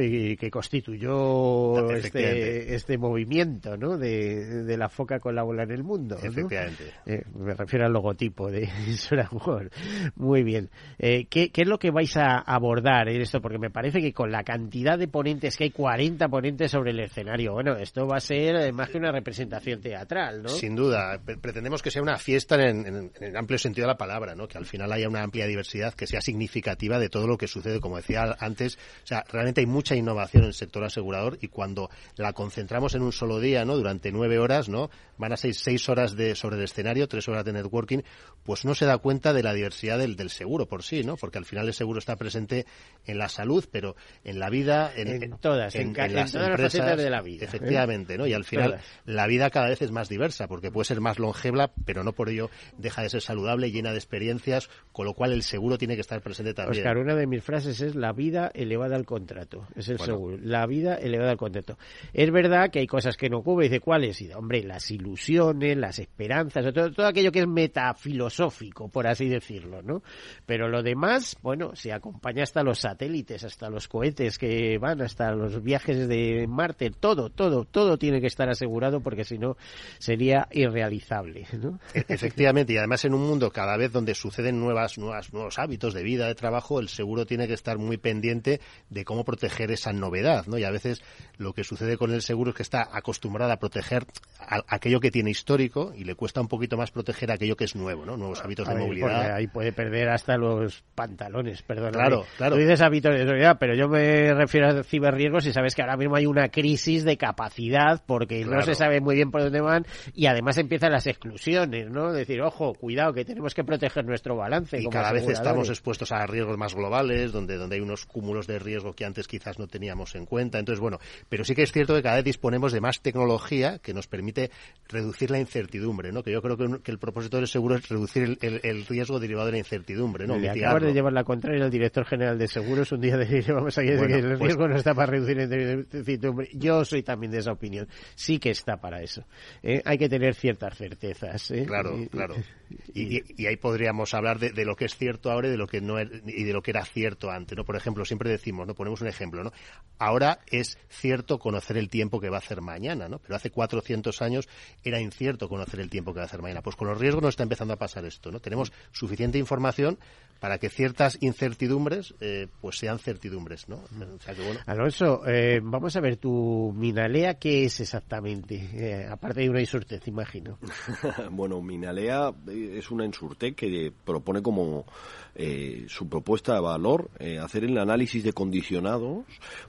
y 0.00 0.36
que 0.44 0.50
constituyó 0.50 1.90
este, 1.90 2.74
este 2.74 2.98
movimiento 2.98 3.78
¿no? 3.78 3.96
De, 3.96 4.64
de, 4.64 4.76
la 4.76 4.90
foca 4.90 5.18
con 5.18 5.34
la 5.34 5.42
bola 5.42 5.62
en 5.62 5.70
el 5.70 5.82
mundo. 5.82 6.18
Efectivamente. 6.22 6.92
Eh, 7.06 7.22
me 7.34 7.54
refiero 7.54 7.86
al 7.86 7.92
logotipo 7.92 8.50
de 8.50 8.68
World. 9.32 9.70
Muy 10.16 10.42
bien. 10.42 10.68
Eh, 10.98 11.26
¿qué, 11.30 11.50
¿qué, 11.50 11.62
es 11.62 11.68
lo 11.68 11.78
que 11.78 11.90
vais 11.90 12.14
a 12.18 12.38
abordar 12.40 13.08
en 13.08 13.22
esto? 13.22 13.40
Porque 13.40 13.58
me 13.58 13.70
parece 13.70 14.02
que 14.02 14.12
con 14.12 14.30
la 14.30 14.44
cantidad 14.44 14.98
de 14.98 15.08
ponentes, 15.08 15.56
que 15.56 15.64
hay 15.64 15.70
40 15.70 16.28
ponentes 16.28 16.70
sobre 16.70 16.90
el 16.90 17.00
escenario, 17.00 17.54
bueno, 17.54 17.76
esto 17.76 18.06
va 18.06 18.18
a 18.18 18.20
ser 18.20 18.70
más 18.74 18.90
que 18.90 18.98
una 18.98 19.12
representación 19.12 19.80
teatral, 19.80 20.42
¿no? 20.42 20.50
Sin 20.50 20.76
duda. 20.76 21.20
Pretendemos 21.40 21.82
que 21.82 21.90
sea 21.90 22.02
una 22.02 22.18
fiesta 22.18 22.56
en, 22.56 22.86
en, 22.86 22.96
en 22.96 23.24
el 23.24 23.36
amplio 23.36 23.58
sentido 23.58 23.86
de 23.86 23.92
la 23.92 23.98
palabra, 23.98 24.34
¿no? 24.34 24.46
Que 24.46 24.58
al 24.58 24.66
final 24.66 24.92
haya 24.92 25.08
una 25.08 25.22
amplia 25.22 25.46
diversidad 25.46 25.94
que 25.94 26.06
sea 26.06 26.20
significativa 26.20 26.98
de 26.98 27.08
todo 27.08 27.26
lo 27.26 27.38
que 27.38 27.48
sucede, 27.48 27.80
como 27.80 27.96
decía 27.96 28.36
antes. 28.38 28.76
O 29.04 29.06
sea, 29.06 29.24
realmente 29.30 29.62
hay 29.62 29.66
mucha 29.66 29.96
innovación 29.96 30.33
en 30.38 30.44
el 30.44 30.54
sector 30.54 30.84
asegurador 30.84 31.38
y 31.40 31.48
cuando 31.48 31.90
la 32.16 32.32
concentramos 32.32 32.94
en 32.94 33.02
un 33.02 33.12
solo 33.12 33.40
día, 33.40 33.64
¿no? 33.64 33.76
Durante 33.76 34.12
nueve 34.12 34.38
horas, 34.38 34.68
¿no? 34.68 34.90
Van 35.18 35.32
a 35.32 35.36
ser 35.36 35.54
seis 35.54 35.88
horas 35.88 36.16
de, 36.16 36.34
sobre 36.34 36.56
el 36.56 36.64
escenario, 36.64 37.08
tres 37.08 37.28
horas 37.28 37.44
de 37.44 37.52
networking, 37.52 38.00
pues 38.42 38.64
no 38.64 38.74
se 38.74 38.86
da 38.86 38.98
cuenta 38.98 39.32
de 39.32 39.42
la 39.42 39.52
diversidad 39.54 39.98
del, 39.98 40.16
del 40.16 40.30
seguro 40.30 40.66
por 40.66 40.82
sí, 40.82 41.04
¿no? 41.04 41.16
Porque 41.16 41.38
al 41.38 41.44
final 41.44 41.66
el 41.66 41.74
seguro 41.74 41.98
está 41.98 42.16
presente 42.16 42.66
en 43.06 43.18
la 43.18 43.28
salud, 43.28 43.64
pero 43.70 43.96
en 44.24 44.38
la 44.38 44.50
vida, 44.50 44.92
en, 44.94 45.36
todas, 45.38 45.74
en, 45.74 45.92
las 45.92 46.32
todas 46.32 46.50
empresas, 46.50 46.86
las 46.86 46.98
de 46.98 47.10
la 47.10 47.22
vida. 47.22 47.44
Efectivamente, 47.44 48.18
¿no? 48.18 48.26
Y 48.26 48.32
al 48.32 48.44
final 48.44 48.80
la 49.04 49.26
vida 49.26 49.50
cada 49.50 49.68
vez 49.68 49.82
es 49.82 49.90
más 49.90 50.08
diversa, 50.08 50.48
porque 50.48 50.70
puede 50.70 50.84
ser 50.84 51.00
más 51.00 51.18
longeva, 51.18 51.72
pero 51.84 52.02
no 52.04 52.12
por 52.12 52.28
ello 52.28 52.50
deja 52.78 53.02
de 53.02 53.10
ser 53.10 53.20
saludable, 53.20 53.70
llena 53.70 53.90
de 53.92 53.98
experiencias, 53.98 54.68
con 54.92 55.06
lo 55.06 55.14
cual 55.14 55.32
el 55.32 55.42
seguro 55.42 55.78
tiene 55.78 55.94
que 55.94 56.00
estar 56.00 56.20
presente 56.20 56.54
también. 56.54 56.82
Oscar, 56.82 56.98
una 56.98 57.14
de 57.14 57.26
mis 57.26 57.42
frases 57.42 57.80
es 57.80 57.94
la 57.94 58.12
vida 58.12 58.50
elevada 58.54 58.96
al 58.96 59.06
contrato, 59.06 59.66
es 59.76 59.88
el 59.88 59.98
seguro 59.98 60.23
la 60.30 60.66
vida 60.66 60.96
elevada 60.96 61.32
al 61.32 61.36
contexto. 61.36 61.78
Es 62.12 62.30
verdad 62.30 62.70
que 62.70 62.80
hay 62.80 62.86
cosas 62.86 63.16
que 63.16 63.28
no 63.28 63.42
cubre, 63.42 63.68
dice 63.68 63.80
cuáles, 63.80 64.20
y 64.20 64.32
hombre, 64.32 64.62
las 64.62 64.90
ilusiones, 64.90 65.76
las 65.76 65.98
esperanzas, 65.98 66.72
todo, 66.72 66.92
todo 66.92 67.06
aquello 67.06 67.32
que 67.32 67.40
es 67.40 67.48
metafilosófico, 67.48 68.88
por 68.88 69.06
así 69.06 69.28
decirlo, 69.28 69.82
¿no? 69.82 70.02
Pero 70.46 70.68
lo 70.68 70.82
demás, 70.82 71.36
bueno, 71.42 71.74
se 71.74 71.92
acompaña 71.92 72.42
hasta 72.42 72.62
los 72.62 72.80
satélites, 72.80 73.44
hasta 73.44 73.70
los 73.70 73.88
cohetes 73.88 74.38
que 74.38 74.78
van, 74.78 75.02
hasta 75.02 75.32
los 75.32 75.62
viajes 75.62 76.08
de 76.08 76.46
Marte, 76.48 76.90
todo, 76.90 77.30
todo, 77.30 77.64
todo 77.64 77.98
tiene 77.98 78.20
que 78.20 78.26
estar 78.26 78.48
asegurado 78.48 79.00
porque 79.00 79.24
si 79.24 79.38
no 79.38 79.56
sería 79.98 80.48
irrealizable, 80.52 81.46
¿no? 81.60 81.78
E, 81.94 82.04
efectivamente, 82.08 82.72
y 82.72 82.76
además 82.76 83.04
en 83.04 83.14
un 83.14 83.26
mundo 83.26 83.50
cada 83.50 83.76
vez 83.76 83.92
donde 83.92 84.14
suceden 84.14 84.60
nuevas, 84.60 84.98
nuevas, 84.98 85.32
nuevos 85.32 85.58
hábitos 85.58 85.94
de 85.94 86.02
vida, 86.02 86.26
de 86.26 86.34
trabajo, 86.34 86.80
el 86.80 86.88
seguro 86.88 87.26
tiene 87.26 87.46
que 87.46 87.54
estar 87.54 87.78
muy 87.78 87.96
pendiente 87.96 88.60
de 88.90 89.04
cómo 89.04 89.24
proteger 89.24 89.70
esa 89.70 89.92
novedad 89.92 90.13
¿no? 90.22 90.58
Y 90.58 90.64
a 90.64 90.70
veces 90.70 91.02
lo 91.38 91.52
que 91.52 91.64
sucede 91.64 91.96
con 91.96 92.12
el 92.12 92.22
seguro 92.22 92.50
es 92.50 92.56
que 92.56 92.62
está 92.62 92.88
acostumbrada 92.92 93.54
a 93.54 93.58
proteger 93.58 94.06
aquello 94.68 95.00
que 95.00 95.10
tiene 95.10 95.30
histórico 95.30 95.92
y 95.96 96.04
le 96.04 96.14
cuesta 96.14 96.40
un 96.40 96.48
poquito 96.48 96.76
más 96.76 96.90
proteger 96.90 97.32
aquello 97.32 97.56
que 97.56 97.64
es 97.64 97.74
nuevo, 97.74 98.04
¿no? 98.04 98.16
Nuevos 98.16 98.42
hábitos 98.44 98.68
de 98.68 98.74
movilidad. 98.74 99.34
Ahí 99.34 99.46
puede 99.46 99.72
perder 99.72 100.10
hasta 100.10 100.36
los 100.36 100.82
pantalones, 100.94 101.62
perdón. 101.62 101.92
Claro, 101.92 102.24
claro. 102.36 102.56
Tú 102.56 102.60
dices 102.60 102.80
hábitos 102.80 103.14
de 103.14 103.24
movilidad, 103.24 103.56
pero 103.58 103.74
yo 103.74 103.88
me 103.88 104.32
refiero 104.34 104.68
a 104.68 104.82
ciberriesgos 104.82 105.46
y 105.46 105.52
sabes 105.52 105.74
que 105.74 105.82
ahora 105.82 105.96
mismo 105.96 106.16
hay 106.16 106.26
una 106.26 106.48
crisis 106.48 107.04
de 107.04 107.16
capacidad 107.16 108.02
porque 108.06 108.44
no 108.44 108.60
se 108.62 108.74
sabe 108.74 109.00
muy 109.00 109.16
bien 109.16 109.30
por 109.30 109.42
dónde 109.42 109.60
van 109.60 109.86
y 110.14 110.26
además 110.26 110.58
empiezan 110.58 110.92
las 110.92 111.06
exclusiones, 111.06 111.90
¿no? 111.90 112.12
Decir, 112.12 112.40
ojo, 112.42 112.74
cuidado, 112.74 113.12
que 113.12 113.24
tenemos 113.24 113.54
que 113.54 113.64
proteger 113.64 114.04
nuestro 114.04 114.36
balance. 114.36 114.80
Y 114.80 114.88
cada 114.88 115.12
vez 115.12 115.26
estamos 115.28 115.68
expuestos 115.68 116.12
a 116.12 116.26
riesgos 116.26 116.58
más 116.58 116.74
globales, 116.74 117.32
donde, 117.32 117.56
donde 117.56 117.76
hay 117.76 117.82
unos 117.82 118.06
cúmulos 118.06 118.46
de 118.46 118.58
riesgo 118.58 118.92
que 118.92 119.04
antes 119.04 119.26
quizás 119.26 119.58
no 119.58 119.66
teníamos 119.66 120.03
en 120.14 120.26
cuenta. 120.26 120.58
Entonces, 120.58 120.80
bueno, 120.80 120.98
pero 121.28 121.44
sí 121.44 121.54
que 121.54 121.62
es 121.62 121.72
cierto 121.72 121.94
que 121.94 122.02
cada 122.02 122.16
vez 122.16 122.24
disponemos 122.24 122.72
de 122.72 122.80
más 122.80 123.00
tecnología 123.00 123.78
que 123.78 123.94
nos 123.94 124.06
permite 124.06 124.50
reducir 124.88 125.30
la 125.30 125.38
incertidumbre, 125.38 126.12
¿no? 126.12 126.22
Que 126.22 126.32
yo 126.32 126.42
creo 126.42 126.56
que, 126.56 126.90
el 126.90 126.98
propósito 126.98 127.38
del 127.38 127.48
seguro 127.48 127.76
es 127.76 127.88
reducir 127.88 128.38
el, 128.40 128.86
riesgo 128.86 129.18
derivado 129.18 129.46
de 129.46 129.52
la 129.52 129.58
incertidumbre, 129.58 130.26
¿no? 130.26 130.34
Acabas 130.34 130.82
de 130.82 130.92
llevar 130.92 131.12
la 131.12 131.24
contraria 131.24 131.64
al 131.64 131.70
director 131.70 132.04
general 132.04 132.38
de 132.38 132.48
seguros 132.48 132.92
un 132.92 133.00
día 133.00 133.16
de 133.16 133.24
vamos 133.52 133.76
a 133.78 133.82
decir 133.82 134.06
que 134.06 134.14
el 134.14 134.28
pues 134.28 134.40
riesgo 134.40 134.68
no 134.68 134.76
está 134.76 134.94
para 134.94 135.12
reducir 135.12 135.36
la 135.36 135.44
incertidumbre. 135.44 136.48
Yo 136.52 136.84
soy 136.84 137.02
también 137.02 137.32
de 137.32 137.38
esa 137.38 137.52
opinión. 137.52 137.88
Sí 138.14 138.38
que 138.38 138.50
está 138.50 138.76
para 138.76 139.02
eso. 139.02 139.24
¿eh? 139.62 139.82
Hay 139.84 139.98
que 139.98 140.08
tener 140.08 140.34
ciertas 140.34 140.76
certezas. 140.76 141.50
¿eh? 141.50 141.64
Claro, 141.66 141.96
claro. 142.10 142.34
Y, 142.94 143.46
ahí 143.46 143.56
podríamos 143.56 144.14
hablar 144.14 144.38
de, 144.38 144.64
lo 144.64 144.76
que 144.76 144.86
es 144.86 144.96
cierto 144.96 145.30
ahora 145.30 145.48
y 145.48 145.50
de 145.50 145.56
lo 145.56 145.66
que 145.66 145.80
no 145.80 146.00
y 146.00 146.44
de 146.44 146.52
lo 146.52 146.62
que 146.62 146.70
era 146.70 146.84
cierto 146.84 147.30
antes, 147.30 147.56
¿no? 147.56 147.64
Por 147.64 147.76
ejemplo, 147.76 148.04
siempre 148.04 148.30
decimos, 148.30 148.66
¿no? 148.66 148.74
Ponemos 148.74 149.00
un 149.00 149.08
ejemplo, 149.08 149.44
¿no? 149.44 149.52
Ahora 149.98 150.40
es 150.46 150.78
cierto 150.88 151.38
conocer 151.38 151.76
el 151.76 151.88
tiempo 151.88 152.20
que 152.20 152.30
va 152.30 152.36
a 152.36 152.40
hacer 152.40 152.60
mañana, 152.60 153.08
¿no? 153.08 153.18
Pero 153.18 153.36
hace 153.36 153.50
400 153.50 154.22
años 154.22 154.48
era 154.82 155.00
incierto 155.00 155.48
conocer 155.48 155.80
el 155.80 155.90
tiempo 155.90 156.12
que 156.12 156.18
va 156.18 156.24
a 156.24 156.26
hacer 156.26 156.42
mañana. 156.42 156.62
Pues 156.62 156.76
con 156.76 156.88
los 156.88 156.98
riesgos 156.98 157.22
nos 157.22 157.30
está 157.30 157.42
empezando 157.44 157.74
a 157.74 157.78
pasar 157.78 158.04
esto, 158.04 158.30
¿no? 158.30 158.40
Tenemos 158.40 158.72
suficiente 158.92 159.38
información 159.38 159.98
para 160.40 160.58
que 160.58 160.68
ciertas 160.68 161.18
incertidumbres 161.20 162.14
eh, 162.20 162.48
pues 162.60 162.78
sean 162.78 162.98
certidumbres, 162.98 163.68
¿no? 163.68 163.80
Alonso, 164.66 165.22
eh, 165.26 165.60
vamos 165.62 165.96
a 165.96 166.00
ver, 166.00 166.16
tu 166.16 166.72
Minalea, 166.76 167.34
¿qué 167.34 167.64
es 167.64 167.80
exactamente? 167.80 168.54
eh, 168.74 169.06
aparte 169.08 169.40
de 169.40 169.50
una 169.50 169.60
insurtez, 169.60 170.06
imagino. 170.08 170.58
bueno, 171.30 171.60
Minalea 171.62 172.32
es 172.46 172.90
una 172.90 173.04
insurtez 173.04 173.54
que 173.54 173.92
propone 174.04 174.42
como 174.42 174.84
eh, 175.34 175.84
su 175.88 176.08
propuesta 176.08 176.54
de 176.54 176.60
valor 176.60 177.10
eh, 177.18 177.38
hacer 177.38 177.64
el 177.64 177.76
análisis 177.78 178.22
de 178.22 178.32
condicionados 178.32 179.24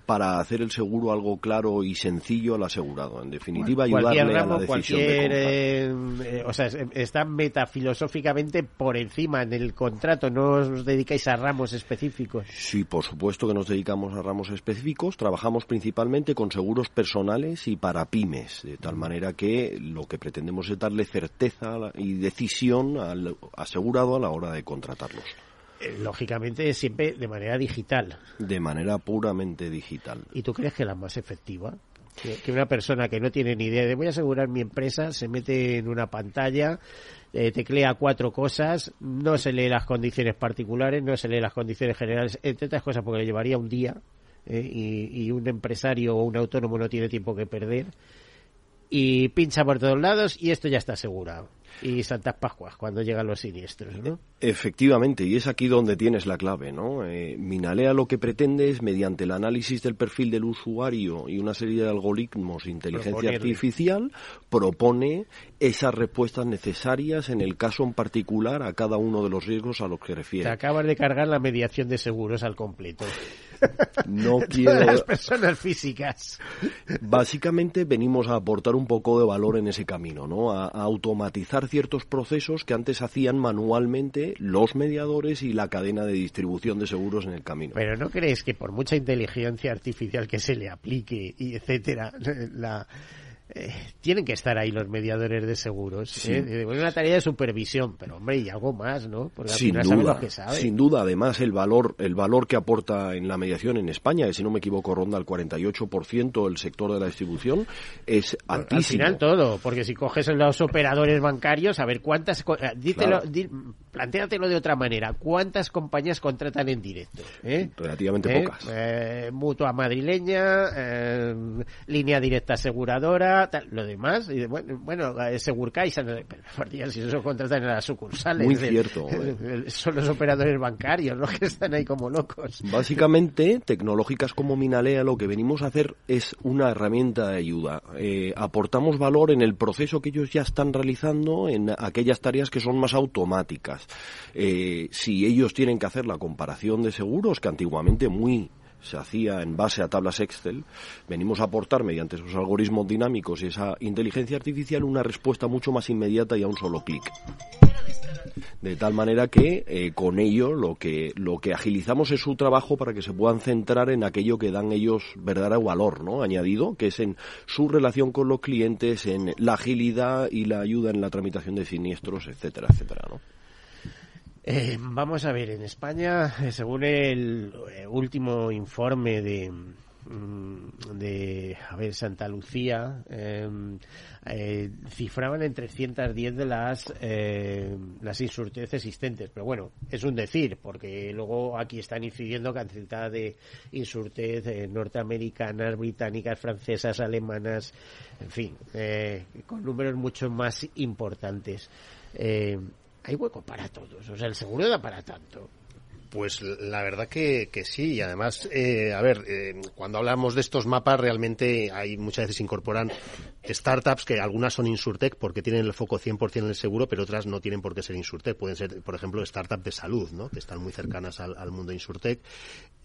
para 0.05 0.39
hacer 0.39 0.61
el 0.61 0.71
seguro 0.71 1.11
algo 1.11 1.37
claro 1.37 1.83
y 1.83 1.95
sencillo 1.95 2.55
al 2.55 2.63
asegurado. 2.63 3.21
En 3.23 3.31
definitiva, 3.31 3.85
ayudarle 3.85 4.37
a 4.37 4.45
la 4.45 4.57
decisión 4.57 4.99
de 4.99 5.89
compra. 5.91 6.49
o 6.49 6.53
sea, 6.53 6.67
está 6.91 7.25
metafilosóficamente 7.25 8.63
por 8.63 8.97
encima 8.97 9.41
en 9.43 9.53
el 9.53 9.73
contrato, 9.73 10.29
no 10.29 10.54
os 10.55 10.85
dedicáis 10.85 11.27
a 11.27 11.35
ramos 11.35 11.73
específicos. 11.73 12.47
Sí, 12.53 12.83
por 12.83 13.03
supuesto 13.03 13.47
que 13.47 13.53
nos 13.53 13.67
dedicamos 13.67 14.13
a 14.13 14.21
ramos 14.21 14.49
específicos. 14.49 15.17
Trabajamos 15.17 15.65
principalmente 15.65 16.35
con 16.35 16.51
seguros 16.51 16.89
personales 16.89 17.67
y 17.67 17.75
para 17.75 18.05
pymes, 18.05 18.61
de 18.63 18.77
tal 18.77 18.95
manera 18.95 19.33
que 19.33 19.77
lo 19.79 20.07
que 20.07 20.17
pretendemos 20.17 20.69
es 20.69 20.79
darle 20.79 21.05
certeza 21.05 21.91
y 21.95 22.13
decisión 22.13 22.97
al 22.97 23.37
asegurado 23.55 24.15
a 24.15 24.19
la 24.19 24.29
hora 24.29 24.51
de 24.51 24.63
contratarlos. 24.63 25.25
Eh, 25.79 25.97
lógicamente 25.99 26.73
siempre 26.73 27.13
de 27.13 27.27
manera 27.27 27.57
digital. 27.57 28.17
De 28.39 28.59
manera 28.59 28.97
puramente 28.97 29.69
digital. 29.69 30.21
¿Y 30.33 30.41
tú 30.41 30.53
crees 30.53 30.73
que 30.73 30.85
la 30.85 30.95
más 30.95 31.17
efectiva? 31.17 31.75
Que, 32.15 32.51
una 32.51 32.65
persona 32.65 33.09
que 33.09 33.19
no 33.19 33.29
tiene 33.29 33.57
ni 33.57 33.65
idea 33.65 33.85
de 33.85 33.93
voy 33.93 34.07
a 34.07 34.11
asegurar 34.11 34.47
mi 34.47 34.61
empresa 34.61 35.11
se 35.11 35.27
mete 35.27 35.77
en 35.77 35.89
una 35.89 36.07
pantalla, 36.07 36.79
eh, 37.35 37.51
teclea 37.51 37.95
cuatro 37.95 38.31
cosas, 38.31 38.93
no 39.01 39.37
se 39.37 39.51
lee 39.51 39.67
las 39.67 39.85
condiciones 39.85 40.35
particulares, 40.35 41.03
no 41.03 41.17
se 41.17 41.27
lee 41.27 41.41
las 41.41 41.51
condiciones 41.51 41.97
generales, 41.97 42.39
entre 42.41 42.67
otras 42.67 42.81
cosas 42.81 43.03
porque 43.03 43.19
le 43.19 43.25
llevaría 43.25 43.57
un 43.57 43.67
día 43.67 43.97
eh, 44.45 44.61
y, 44.61 45.25
y 45.25 45.31
un 45.31 45.45
empresario 45.47 46.15
o 46.15 46.23
un 46.23 46.37
autónomo 46.37 46.77
no 46.77 46.87
tiene 46.87 47.09
tiempo 47.09 47.35
que 47.35 47.45
perder 47.45 47.87
y 48.89 49.27
pincha 49.29 49.65
por 49.65 49.79
todos 49.79 49.99
lados 49.99 50.41
y 50.41 50.51
esto 50.51 50.69
ya 50.69 50.77
está 50.77 50.93
asegurado 50.93 51.49
y 51.81 52.03
Santas 52.03 52.35
Pascuas 52.39 52.75
cuando 52.75 53.01
llegan 53.01 53.27
los 53.27 53.39
siniestros, 53.39 53.95
¿no? 54.03 54.19
Efectivamente, 54.39 55.23
y 55.23 55.35
es 55.35 55.47
aquí 55.47 55.67
donde 55.67 55.95
tienes 55.95 56.25
la 56.25 56.37
clave, 56.37 56.71
¿no? 56.71 57.05
Eh, 57.05 57.35
Minalea 57.37 57.93
lo 57.93 58.05
que 58.05 58.17
pretende 58.17 58.69
es, 58.69 58.81
mediante 58.81 59.23
el 59.23 59.31
análisis 59.31 59.81
del 59.81 59.95
perfil 59.95 60.31
del 60.31 60.45
usuario 60.45 61.27
y 61.27 61.39
una 61.39 61.53
serie 61.53 61.83
de 61.83 61.89
algoritmos 61.89 62.65
de 62.65 62.71
inteligencia 62.71 63.29
artificial, 63.29 64.11
propone 64.49 65.25
esas 65.59 65.93
respuestas 65.93 66.45
necesarias 66.45 67.29
en 67.29 67.41
el 67.41 67.57
caso 67.57 67.83
en 67.83 67.93
particular 67.93 68.63
a 68.63 68.73
cada 68.73 68.97
uno 68.97 69.23
de 69.23 69.29
los 69.29 69.45
riesgos 69.45 69.81
a 69.81 69.87
los 69.87 69.99
que 69.99 70.15
refiere. 70.15 70.45
Te 70.45 70.51
acabas 70.51 70.85
de 70.85 70.95
cargar 70.95 71.27
la 71.27 71.39
mediación 71.39 71.87
de 71.87 71.97
seguros 71.97 72.43
al 72.43 72.55
completo. 72.55 73.05
No 74.07 74.39
quiero. 74.49 74.85
las 74.85 75.03
personas 75.03 75.57
físicas. 75.59 76.39
Básicamente 77.01 77.85
venimos 77.85 78.27
a 78.27 78.35
aportar 78.35 78.75
un 78.75 78.87
poco 78.87 79.19
de 79.19 79.25
valor 79.25 79.57
en 79.57 79.67
ese 79.67 79.85
camino, 79.85 80.27
¿no? 80.27 80.51
a 80.51 80.67
automatizar 80.67 81.67
ciertos 81.67 82.05
procesos 82.05 82.65
que 82.65 82.73
antes 82.73 83.01
hacían 83.01 83.37
manualmente 83.37 84.35
los 84.37 84.75
mediadores 84.75 85.41
y 85.41 85.53
la 85.53 85.69
cadena 85.69 86.05
de 86.05 86.13
distribución 86.13 86.79
de 86.79 86.87
seguros 86.87 87.25
en 87.25 87.33
el 87.33 87.43
camino. 87.43 87.73
Pero 87.75 87.95
¿no 87.95 88.09
crees 88.09 88.43
que 88.43 88.53
por 88.53 88.71
mucha 88.71 88.95
inteligencia 88.95 89.71
artificial 89.71 90.27
que 90.27 90.39
se 90.39 90.55
le 90.55 90.69
aplique 90.69 91.33
y 91.37 91.55
etcétera, 91.55 92.11
la 92.53 92.87
eh, 93.53 93.71
tienen 94.01 94.25
que 94.25 94.33
estar 94.33 94.57
ahí 94.57 94.71
los 94.71 94.87
mediadores 94.89 95.45
de 95.45 95.55
seguros. 95.55 96.27
¿eh? 96.27 96.65
una 96.65 96.91
tarea 96.91 97.13
de 97.13 97.21
supervisión, 97.21 97.95
pero 97.95 98.17
hombre, 98.17 98.37
y 98.39 98.49
algo 98.49 98.73
más, 98.73 99.07
¿no? 99.07 99.29
Porque 99.35 99.51
sin 99.51 99.79
duda, 99.79 100.19
sin 100.51 100.75
duda. 100.75 101.01
Además, 101.01 101.39
el 101.41 101.51
valor, 101.51 101.95
el 101.99 102.15
valor 102.15 102.47
que 102.47 102.55
aporta 102.55 103.13
en 103.15 103.27
la 103.27 103.37
mediación 103.37 103.77
en 103.77 103.89
España, 103.89 104.25
que 104.25 104.33
si 104.33 104.43
no 104.43 104.49
me 104.49 104.57
equivoco 104.57 104.95
ronda 104.95 105.19
el 105.19 105.25
48% 105.25 106.47
el 106.49 106.57
sector 106.57 106.91
de 106.93 106.99
la 106.99 107.05
distribución, 107.05 107.67
es 108.07 108.35
altísimo. 108.47 108.77
Al 108.77 108.83
final 108.83 109.17
todo, 109.19 109.59
porque 109.61 109.83
si 109.83 109.93
coges 109.93 110.27
los 110.29 110.59
operadores 110.61 111.21
bancarios, 111.21 111.79
a 111.79 111.85
ver 111.85 112.01
cuántas, 112.01 112.41
eh, 112.41 112.73
dítelo, 112.75 113.21
plantéatelo 113.95 114.47
de 114.47 114.55
otra 114.55 114.75
manera, 114.75 115.13
¿cuántas 115.13 115.69
compañías 115.69 116.19
contratan 116.19 116.69
en 116.69 116.81
directo? 116.81 117.23
Relativamente 117.77 118.43
pocas. 118.43 118.67
mutua 119.31 119.73
madrileña, 119.73 121.33
línea 121.87 122.19
directa 122.19 122.53
aseguradora 122.53 123.49
lo 123.71 123.85
demás, 123.85 124.29
y 124.29 124.45
bueno, 124.45 124.77
bueno 124.79 125.15
Segurcaixa, 125.37 126.03
pero 126.03 126.91
si 126.91 127.01
eso 127.01 127.21
contratan 127.21 127.63
en 127.63 127.69
las 127.69 127.85
sucursales. 127.85 128.45
Muy 128.45 128.55
cierto. 128.55 129.07
son 129.67 129.95
los 129.95 130.09
operadores 130.09 130.59
bancarios 130.59 131.17
los 131.17 131.29
que 131.31 131.45
están 131.45 131.73
ahí 131.73 131.85
como 131.85 132.09
locos. 132.09 132.61
Básicamente, 132.71 133.61
tecnológicas 133.63 134.33
como 134.33 134.55
Minalea 134.55 135.03
lo 135.03 135.17
que 135.17 135.27
venimos 135.27 135.61
a 135.61 135.67
hacer 135.67 135.95
es 136.07 136.35
una 136.43 136.71
herramienta 136.71 137.29
de 137.29 137.37
ayuda. 137.37 137.81
Eh, 137.97 138.33
aportamos 138.35 138.97
valor 138.97 139.31
en 139.31 139.41
el 139.41 139.55
proceso 139.55 140.01
que 140.01 140.09
ellos 140.09 140.31
ya 140.31 140.41
están 140.41 140.73
realizando 140.73 141.49
en 141.49 141.71
aquellas 141.77 142.21
tareas 142.21 142.49
que 142.49 142.59
son 142.59 142.77
más 142.77 142.93
automáticas. 142.93 143.84
Eh, 144.33 144.89
si 144.91 145.25
ellos 145.25 145.53
tienen 145.53 145.79
que 145.79 145.85
hacer 145.85 146.05
la 146.05 146.17
comparación 146.17 146.83
de 146.83 146.91
seguros, 146.91 147.39
que 147.39 147.47
antiguamente 147.47 148.09
muy 148.09 148.49
se 148.81 148.97
hacía 148.97 149.41
en 149.41 149.57
base 149.57 149.81
a 149.81 149.87
tablas 149.87 150.19
Excel, 150.19 150.63
venimos 151.09 151.39
a 151.39 151.45
aportar 151.45 151.83
mediante 151.83 152.17
esos 152.17 152.35
algoritmos 152.35 152.87
dinámicos 152.87 153.41
y 153.41 153.47
esa 153.47 153.75
inteligencia 153.79 154.37
artificial 154.37 154.83
una 154.83 155.03
respuesta 155.03 155.47
mucho 155.47 155.71
más 155.71 155.89
inmediata 155.89 156.37
y 156.37 156.43
a 156.43 156.47
un 156.47 156.55
solo 156.57 156.83
clic. 156.83 157.03
De 158.61 158.75
tal 158.75 158.93
manera 158.93 159.27
que 159.27 159.63
eh, 159.67 159.91
con 159.93 160.19
ello 160.19 160.53
lo 160.53 160.75
que, 160.75 161.13
lo 161.15 161.37
que 161.37 161.53
agilizamos 161.53 162.11
es 162.11 162.21
su 162.21 162.35
trabajo 162.35 162.77
para 162.77 162.93
que 162.93 163.01
se 163.01 163.13
puedan 163.13 163.39
centrar 163.39 163.89
en 163.89 164.03
aquello 164.03 164.37
que 164.37 164.51
dan 164.51 164.71
ellos 164.71 165.03
verdadero 165.15 165.61
valor 165.61 166.03
¿no? 166.03 166.21
añadido, 166.21 166.75
que 166.75 166.87
es 166.87 166.99
en 166.99 167.15
su 167.45 167.69
relación 167.69 168.11
con 168.11 168.27
los 168.27 168.41
clientes, 168.41 169.05
en 169.05 169.33
la 169.37 169.53
agilidad 169.53 170.29
y 170.31 170.45
la 170.45 170.61
ayuda 170.61 170.89
en 170.89 171.01
la 171.01 171.09
tramitación 171.09 171.55
de 171.55 171.65
siniestros, 171.65 172.27
etcétera, 172.27 172.67
etcétera. 172.69 173.07
¿no? 173.09 173.34
Eh, 174.47 174.77
vamos 174.79 175.25
a 175.25 175.31
ver, 175.31 175.49
en 175.49 175.63
España, 175.63 176.35
eh, 176.39 176.51
según 176.51 176.83
el 176.83 177.51
eh, 177.71 177.87
último 177.87 178.51
informe 178.51 179.19
de, 179.19 179.49
mm, 179.49 180.69
de 180.99 181.57
a 181.67 181.75
ver, 181.75 181.95
Santa 181.95 182.27
Lucía, 182.27 183.03
em, 183.09 183.79
cifraban 184.87 185.41
en 185.41 185.51
310 185.51 186.35
de 186.35 186.45
las, 186.45 186.93
las 188.01 188.21
insurteces 188.21 188.73
existentes. 188.73 189.31
Pero 189.33 189.45
bueno, 189.45 189.71
es 189.89 190.03
un 190.03 190.13
decir, 190.13 190.59
porque 190.61 191.11
luego 191.11 191.57
aquí 191.57 191.79
están 191.79 192.03
incidiendo 192.03 192.53
cantidad 192.53 193.09
de 193.09 193.37
insurtez 193.71 194.69
norteamericanas, 194.69 195.75
británicas, 195.75 196.39
francesas, 196.39 196.99
alemanas, 196.99 197.73
en 198.19 198.29
fin, 198.29 198.55
con 199.47 199.63
números 199.63 199.95
mucho 199.95 200.29
más 200.29 200.67
importantes 200.75 201.67
hay 203.05 203.15
hueco 203.15 203.41
para 203.41 203.67
todos. 203.69 204.09
O 204.09 204.17
sea, 204.17 204.27
el 204.27 204.35
seguro 204.35 204.67
da 204.67 204.81
para 204.81 205.01
tanto. 205.01 205.49
Pues 206.09 206.41
la 206.41 206.81
verdad 206.81 207.09
que, 207.09 207.49
que 207.51 207.65
sí, 207.65 207.95
y 207.95 208.01
además, 208.01 208.47
eh, 208.51 208.93
a 208.93 209.01
ver, 209.01 209.25
eh, 209.27 209.59
cuando 209.75 209.97
hablamos 209.97 210.33
de 210.33 210.41
estos 210.41 210.65
mapas, 210.65 210.97
realmente 210.97 211.71
hay 211.73 211.97
muchas 211.97 212.27
veces 212.27 212.39
incorporan 212.39 212.89
startups 213.43 214.05
que 214.05 214.19
algunas 214.21 214.53
son 214.53 214.67
Insurtech 214.67 215.17
porque 215.17 215.41
tienen 215.41 215.65
el 215.65 215.73
foco 215.73 215.99
100% 215.99 216.37
en 216.37 216.47
el 216.47 216.55
seguro, 216.55 216.87
pero 216.87 217.03
otras 217.03 217.25
no 217.25 217.41
tienen 217.41 217.61
por 217.61 217.75
qué 217.75 217.83
ser 217.83 217.97
Insurtech. 217.97 218.37
Pueden 218.37 218.55
ser, 218.55 218.81
por 218.81 218.95
ejemplo, 218.95 219.25
startups 219.25 219.63
de 219.65 219.71
salud, 219.73 220.09
¿no? 220.11 220.29
Que 220.29 220.39
están 220.39 220.59
muy 220.59 220.71
cercanas 220.71 221.19
al, 221.19 221.35
al 221.37 221.51
mundo 221.51 221.73
Insurtech. 221.73 222.21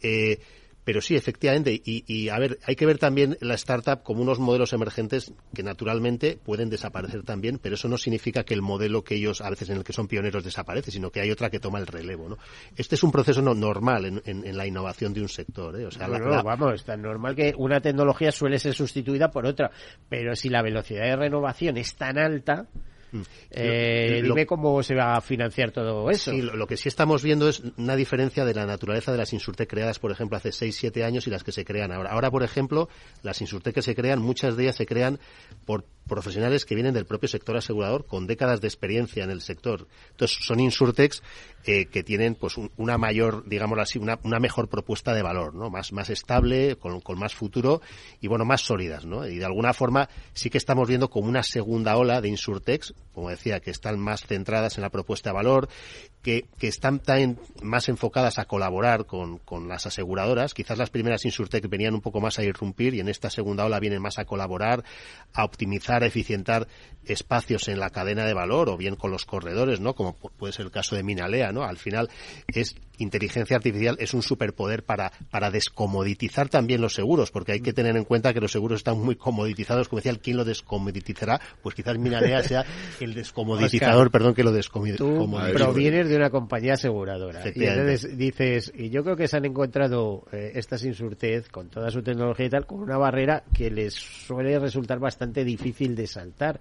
Eh, 0.00 0.40
pero 0.84 1.00
sí, 1.00 1.14
efectivamente, 1.14 1.80
y, 1.84 2.28
a 2.28 2.38
ver, 2.38 2.58
hay 2.64 2.74
que 2.74 2.86
ver 2.86 2.98
también 2.98 3.36
la 3.40 3.54
startup 3.54 4.02
como 4.02 4.22
unos 4.22 4.38
modelos 4.38 4.72
emergentes 4.72 5.32
que 5.54 5.62
naturalmente 5.62 6.38
pueden 6.42 6.70
desaparecer 6.70 7.22
también, 7.22 7.58
pero 7.58 7.74
eso 7.74 7.88
no 7.88 7.98
significa 7.98 8.44
que 8.44 8.54
el 8.54 8.62
modelo 8.62 9.04
que 9.04 9.16
ellos, 9.16 9.40
a 9.40 9.50
veces 9.50 9.68
en 9.70 9.76
el 9.76 9.84
que 9.84 9.92
son 9.92 10.08
pioneros, 10.08 10.42
desaparece, 10.42 10.90
sino 10.90 11.10
que 11.10 11.20
hay 11.20 11.30
otra 11.30 11.50
que 11.50 11.60
toma 11.60 11.78
el 11.78 11.86
relevo, 11.86 12.28
¿no? 12.28 12.38
Este 12.76 12.94
es 12.94 13.02
un 13.02 13.12
proceso 13.12 13.42
no, 13.42 13.54
normal 13.54 14.22
en, 14.24 14.56
la 14.56 14.66
innovación 14.66 15.12
de 15.12 15.20
un 15.20 15.28
sector, 15.28 15.78
¿eh? 15.78 15.86
O 15.86 15.90
sea, 15.90 16.08
vamos, 16.08 16.74
es 16.74 16.84
tan 16.84 17.02
normal 17.02 17.36
que 17.36 17.52
una 17.56 17.80
tecnología 17.80 18.32
suele 18.32 18.58
ser 18.58 18.74
sustituida 18.74 19.30
por 19.30 19.46
otra, 19.46 19.70
pero 20.08 20.34
si 20.34 20.48
la 20.48 20.62
velocidad 20.62 21.04
de 21.04 21.16
renovación 21.16 21.76
es 21.76 21.94
tan 21.94 22.18
alta, 22.18 22.66
Mm. 23.12 23.20
Eh, 23.50 24.20
dime 24.22 24.46
cómo 24.46 24.82
se 24.82 24.94
va 24.94 25.16
a 25.16 25.20
financiar 25.20 25.70
todo 25.70 26.10
eso. 26.10 26.30
Sí, 26.30 26.42
lo, 26.42 26.66
que 26.66 26.76
sí 26.76 26.88
estamos 26.88 27.22
viendo 27.22 27.48
es 27.48 27.62
una 27.76 27.96
diferencia 27.96 28.44
de 28.44 28.54
la 28.54 28.66
naturaleza 28.66 29.12
de 29.12 29.18
las 29.18 29.32
insurtech 29.32 29.68
creadas, 29.68 29.98
por 29.98 30.10
ejemplo, 30.10 30.36
hace 30.36 30.52
6, 30.52 30.76
7 30.76 31.04
años 31.04 31.26
y 31.26 31.30
las 31.30 31.44
que 31.44 31.52
se 31.52 31.64
crean 31.64 31.92
ahora. 31.92 32.10
Ahora, 32.10 32.30
por 32.30 32.42
ejemplo, 32.42 32.88
las 33.22 33.40
insurtech 33.40 33.74
que 33.74 33.82
se 33.82 33.94
crean, 33.94 34.20
muchas 34.20 34.56
de 34.56 34.64
ellas 34.64 34.76
se 34.76 34.86
crean 34.86 35.18
por 35.64 35.84
profesionales 36.10 36.66
que 36.66 36.74
vienen 36.74 36.92
del 36.92 37.06
propio 37.06 37.28
sector 37.28 37.56
asegurador 37.56 38.04
con 38.04 38.26
décadas 38.26 38.60
de 38.60 38.68
experiencia 38.68 39.24
en 39.24 39.30
el 39.30 39.40
sector. 39.40 39.86
Entonces, 40.10 40.38
son 40.42 40.60
insurtex 40.60 41.22
eh, 41.64 41.86
que 41.86 42.02
tienen 42.02 42.34
pues 42.34 42.56
una 42.76 42.98
mayor, 42.98 43.44
digámoslo 43.46 43.82
así, 43.82 43.98
una, 43.98 44.18
una, 44.24 44.38
mejor 44.38 44.68
propuesta 44.68 45.14
de 45.14 45.22
valor, 45.22 45.54
¿no? 45.54 45.70
Más, 45.70 45.92
más 45.92 46.10
estable, 46.10 46.76
con, 46.76 47.00
con, 47.00 47.18
más 47.18 47.34
futuro 47.34 47.80
y, 48.20 48.28
bueno, 48.28 48.44
más 48.44 48.62
sólidas, 48.62 49.06
¿no? 49.06 49.26
Y 49.26 49.38
de 49.38 49.44
alguna 49.44 49.72
forma 49.72 50.08
sí 50.32 50.50
que 50.50 50.58
estamos 50.58 50.88
viendo 50.88 51.08
como 51.08 51.28
una 51.28 51.42
segunda 51.42 51.96
ola 51.96 52.20
de 52.20 52.28
insurtex, 52.28 52.94
como 53.14 53.30
decía, 53.30 53.60
que 53.60 53.70
están 53.70 53.98
más 53.98 54.26
centradas 54.26 54.76
en 54.76 54.82
la 54.82 54.90
propuesta 54.90 55.30
de 55.30 55.34
valor, 55.34 55.68
que, 56.22 56.46
que 56.58 56.68
están 56.68 56.98
también 56.98 57.38
más 57.62 57.88
enfocadas 57.88 58.38
a 58.38 58.46
colaborar 58.46 59.06
con, 59.06 59.38
con 59.38 59.68
las 59.68 59.86
aseguradoras. 59.86 60.54
Quizás 60.54 60.76
las 60.76 60.90
primeras 60.90 61.24
insurtech 61.24 61.68
venían 61.68 61.94
un 61.94 62.00
poco 62.00 62.20
más 62.20 62.38
a 62.38 62.42
irrumpir 62.42 62.94
y 62.94 63.00
en 63.00 63.08
esta 63.08 63.30
segunda 63.30 63.64
ola 63.64 63.80
vienen 63.80 64.02
más 64.02 64.18
a 64.18 64.24
colaborar, 64.24 64.82
a 65.32 65.44
optimizar 65.44 66.00
para 66.00 66.06
eficientar 66.06 66.66
espacios 67.04 67.68
en 67.68 67.78
la 67.78 67.90
cadena 67.90 68.24
de 68.24 68.32
valor 68.32 68.70
o 68.70 68.78
bien 68.78 68.96
con 68.96 69.10
los 69.10 69.26
corredores, 69.26 69.80
¿no? 69.80 69.94
Como 69.94 70.14
puede 70.14 70.54
ser 70.54 70.64
el 70.64 70.70
caso 70.70 70.96
de 70.96 71.02
Minalea, 71.02 71.52
¿no? 71.52 71.62
Al 71.62 71.76
final 71.76 72.08
es 72.46 72.74
inteligencia 73.02 73.56
artificial 73.56 73.96
es 73.98 74.14
un 74.14 74.22
superpoder 74.22 74.84
para, 74.84 75.12
para 75.30 75.50
descomoditizar 75.50 76.48
también 76.48 76.80
los 76.80 76.94
seguros, 76.94 77.30
porque 77.30 77.52
hay 77.52 77.60
que 77.60 77.72
tener 77.72 77.96
en 77.96 78.04
cuenta 78.04 78.32
que 78.32 78.40
los 78.40 78.52
seguros 78.52 78.80
están 78.80 78.98
muy 78.98 79.16
comoditizados. 79.16 79.88
Como 79.88 80.00
decía, 80.00 80.18
¿quién 80.22 80.36
lo 80.36 80.44
descomoditizará? 80.44 81.40
Pues 81.62 81.74
quizás 81.74 81.98
Minalea 81.98 82.42
sea 82.42 82.64
el 83.00 83.14
descomoditizador, 83.14 84.10
perdón, 84.10 84.34
que 84.34 84.44
lo 84.44 84.52
descomoditizará. 84.52 85.52
Provienes 85.52 86.08
de 86.08 86.16
una 86.16 86.30
compañía 86.30 86.74
aseguradora. 86.74 87.42
Y 87.54 87.64
entonces 87.64 88.16
dices, 88.16 88.72
y 88.74 88.90
yo 88.90 89.02
creo 89.02 89.16
que 89.16 89.28
se 89.28 89.36
han 89.36 89.44
encontrado 89.44 90.26
eh, 90.32 90.52
estas 90.54 90.84
Insurtez 90.84 91.48
con 91.48 91.68
toda 91.68 91.90
su 91.90 92.02
tecnología 92.02 92.46
y 92.46 92.50
tal, 92.50 92.66
con 92.66 92.80
una 92.80 92.98
barrera 92.98 93.44
que 93.54 93.70
les 93.70 93.94
suele 93.94 94.58
resultar 94.58 94.98
bastante 94.98 95.44
difícil 95.44 95.94
de 95.94 96.06
saltar. 96.06 96.60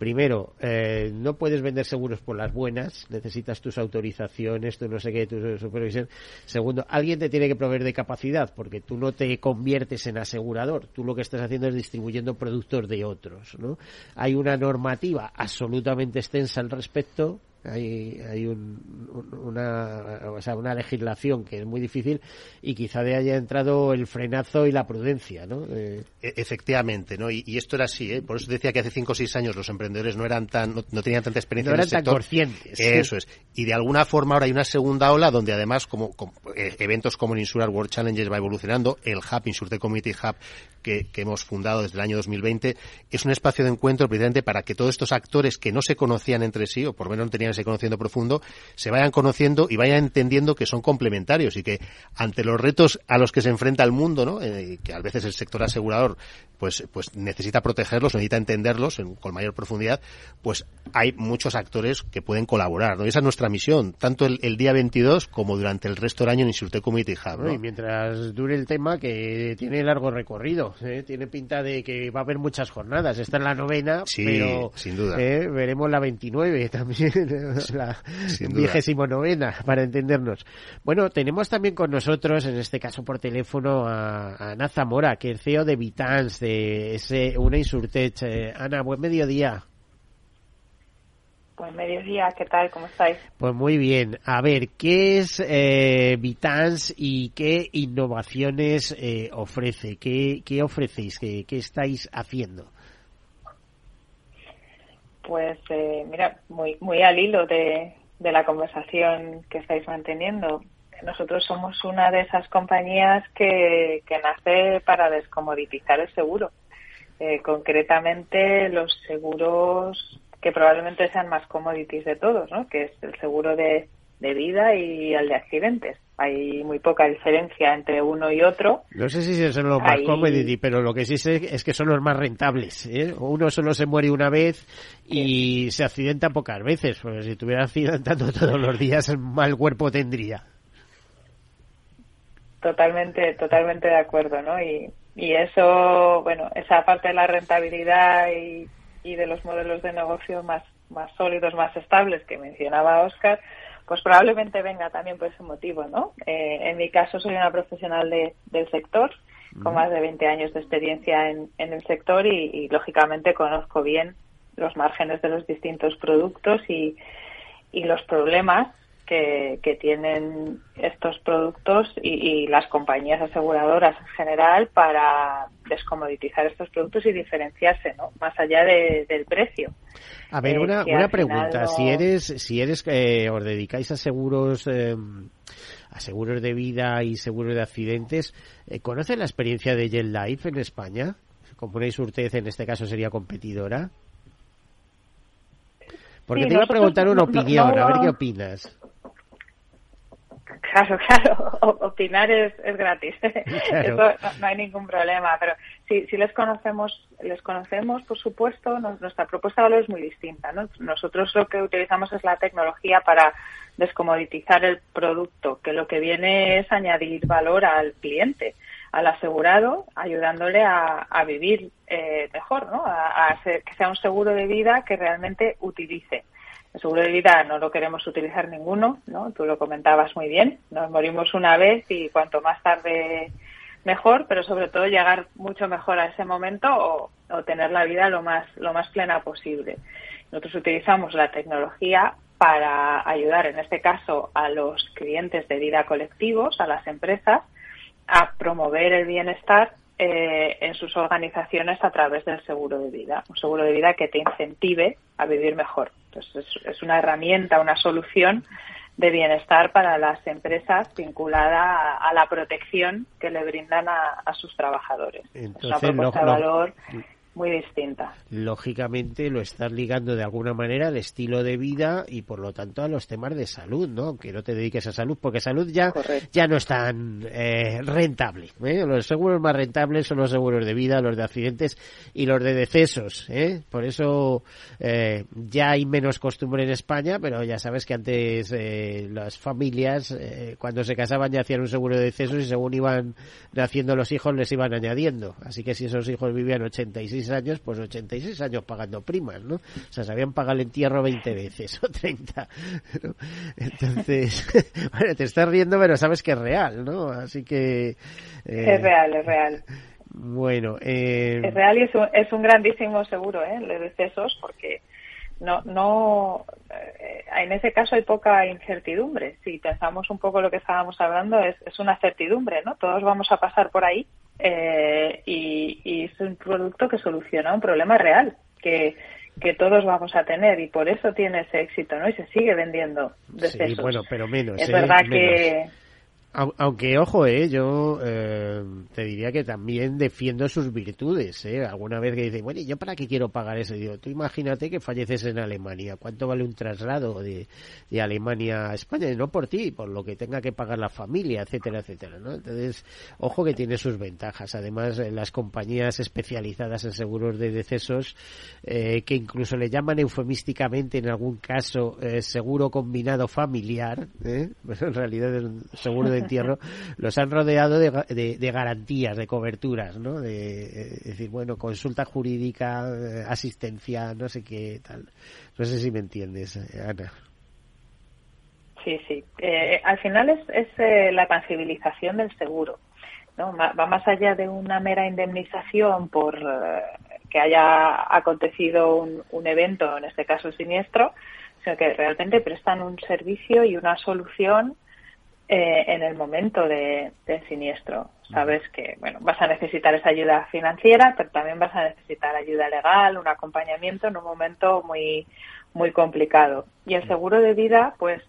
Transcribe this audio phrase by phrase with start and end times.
[0.00, 5.12] Primero, eh, no puedes vender seguros por las buenas, necesitas tus autorizaciones, tu no sé
[5.12, 6.08] qué, tu supervisión.
[6.46, 10.86] Segundo, alguien te tiene que proveer de capacidad, porque tú no te conviertes en asegurador,
[10.86, 13.76] tú lo que estás haciendo es distribuyendo productos de otros, ¿no?
[14.14, 21.58] Hay una normativa absolutamente extensa al respecto, hay, hay una, o sea, una legislación que
[21.58, 22.20] es muy difícil
[22.62, 25.66] y quizá de haya entrado el frenazo y la prudencia, ¿no?
[25.66, 27.30] E, efectivamente, ¿no?
[27.30, 28.22] Y, esto era así, ¿eh?
[28.22, 31.02] Por eso decía que hace cinco o seis años los emprendedores no eran tan, no,
[31.02, 32.80] tenían tanta experiencia no en el tan conscientes.
[32.80, 33.28] Eso es.
[33.54, 36.14] Y de alguna forma ahora hay una segunda ola donde además como,
[36.56, 40.36] eh, eventos como el Insular World Challenges va evolucionando, el Hub, Insurte Community Hub,
[40.82, 42.76] que, que, hemos fundado desde el año 2020,
[43.10, 46.42] es un espacio de encuentro precisamente para que todos estos actores que no se conocían
[46.42, 48.42] entre sí, o por lo menos no tenían ese conocimiento profundo,
[48.74, 51.80] se vayan conociendo y vayan entendiendo que son complementarios y que
[52.14, 54.40] ante los retos a los que se enfrenta el mundo, ¿no?
[54.42, 56.16] Eh, que a veces el sector asegurador
[56.60, 60.00] pues, pues necesita protegerlos, necesita entenderlos con mayor profundidad,
[60.42, 63.06] pues hay muchos actores que pueden colaborar, ¿no?
[63.06, 66.42] Y esa es nuestra misión, tanto el, día 22 como durante el resto del año
[66.42, 67.52] en Insurtech Community Hub, ¿no?
[67.52, 71.02] Y mientras dure el tema, que tiene largo recorrido, ¿eh?
[71.02, 73.18] tiene pinta de que va a haber muchas jornadas.
[73.18, 75.16] Esta es la novena, sí, pero sin duda.
[75.18, 75.48] ¿eh?
[75.48, 77.10] veremos la 29 también,
[77.74, 77.96] la
[78.48, 80.44] vigésimo novena, para entendernos.
[80.84, 85.32] Bueno, tenemos también con nosotros, en este caso por teléfono, a, a Ana Zamora, que
[85.32, 88.22] es CEO de Vitans, de ese una Insurtech.
[88.22, 89.64] Eh, Ana, buen mediodía.
[91.60, 92.70] Buen mediodía, ¿qué tal?
[92.70, 93.18] ¿Cómo estáis?
[93.36, 94.18] Pues muy bien.
[94.24, 99.96] A ver, ¿qué es eh, Vitans y qué innovaciones eh, ofrece?
[99.96, 101.18] ¿Qué, qué ofrecéis?
[101.18, 102.72] ¿Qué, ¿Qué, estáis haciendo?
[105.22, 110.62] Pues eh, mira, muy, muy al hilo de, de la conversación que estáis manteniendo
[111.02, 116.50] nosotros somos una de esas compañías que, que nace para descomoditizar el seguro.
[117.18, 122.66] Eh, concretamente los seguros que probablemente sean más commodities de todos, ¿no?
[122.68, 123.88] que es el seguro de,
[124.20, 125.98] de vida y el de accidentes.
[126.22, 128.82] Hay muy poca diferencia entre uno y otro.
[128.90, 131.88] No sé si son los más commodities, pero lo que sí sé es que son
[131.88, 132.84] los más rentables.
[132.84, 133.14] ¿eh?
[133.18, 134.66] Uno solo se muere una vez
[135.06, 137.00] y se accidenta pocas veces.
[137.00, 140.44] Porque si estuviera accidentando todos los días, mal cuerpo tendría.
[142.60, 144.60] Totalmente, totalmente de acuerdo, ¿no?
[144.60, 148.68] Y, y eso, bueno, esa parte de la rentabilidad y,
[149.02, 153.40] y de los modelos de negocio más, más sólidos, más estables que mencionaba Oscar,
[153.90, 156.12] pues probablemente venga también por ese motivo, ¿no?
[156.24, 159.10] Eh, en mi caso soy una profesional de, del sector,
[159.64, 163.82] con más de 20 años de experiencia en, en el sector y, y, lógicamente conozco
[163.82, 164.14] bien
[164.54, 166.94] los márgenes de los distintos productos y,
[167.72, 168.68] y los problemas
[169.10, 177.12] que, tienen estos productos y, las compañías aseguradoras en general para descomoditizar estos productos y
[177.12, 178.10] diferenciarse, ¿no?
[178.20, 179.72] Más allá del precio.
[180.30, 181.66] A ver, una, una pregunta.
[181.66, 184.94] Si eres, si eres, eh, os dedicáis a seguros, eh,
[185.90, 188.32] a seguros de vida y seguros de accidentes,
[188.68, 191.16] eh, ¿conocen la experiencia de Jet Life en España?
[191.56, 193.90] Como una Urtez en este caso sería competidora.
[196.26, 198.79] Porque te iba a preguntar una opinión, a ver qué opinas.
[200.70, 205.54] Claro, claro, opinar es, es gratis, eso no, hay ningún problema, pero
[205.88, 210.52] si, si les conocemos, les conocemos, por supuesto, nuestra propuesta de valor es muy distinta.
[210.52, 210.68] ¿no?
[210.78, 213.32] Nosotros lo que utilizamos es la tecnología para
[213.78, 218.54] descomoditizar el producto, que lo que viene es añadir valor al cliente,
[218.92, 222.84] al asegurado, ayudándole a, a vivir eh, mejor, ¿no?
[222.86, 226.24] a, a que sea un seguro de vida que realmente utilice
[226.72, 229.32] el seguro de vida no lo queremos utilizar ninguno, ¿no?
[229.32, 230.60] Tú lo comentabas muy bien.
[230.70, 233.32] Nos morimos una vez y cuanto más tarde
[233.84, 237.10] mejor, pero sobre todo llegar mucho mejor a ese momento o,
[237.44, 239.78] tener la vida lo más, lo más plena posible.
[240.32, 246.60] Nosotros utilizamos la tecnología para ayudar, en este caso, a los clientes de vida colectivos,
[246.60, 247.42] a las empresas,
[248.06, 253.22] a promover el bienestar eh, en sus organizaciones a través del seguro de vida.
[253.28, 255.92] Un seguro de vida que te incentive a vivir mejor.
[256.06, 258.46] Entonces, es, una herramienta, una solución
[258.96, 265.20] de bienestar para las empresas vinculada a, la protección que le brindan a, sus trabajadores.
[265.34, 266.74] Entonces, es una propuesta de valor
[267.34, 268.14] muy distinta.
[268.30, 272.82] Lógicamente lo estás ligando de alguna manera al estilo de vida y por lo tanto
[272.82, 274.16] a los temas de salud, ¿no?
[274.16, 275.92] Que no te dediques a salud, porque salud ya,
[276.32, 278.48] ya no es tan eh, rentable.
[278.64, 278.84] ¿eh?
[278.86, 281.78] Los seguros más rentables son los seguros de vida, los de accidentes
[282.14, 283.26] y los de decesos.
[283.28, 283.62] ¿eh?
[283.70, 284.42] Por eso
[284.78, 290.10] eh, ya hay menos costumbre en España, pero ya sabes que antes eh, las familias
[290.10, 293.14] eh, cuando se casaban ya hacían un seguro de decesos y según iban
[293.52, 295.36] naciendo los hijos les iban añadiendo.
[295.44, 299.56] Así que si esos hijos vivían 86 años, pues 86 años pagando primas, ¿no?
[299.56, 302.48] O sea, sabían pagar el entierro 20 veces o 30.
[303.56, 304.46] Entonces,
[304.92, 307.08] bueno, te estás riendo, pero sabes que es real, ¿no?
[307.08, 307.90] Así que...
[308.44, 309.64] Eh, es real, es real.
[310.12, 311.40] Bueno, eh...
[311.44, 313.60] es real y es un, es un grandísimo seguro, ¿eh?
[313.60, 314.82] De decesos, porque
[315.40, 319.36] no, no, eh, en ese caso hay poca incertidumbre.
[319.44, 322.74] Si pensamos un poco lo que estábamos hablando, es, es una certidumbre, ¿no?
[322.76, 324.06] Todos vamos a pasar por ahí
[324.42, 328.96] eh, y, y, es un producto que soluciona un problema real que,
[329.40, 332.08] que todos vamos a tener y por eso tiene ese éxito, ¿no?
[332.08, 333.76] Y se sigue vendiendo decesos.
[333.76, 334.60] Sí, bueno, pero menos.
[334.60, 334.72] Es ¿eh?
[334.72, 335.10] verdad menos.
[335.10, 335.66] que
[336.32, 338.62] aunque, ojo, eh, yo eh,
[338.94, 341.44] te diría que también defiendo sus virtudes.
[341.44, 341.64] Eh.
[341.64, 343.74] Alguna vez que dice, bueno, ¿y yo para qué quiero pagar eso?
[343.74, 345.96] Digo, tú imagínate que falleces en Alemania.
[345.96, 347.48] ¿Cuánto vale un traslado de,
[347.90, 349.10] de Alemania a España?
[349.10, 352.20] Y no por ti, por lo que tenga que pagar la familia, etcétera, etcétera.
[352.20, 352.34] ¿no?
[352.34, 352.84] Entonces,
[353.18, 354.54] ojo que tiene sus ventajas.
[354.54, 358.14] Además, eh, las compañías especializadas en seguros de decesos,
[358.62, 364.50] eh, que incluso le llaman eufemísticamente en algún caso eh, seguro combinado familiar, ¿eh?
[364.80, 366.58] En realidad es un seguro de entierro,
[366.96, 367.90] los han rodeado de,
[368.38, 370.20] de, garantías, de coberturas, ¿no?
[370.20, 375.08] De, es decir, bueno, consulta jurídica, eh, asistencia, no sé qué tal.
[375.58, 377.12] No sé si me entiendes, eh, Ana.
[378.84, 379.24] Sí, sí.
[379.38, 382.78] Eh, al final es, es eh, la tangibilización del seguro.
[383.36, 383.56] ¿no?
[383.56, 386.82] Va más allá de una mera indemnización por eh,
[387.30, 391.12] que haya acontecido un evento, en este caso siniestro,
[391.62, 394.76] sino que realmente prestan un servicio y una solución
[395.52, 398.08] eh, en el momento de, del siniestro.
[398.32, 402.68] Sabes que bueno vas a necesitar esa ayuda financiera, pero también vas a necesitar ayuda
[402.68, 405.26] legal, un acompañamiento en un momento muy
[405.74, 406.66] muy complicado.
[406.86, 408.22] Y el seguro de vida, pues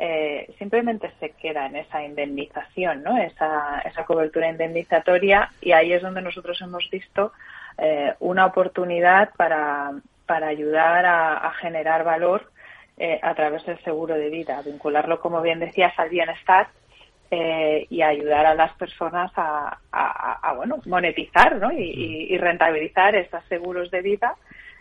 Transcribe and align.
eh, 0.00 0.52
simplemente 0.58 1.12
se 1.20 1.30
queda 1.30 1.66
en 1.66 1.76
esa 1.76 2.02
indemnización, 2.02 3.04
¿no? 3.04 3.18
Esa, 3.18 3.80
esa 3.84 4.04
cobertura 4.04 4.48
indemnizatoria 4.48 5.50
y 5.60 5.70
ahí 5.70 5.92
es 5.92 6.02
donde 6.02 6.22
nosotros 6.22 6.60
hemos 6.60 6.90
visto 6.90 7.32
eh, 7.78 8.14
una 8.18 8.46
oportunidad 8.46 9.30
para, 9.36 9.92
para 10.26 10.48
ayudar 10.48 11.06
a, 11.06 11.36
a 11.36 11.52
generar 11.54 12.02
valor 12.02 12.50
eh, 12.96 13.18
a 13.22 13.34
través 13.34 13.64
del 13.66 13.82
seguro 13.82 14.14
de 14.14 14.30
vida, 14.30 14.62
vincularlo, 14.62 15.20
como 15.20 15.42
bien 15.42 15.58
decías, 15.60 15.92
al 15.98 16.10
bienestar 16.10 16.68
eh, 17.30 17.86
y 17.90 18.02
ayudar 18.02 18.46
a 18.46 18.54
las 18.54 18.72
personas 18.74 19.32
a, 19.36 19.78
a, 19.90 20.48
a 20.48 20.52
bueno, 20.54 20.78
monetizar 20.86 21.56
¿no? 21.56 21.72
y, 21.72 22.26
y, 22.30 22.38
rentabilizar 22.38 23.14
estos 23.16 23.42
seguros 23.46 23.90
de 23.90 24.02
vida 24.02 24.36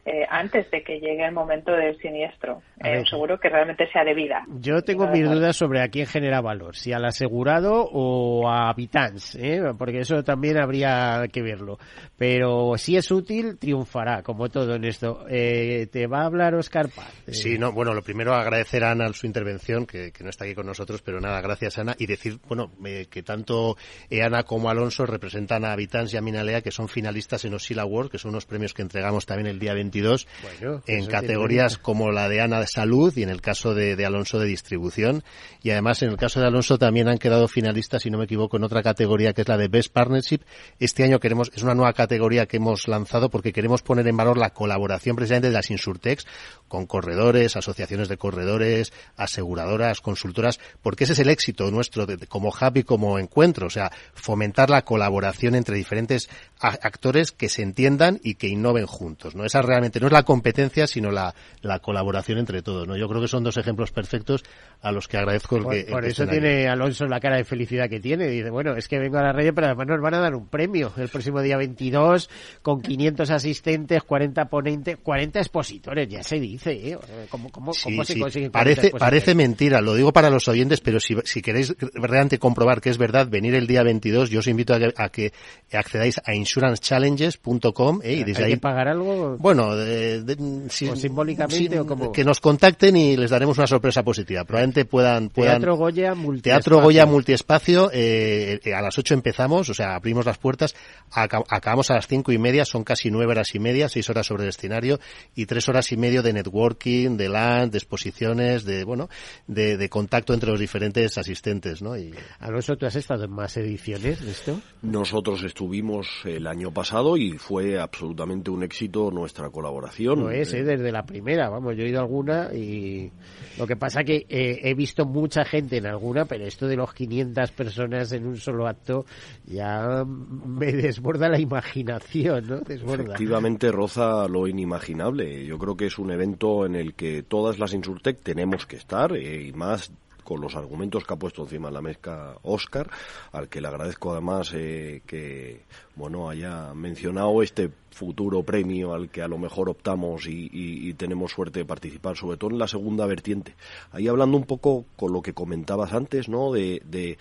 eh, 0.05 0.25
antes 0.29 0.69
de 0.69 0.83
que 0.83 0.99
llegue 0.99 1.25
el 1.25 1.31
momento 1.31 1.71
del 1.71 1.97
siniestro. 1.99 2.61
Eh, 2.83 2.99
un 2.99 3.05
seguro 3.05 3.39
que 3.39 3.47
realmente 3.47 3.89
sea 3.91 4.03
de 4.03 4.13
vida. 4.13 4.43
Yo 4.59 4.81
tengo 4.81 5.07
mis 5.07 5.29
dudas 5.29 5.55
sobre 5.55 5.81
a 5.81 5.87
quién 5.87 6.05
genera 6.07 6.41
valor, 6.41 6.75
si 6.75 6.91
al 6.91 7.05
asegurado 7.05 7.87
o 7.89 8.49
a 8.49 8.69
habitants, 8.69 9.35
¿eh? 9.35 9.61
porque 9.77 9.99
eso 9.99 10.21
también 10.23 10.57
habría 10.57 11.23
que 11.31 11.41
verlo. 11.41 11.77
Pero 12.17 12.73
si 12.77 12.97
es 12.97 13.09
útil, 13.11 13.57
triunfará, 13.57 14.23
como 14.23 14.49
todo 14.49 14.75
en 14.75 14.83
esto. 14.83 15.25
Eh, 15.29 15.87
¿Te 15.89 16.07
va 16.07 16.23
a 16.23 16.25
hablar 16.25 16.53
Oscar 16.55 16.89
Paz? 16.89 17.23
Sí, 17.27 17.57
no, 17.57 17.71
bueno, 17.71 17.93
lo 17.93 18.01
primero 18.01 18.33
agradecer 18.33 18.83
a 18.83 18.91
Ana 18.91 19.11
su 19.13 19.25
intervención, 19.25 19.85
que, 19.85 20.11
que, 20.11 20.23
no 20.23 20.29
está 20.29 20.43
aquí 20.43 20.53
con 20.53 20.65
nosotros, 20.65 21.01
pero 21.01 21.21
nada, 21.21 21.39
gracias 21.39 21.77
Ana, 21.77 21.95
y 21.97 22.07
decir, 22.07 22.39
bueno, 22.47 22.71
eh, 22.85 23.07
que 23.09 23.23
tanto 23.23 23.77
Ana 24.11 24.43
como 24.43 24.69
Alonso 24.69 25.05
representan 25.05 25.63
a 25.63 25.71
Habitants 25.71 26.13
y 26.13 26.17
a 26.17 26.21
Minalea, 26.21 26.61
que 26.61 26.71
son 26.71 26.89
finalistas 26.89 27.45
en 27.45 27.53
Oscila 27.53 27.83
Award, 27.83 28.09
que 28.09 28.17
son 28.17 28.31
unos 28.31 28.45
premios 28.45 28.73
que 28.73 28.81
entregamos 28.81 29.25
también 29.25 29.47
el 29.47 29.59
día 29.59 29.73
20 29.73 29.92
bueno, 30.41 30.81
en 30.87 31.05
categorías 31.05 31.77
como 31.77 32.11
la 32.11 32.29
de 32.29 32.41
Ana 32.41 32.59
de 32.59 32.67
salud 32.67 33.13
y 33.15 33.23
en 33.23 33.29
el 33.29 33.41
caso 33.41 33.73
de, 33.73 33.95
de, 33.95 34.05
Alonso 34.05 34.39
de 34.39 34.47
distribución. 34.47 35.23
Y 35.61 35.71
además 35.71 36.01
en 36.01 36.09
el 36.09 36.17
caso 36.17 36.39
de 36.39 36.47
Alonso 36.47 36.77
también 36.77 37.07
han 37.07 37.17
quedado 37.17 37.47
finalistas, 37.47 38.03
si 38.03 38.09
no 38.09 38.17
me 38.17 38.25
equivoco, 38.25 38.57
en 38.57 38.63
otra 38.63 38.83
categoría 38.83 39.33
que 39.33 39.41
es 39.41 39.47
la 39.47 39.57
de 39.57 39.67
Best 39.67 39.93
Partnership. 39.93 40.39
Este 40.79 41.03
año 41.03 41.19
queremos, 41.19 41.51
es 41.53 41.63
una 41.63 41.75
nueva 41.75 41.93
categoría 41.93 42.45
que 42.45 42.57
hemos 42.57 42.87
lanzado 42.87 43.29
porque 43.29 43.53
queremos 43.53 43.81
poner 43.81 44.07
en 44.07 44.17
valor 44.17 44.37
la 44.37 44.51
colaboración 44.51 45.15
precisamente 45.15 45.47
de 45.47 45.53
las 45.53 45.71
Insurtex 45.71 46.25
con 46.67 46.85
corredores, 46.87 47.55
asociaciones 47.55 48.07
de 48.07 48.17
corredores, 48.17 48.93
aseguradoras, 49.15 50.01
consultoras, 50.01 50.59
porque 50.81 51.03
ese 51.03 51.13
es 51.13 51.19
el 51.19 51.29
éxito 51.29 51.69
nuestro 51.69 52.05
de, 52.05 52.17
como 52.27 52.49
hub 52.49 52.77
y 52.77 52.83
como 52.83 53.19
encuentro. 53.19 53.67
O 53.67 53.69
sea, 53.69 53.91
fomentar 54.13 54.69
la 54.69 54.83
colaboración 54.83 55.55
entre 55.55 55.77
diferentes 55.77 56.29
actores 56.63 57.31
que 57.31 57.49
se 57.49 57.61
entiendan 57.61 58.19
y 58.23 58.35
que 58.35 58.47
innoven 58.47 58.85
juntos. 58.85 59.35
¿no? 59.35 59.45
Esa 59.45 59.61
realmente 59.61 59.99
no 59.99 60.07
es 60.07 60.13
la 60.13 60.23
competencia, 60.23 60.87
sino 60.87 61.11
la, 61.11 61.33
la 61.61 61.79
colaboración 61.79 62.37
entre 62.37 62.61
todos. 62.61 62.87
¿no? 62.87 62.97
Yo 62.97 63.07
creo 63.07 63.21
que 63.21 63.27
son 63.27 63.43
dos 63.43 63.57
ejemplos 63.57 63.91
perfectos 63.91 64.43
a 64.81 64.91
los 64.91 65.07
que 65.07 65.17
agradezco 65.17 65.57
el 65.57 65.63
por, 65.63 65.73
que. 65.73 65.83
Por 65.83 66.03
el 66.03 66.11
eso 66.11 66.25
que 66.25 66.31
tiene 66.31 66.67
Alonso 66.67 67.05
la 67.05 67.19
cara 67.19 67.37
de 67.37 67.43
felicidad 67.43 67.89
que 67.89 67.99
tiene. 67.99 68.27
Dice, 68.27 68.49
bueno, 68.49 68.75
es 68.75 68.87
que 68.87 68.99
vengo 68.99 69.17
a 69.17 69.23
la 69.23 69.33
red, 69.33 69.53
pero 69.53 69.67
además 69.67 69.87
nos 69.87 70.01
van 70.01 70.13
a 70.15 70.19
dar 70.19 70.35
un 70.35 70.47
premio 70.47 70.91
el 70.97 71.09
próximo 71.09 71.41
día 71.41 71.57
22 71.57 72.29
con 72.61 72.81
500 72.81 73.29
asistentes, 73.31 74.03
40 74.03 74.45
ponentes, 74.45 74.97
40 75.01 75.39
expositores, 75.39 76.07
ya 76.09 76.23
se 76.23 76.39
dice. 76.39 76.71
¿eh? 76.71 76.97
¿Cómo, 77.29 77.49
cómo, 77.49 77.73
sí, 77.73 77.83
cómo 77.83 78.03
sí. 78.03 78.13
se 78.13 78.19
consigue 78.19 78.49
parece, 78.49 78.91
parece 78.91 79.35
mentira, 79.35 79.81
lo 79.81 79.95
digo 79.95 80.13
para 80.13 80.29
los 80.29 80.47
oyentes, 80.47 80.81
pero 80.81 80.99
si, 80.99 81.15
si 81.23 81.41
queréis 81.41 81.75
realmente 81.93 82.39
comprobar 82.39 82.81
que 82.81 82.89
es 82.89 82.97
verdad, 82.97 83.27
venir 83.27 83.55
el 83.55 83.67
día 83.67 83.83
22, 83.83 84.29
yo 84.29 84.39
os 84.39 84.47
invito 84.47 84.73
a 84.73 84.79
que, 84.79 84.93
a 84.97 85.09
que 85.09 85.31
accedáis 85.77 86.21
a 86.25 86.33
insurancechallenges.com 86.53 88.01
¿eh? 88.03 88.13
y 88.13 88.23
desde 88.23 88.43
¿Hay 88.43 88.45
ahí. 88.45 88.53
que 88.55 88.61
pagar 88.61 88.87
algo? 88.87 89.37
Bueno, 89.37 89.75
de, 89.75 90.21
de, 90.21 90.69
si, 90.69 90.87
¿O 90.87 90.95
simbólicamente 90.95 91.69
si, 91.69 91.77
o 91.77 91.85
como 91.85 92.11
que 92.11 92.23
nos 92.23 92.39
contacten 92.39 92.95
y 92.95 93.17
les 93.17 93.29
daremos 93.29 93.57
una 93.57 93.67
sorpresa 93.67 94.03
positiva. 94.03 94.43
Probablemente 94.43 94.85
puedan, 94.85 95.29
puedan 95.29 95.59
Teatro 95.59 95.75
Goya 95.75 96.15
multiespacio. 96.15 96.61
Teatro 96.61 96.81
Goya 96.81 97.05
multiespacio. 97.05 97.89
Eh, 97.93 98.59
a 98.75 98.81
las 98.81 98.97
8 98.97 99.13
empezamos, 99.13 99.69
o 99.69 99.73
sea, 99.73 99.95
abrimos 99.95 100.25
las 100.25 100.37
puertas, 100.37 100.75
acabamos 101.11 101.89
a 101.91 101.95
las 101.95 102.07
cinco 102.07 102.31
y 102.31 102.37
media, 102.37 102.65
son 102.65 102.83
casi 102.83 103.09
nueve 103.09 103.31
horas 103.31 103.53
y 103.55 103.59
media, 103.59 103.89
seis 103.89 104.09
horas 104.09 104.27
sobre 104.27 104.43
el 104.43 104.49
escenario 104.49 104.99
y 105.35 105.45
tres 105.45 105.67
horas 105.69 105.91
y 105.91 105.97
medio 105.97 106.21
de 106.21 106.33
networking, 106.33 107.17
de 107.17 107.29
land, 107.29 107.71
de 107.71 107.77
exposiciones, 107.77 108.65
de 108.65 108.83
bueno, 108.83 109.09
de, 109.47 109.77
de 109.77 109.89
contacto 109.89 110.33
entre 110.33 110.49
los 110.49 110.59
diferentes 110.59 111.17
asistentes, 111.17 111.81
¿no? 111.81 111.97
Y... 111.97 112.13
Alonso, 112.39 112.75
¿tú 112.75 112.85
has 112.85 112.95
estado 112.95 113.25
en 113.25 113.31
más 113.31 113.55
ediciones 113.57 114.23
de 114.23 114.31
esto? 114.31 114.59
Nosotros 114.81 115.43
estuvimos 115.43 116.07
el 116.25 116.42
el 116.43 116.47
año 116.47 116.71
pasado 116.71 117.15
y 117.15 117.37
fue 117.37 117.79
absolutamente 117.79 118.51
un 118.51 118.63
éxito 118.63 119.09
nuestra 119.11 119.49
colaboración. 119.49 120.19
Lo 120.19 120.29
es, 120.29 120.53
¿eh? 120.53 120.63
desde 120.63 120.91
la 120.91 121.05
primera, 121.05 121.49
vamos, 121.49 121.75
yo 121.77 121.83
he 121.83 121.89
ido 121.89 121.99
a 121.99 122.01
alguna 122.01 122.53
y 122.53 123.09
lo 123.57 123.65
que 123.65 123.77
pasa 123.77 124.03
que 124.03 124.25
eh, 124.27 124.59
he 124.63 124.73
visto 124.73 125.05
mucha 125.05 125.45
gente 125.45 125.77
en 125.77 125.85
alguna, 125.85 126.25
pero 126.25 126.45
esto 126.45 126.67
de 126.67 126.75
los 126.75 126.93
500 126.93 127.51
personas 127.51 128.11
en 128.11 128.27
un 128.27 128.35
solo 128.35 128.67
acto 128.67 129.05
ya 129.45 130.03
me 130.05 130.73
desborda 130.73 131.29
la 131.29 131.39
imaginación, 131.39 132.47
¿no? 132.47 132.59
Desborda. 132.59 133.03
Efectivamente 133.03 133.71
roza 133.71 134.27
lo 134.27 134.45
inimaginable. 134.45 135.45
Yo 135.45 135.57
creo 135.57 135.77
que 135.77 135.85
es 135.85 135.97
un 135.97 136.11
evento 136.11 136.65
en 136.65 136.75
el 136.75 136.93
que 136.93 137.23
todas 137.23 137.57
las 137.57 137.73
Insurtech 137.73 138.21
tenemos 138.21 138.65
que 138.65 138.75
estar 138.75 139.15
eh, 139.15 139.47
y 139.47 139.53
más 139.53 139.93
con 140.23 140.41
los 140.41 140.55
argumentos 140.55 141.05
que 141.05 141.13
ha 141.13 141.17
puesto 141.17 141.43
encima 141.43 141.67
de 141.67 141.73
la 141.73 141.81
mezcla 141.81 142.37
Oscar, 142.43 142.89
al 143.31 143.49
que 143.49 143.61
le 143.61 143.67
agradezco 143.67 144.11
además 144.11 144.51
eh, 144.53 145.01
que 145.05 145.61
bueno 145.95 146.29
haya 146.29 146.73
mencionado 146.73 147.41
este 147.43 147.69
futuro 147.91 148.43
premio 148.43 148.93
al 148.93 149.09
que 149.09 149.21
a 149.21 149.27
lo 149.27 149.37
mejor 149.37 149.69
optamos 149.69 150.27
y, 150.27 150.93
tenemos 150.93 151.31
suerte 151.31 151.59
de 151.59 151.65
participar, 151.65 152.15
sobre 152.15 152.37
todo 152.37 152.51
en 152.51 152.59
la 152.59 152.67
segunda 152.67 153.05
vertiente. 153.05 153.55
Ahí 153.91 154.07
hablando 154.07 154.37
un 154.37 154.45
poco 154.45 154.85
con 154.95 155.11
lo 155.11 155.21
que 155.21 155.33
comentabas 155.33 155.93
antes, 155.93 156.29
¿no? 156.29 156.51
De, 156.51 156.81
de 156.85 157.17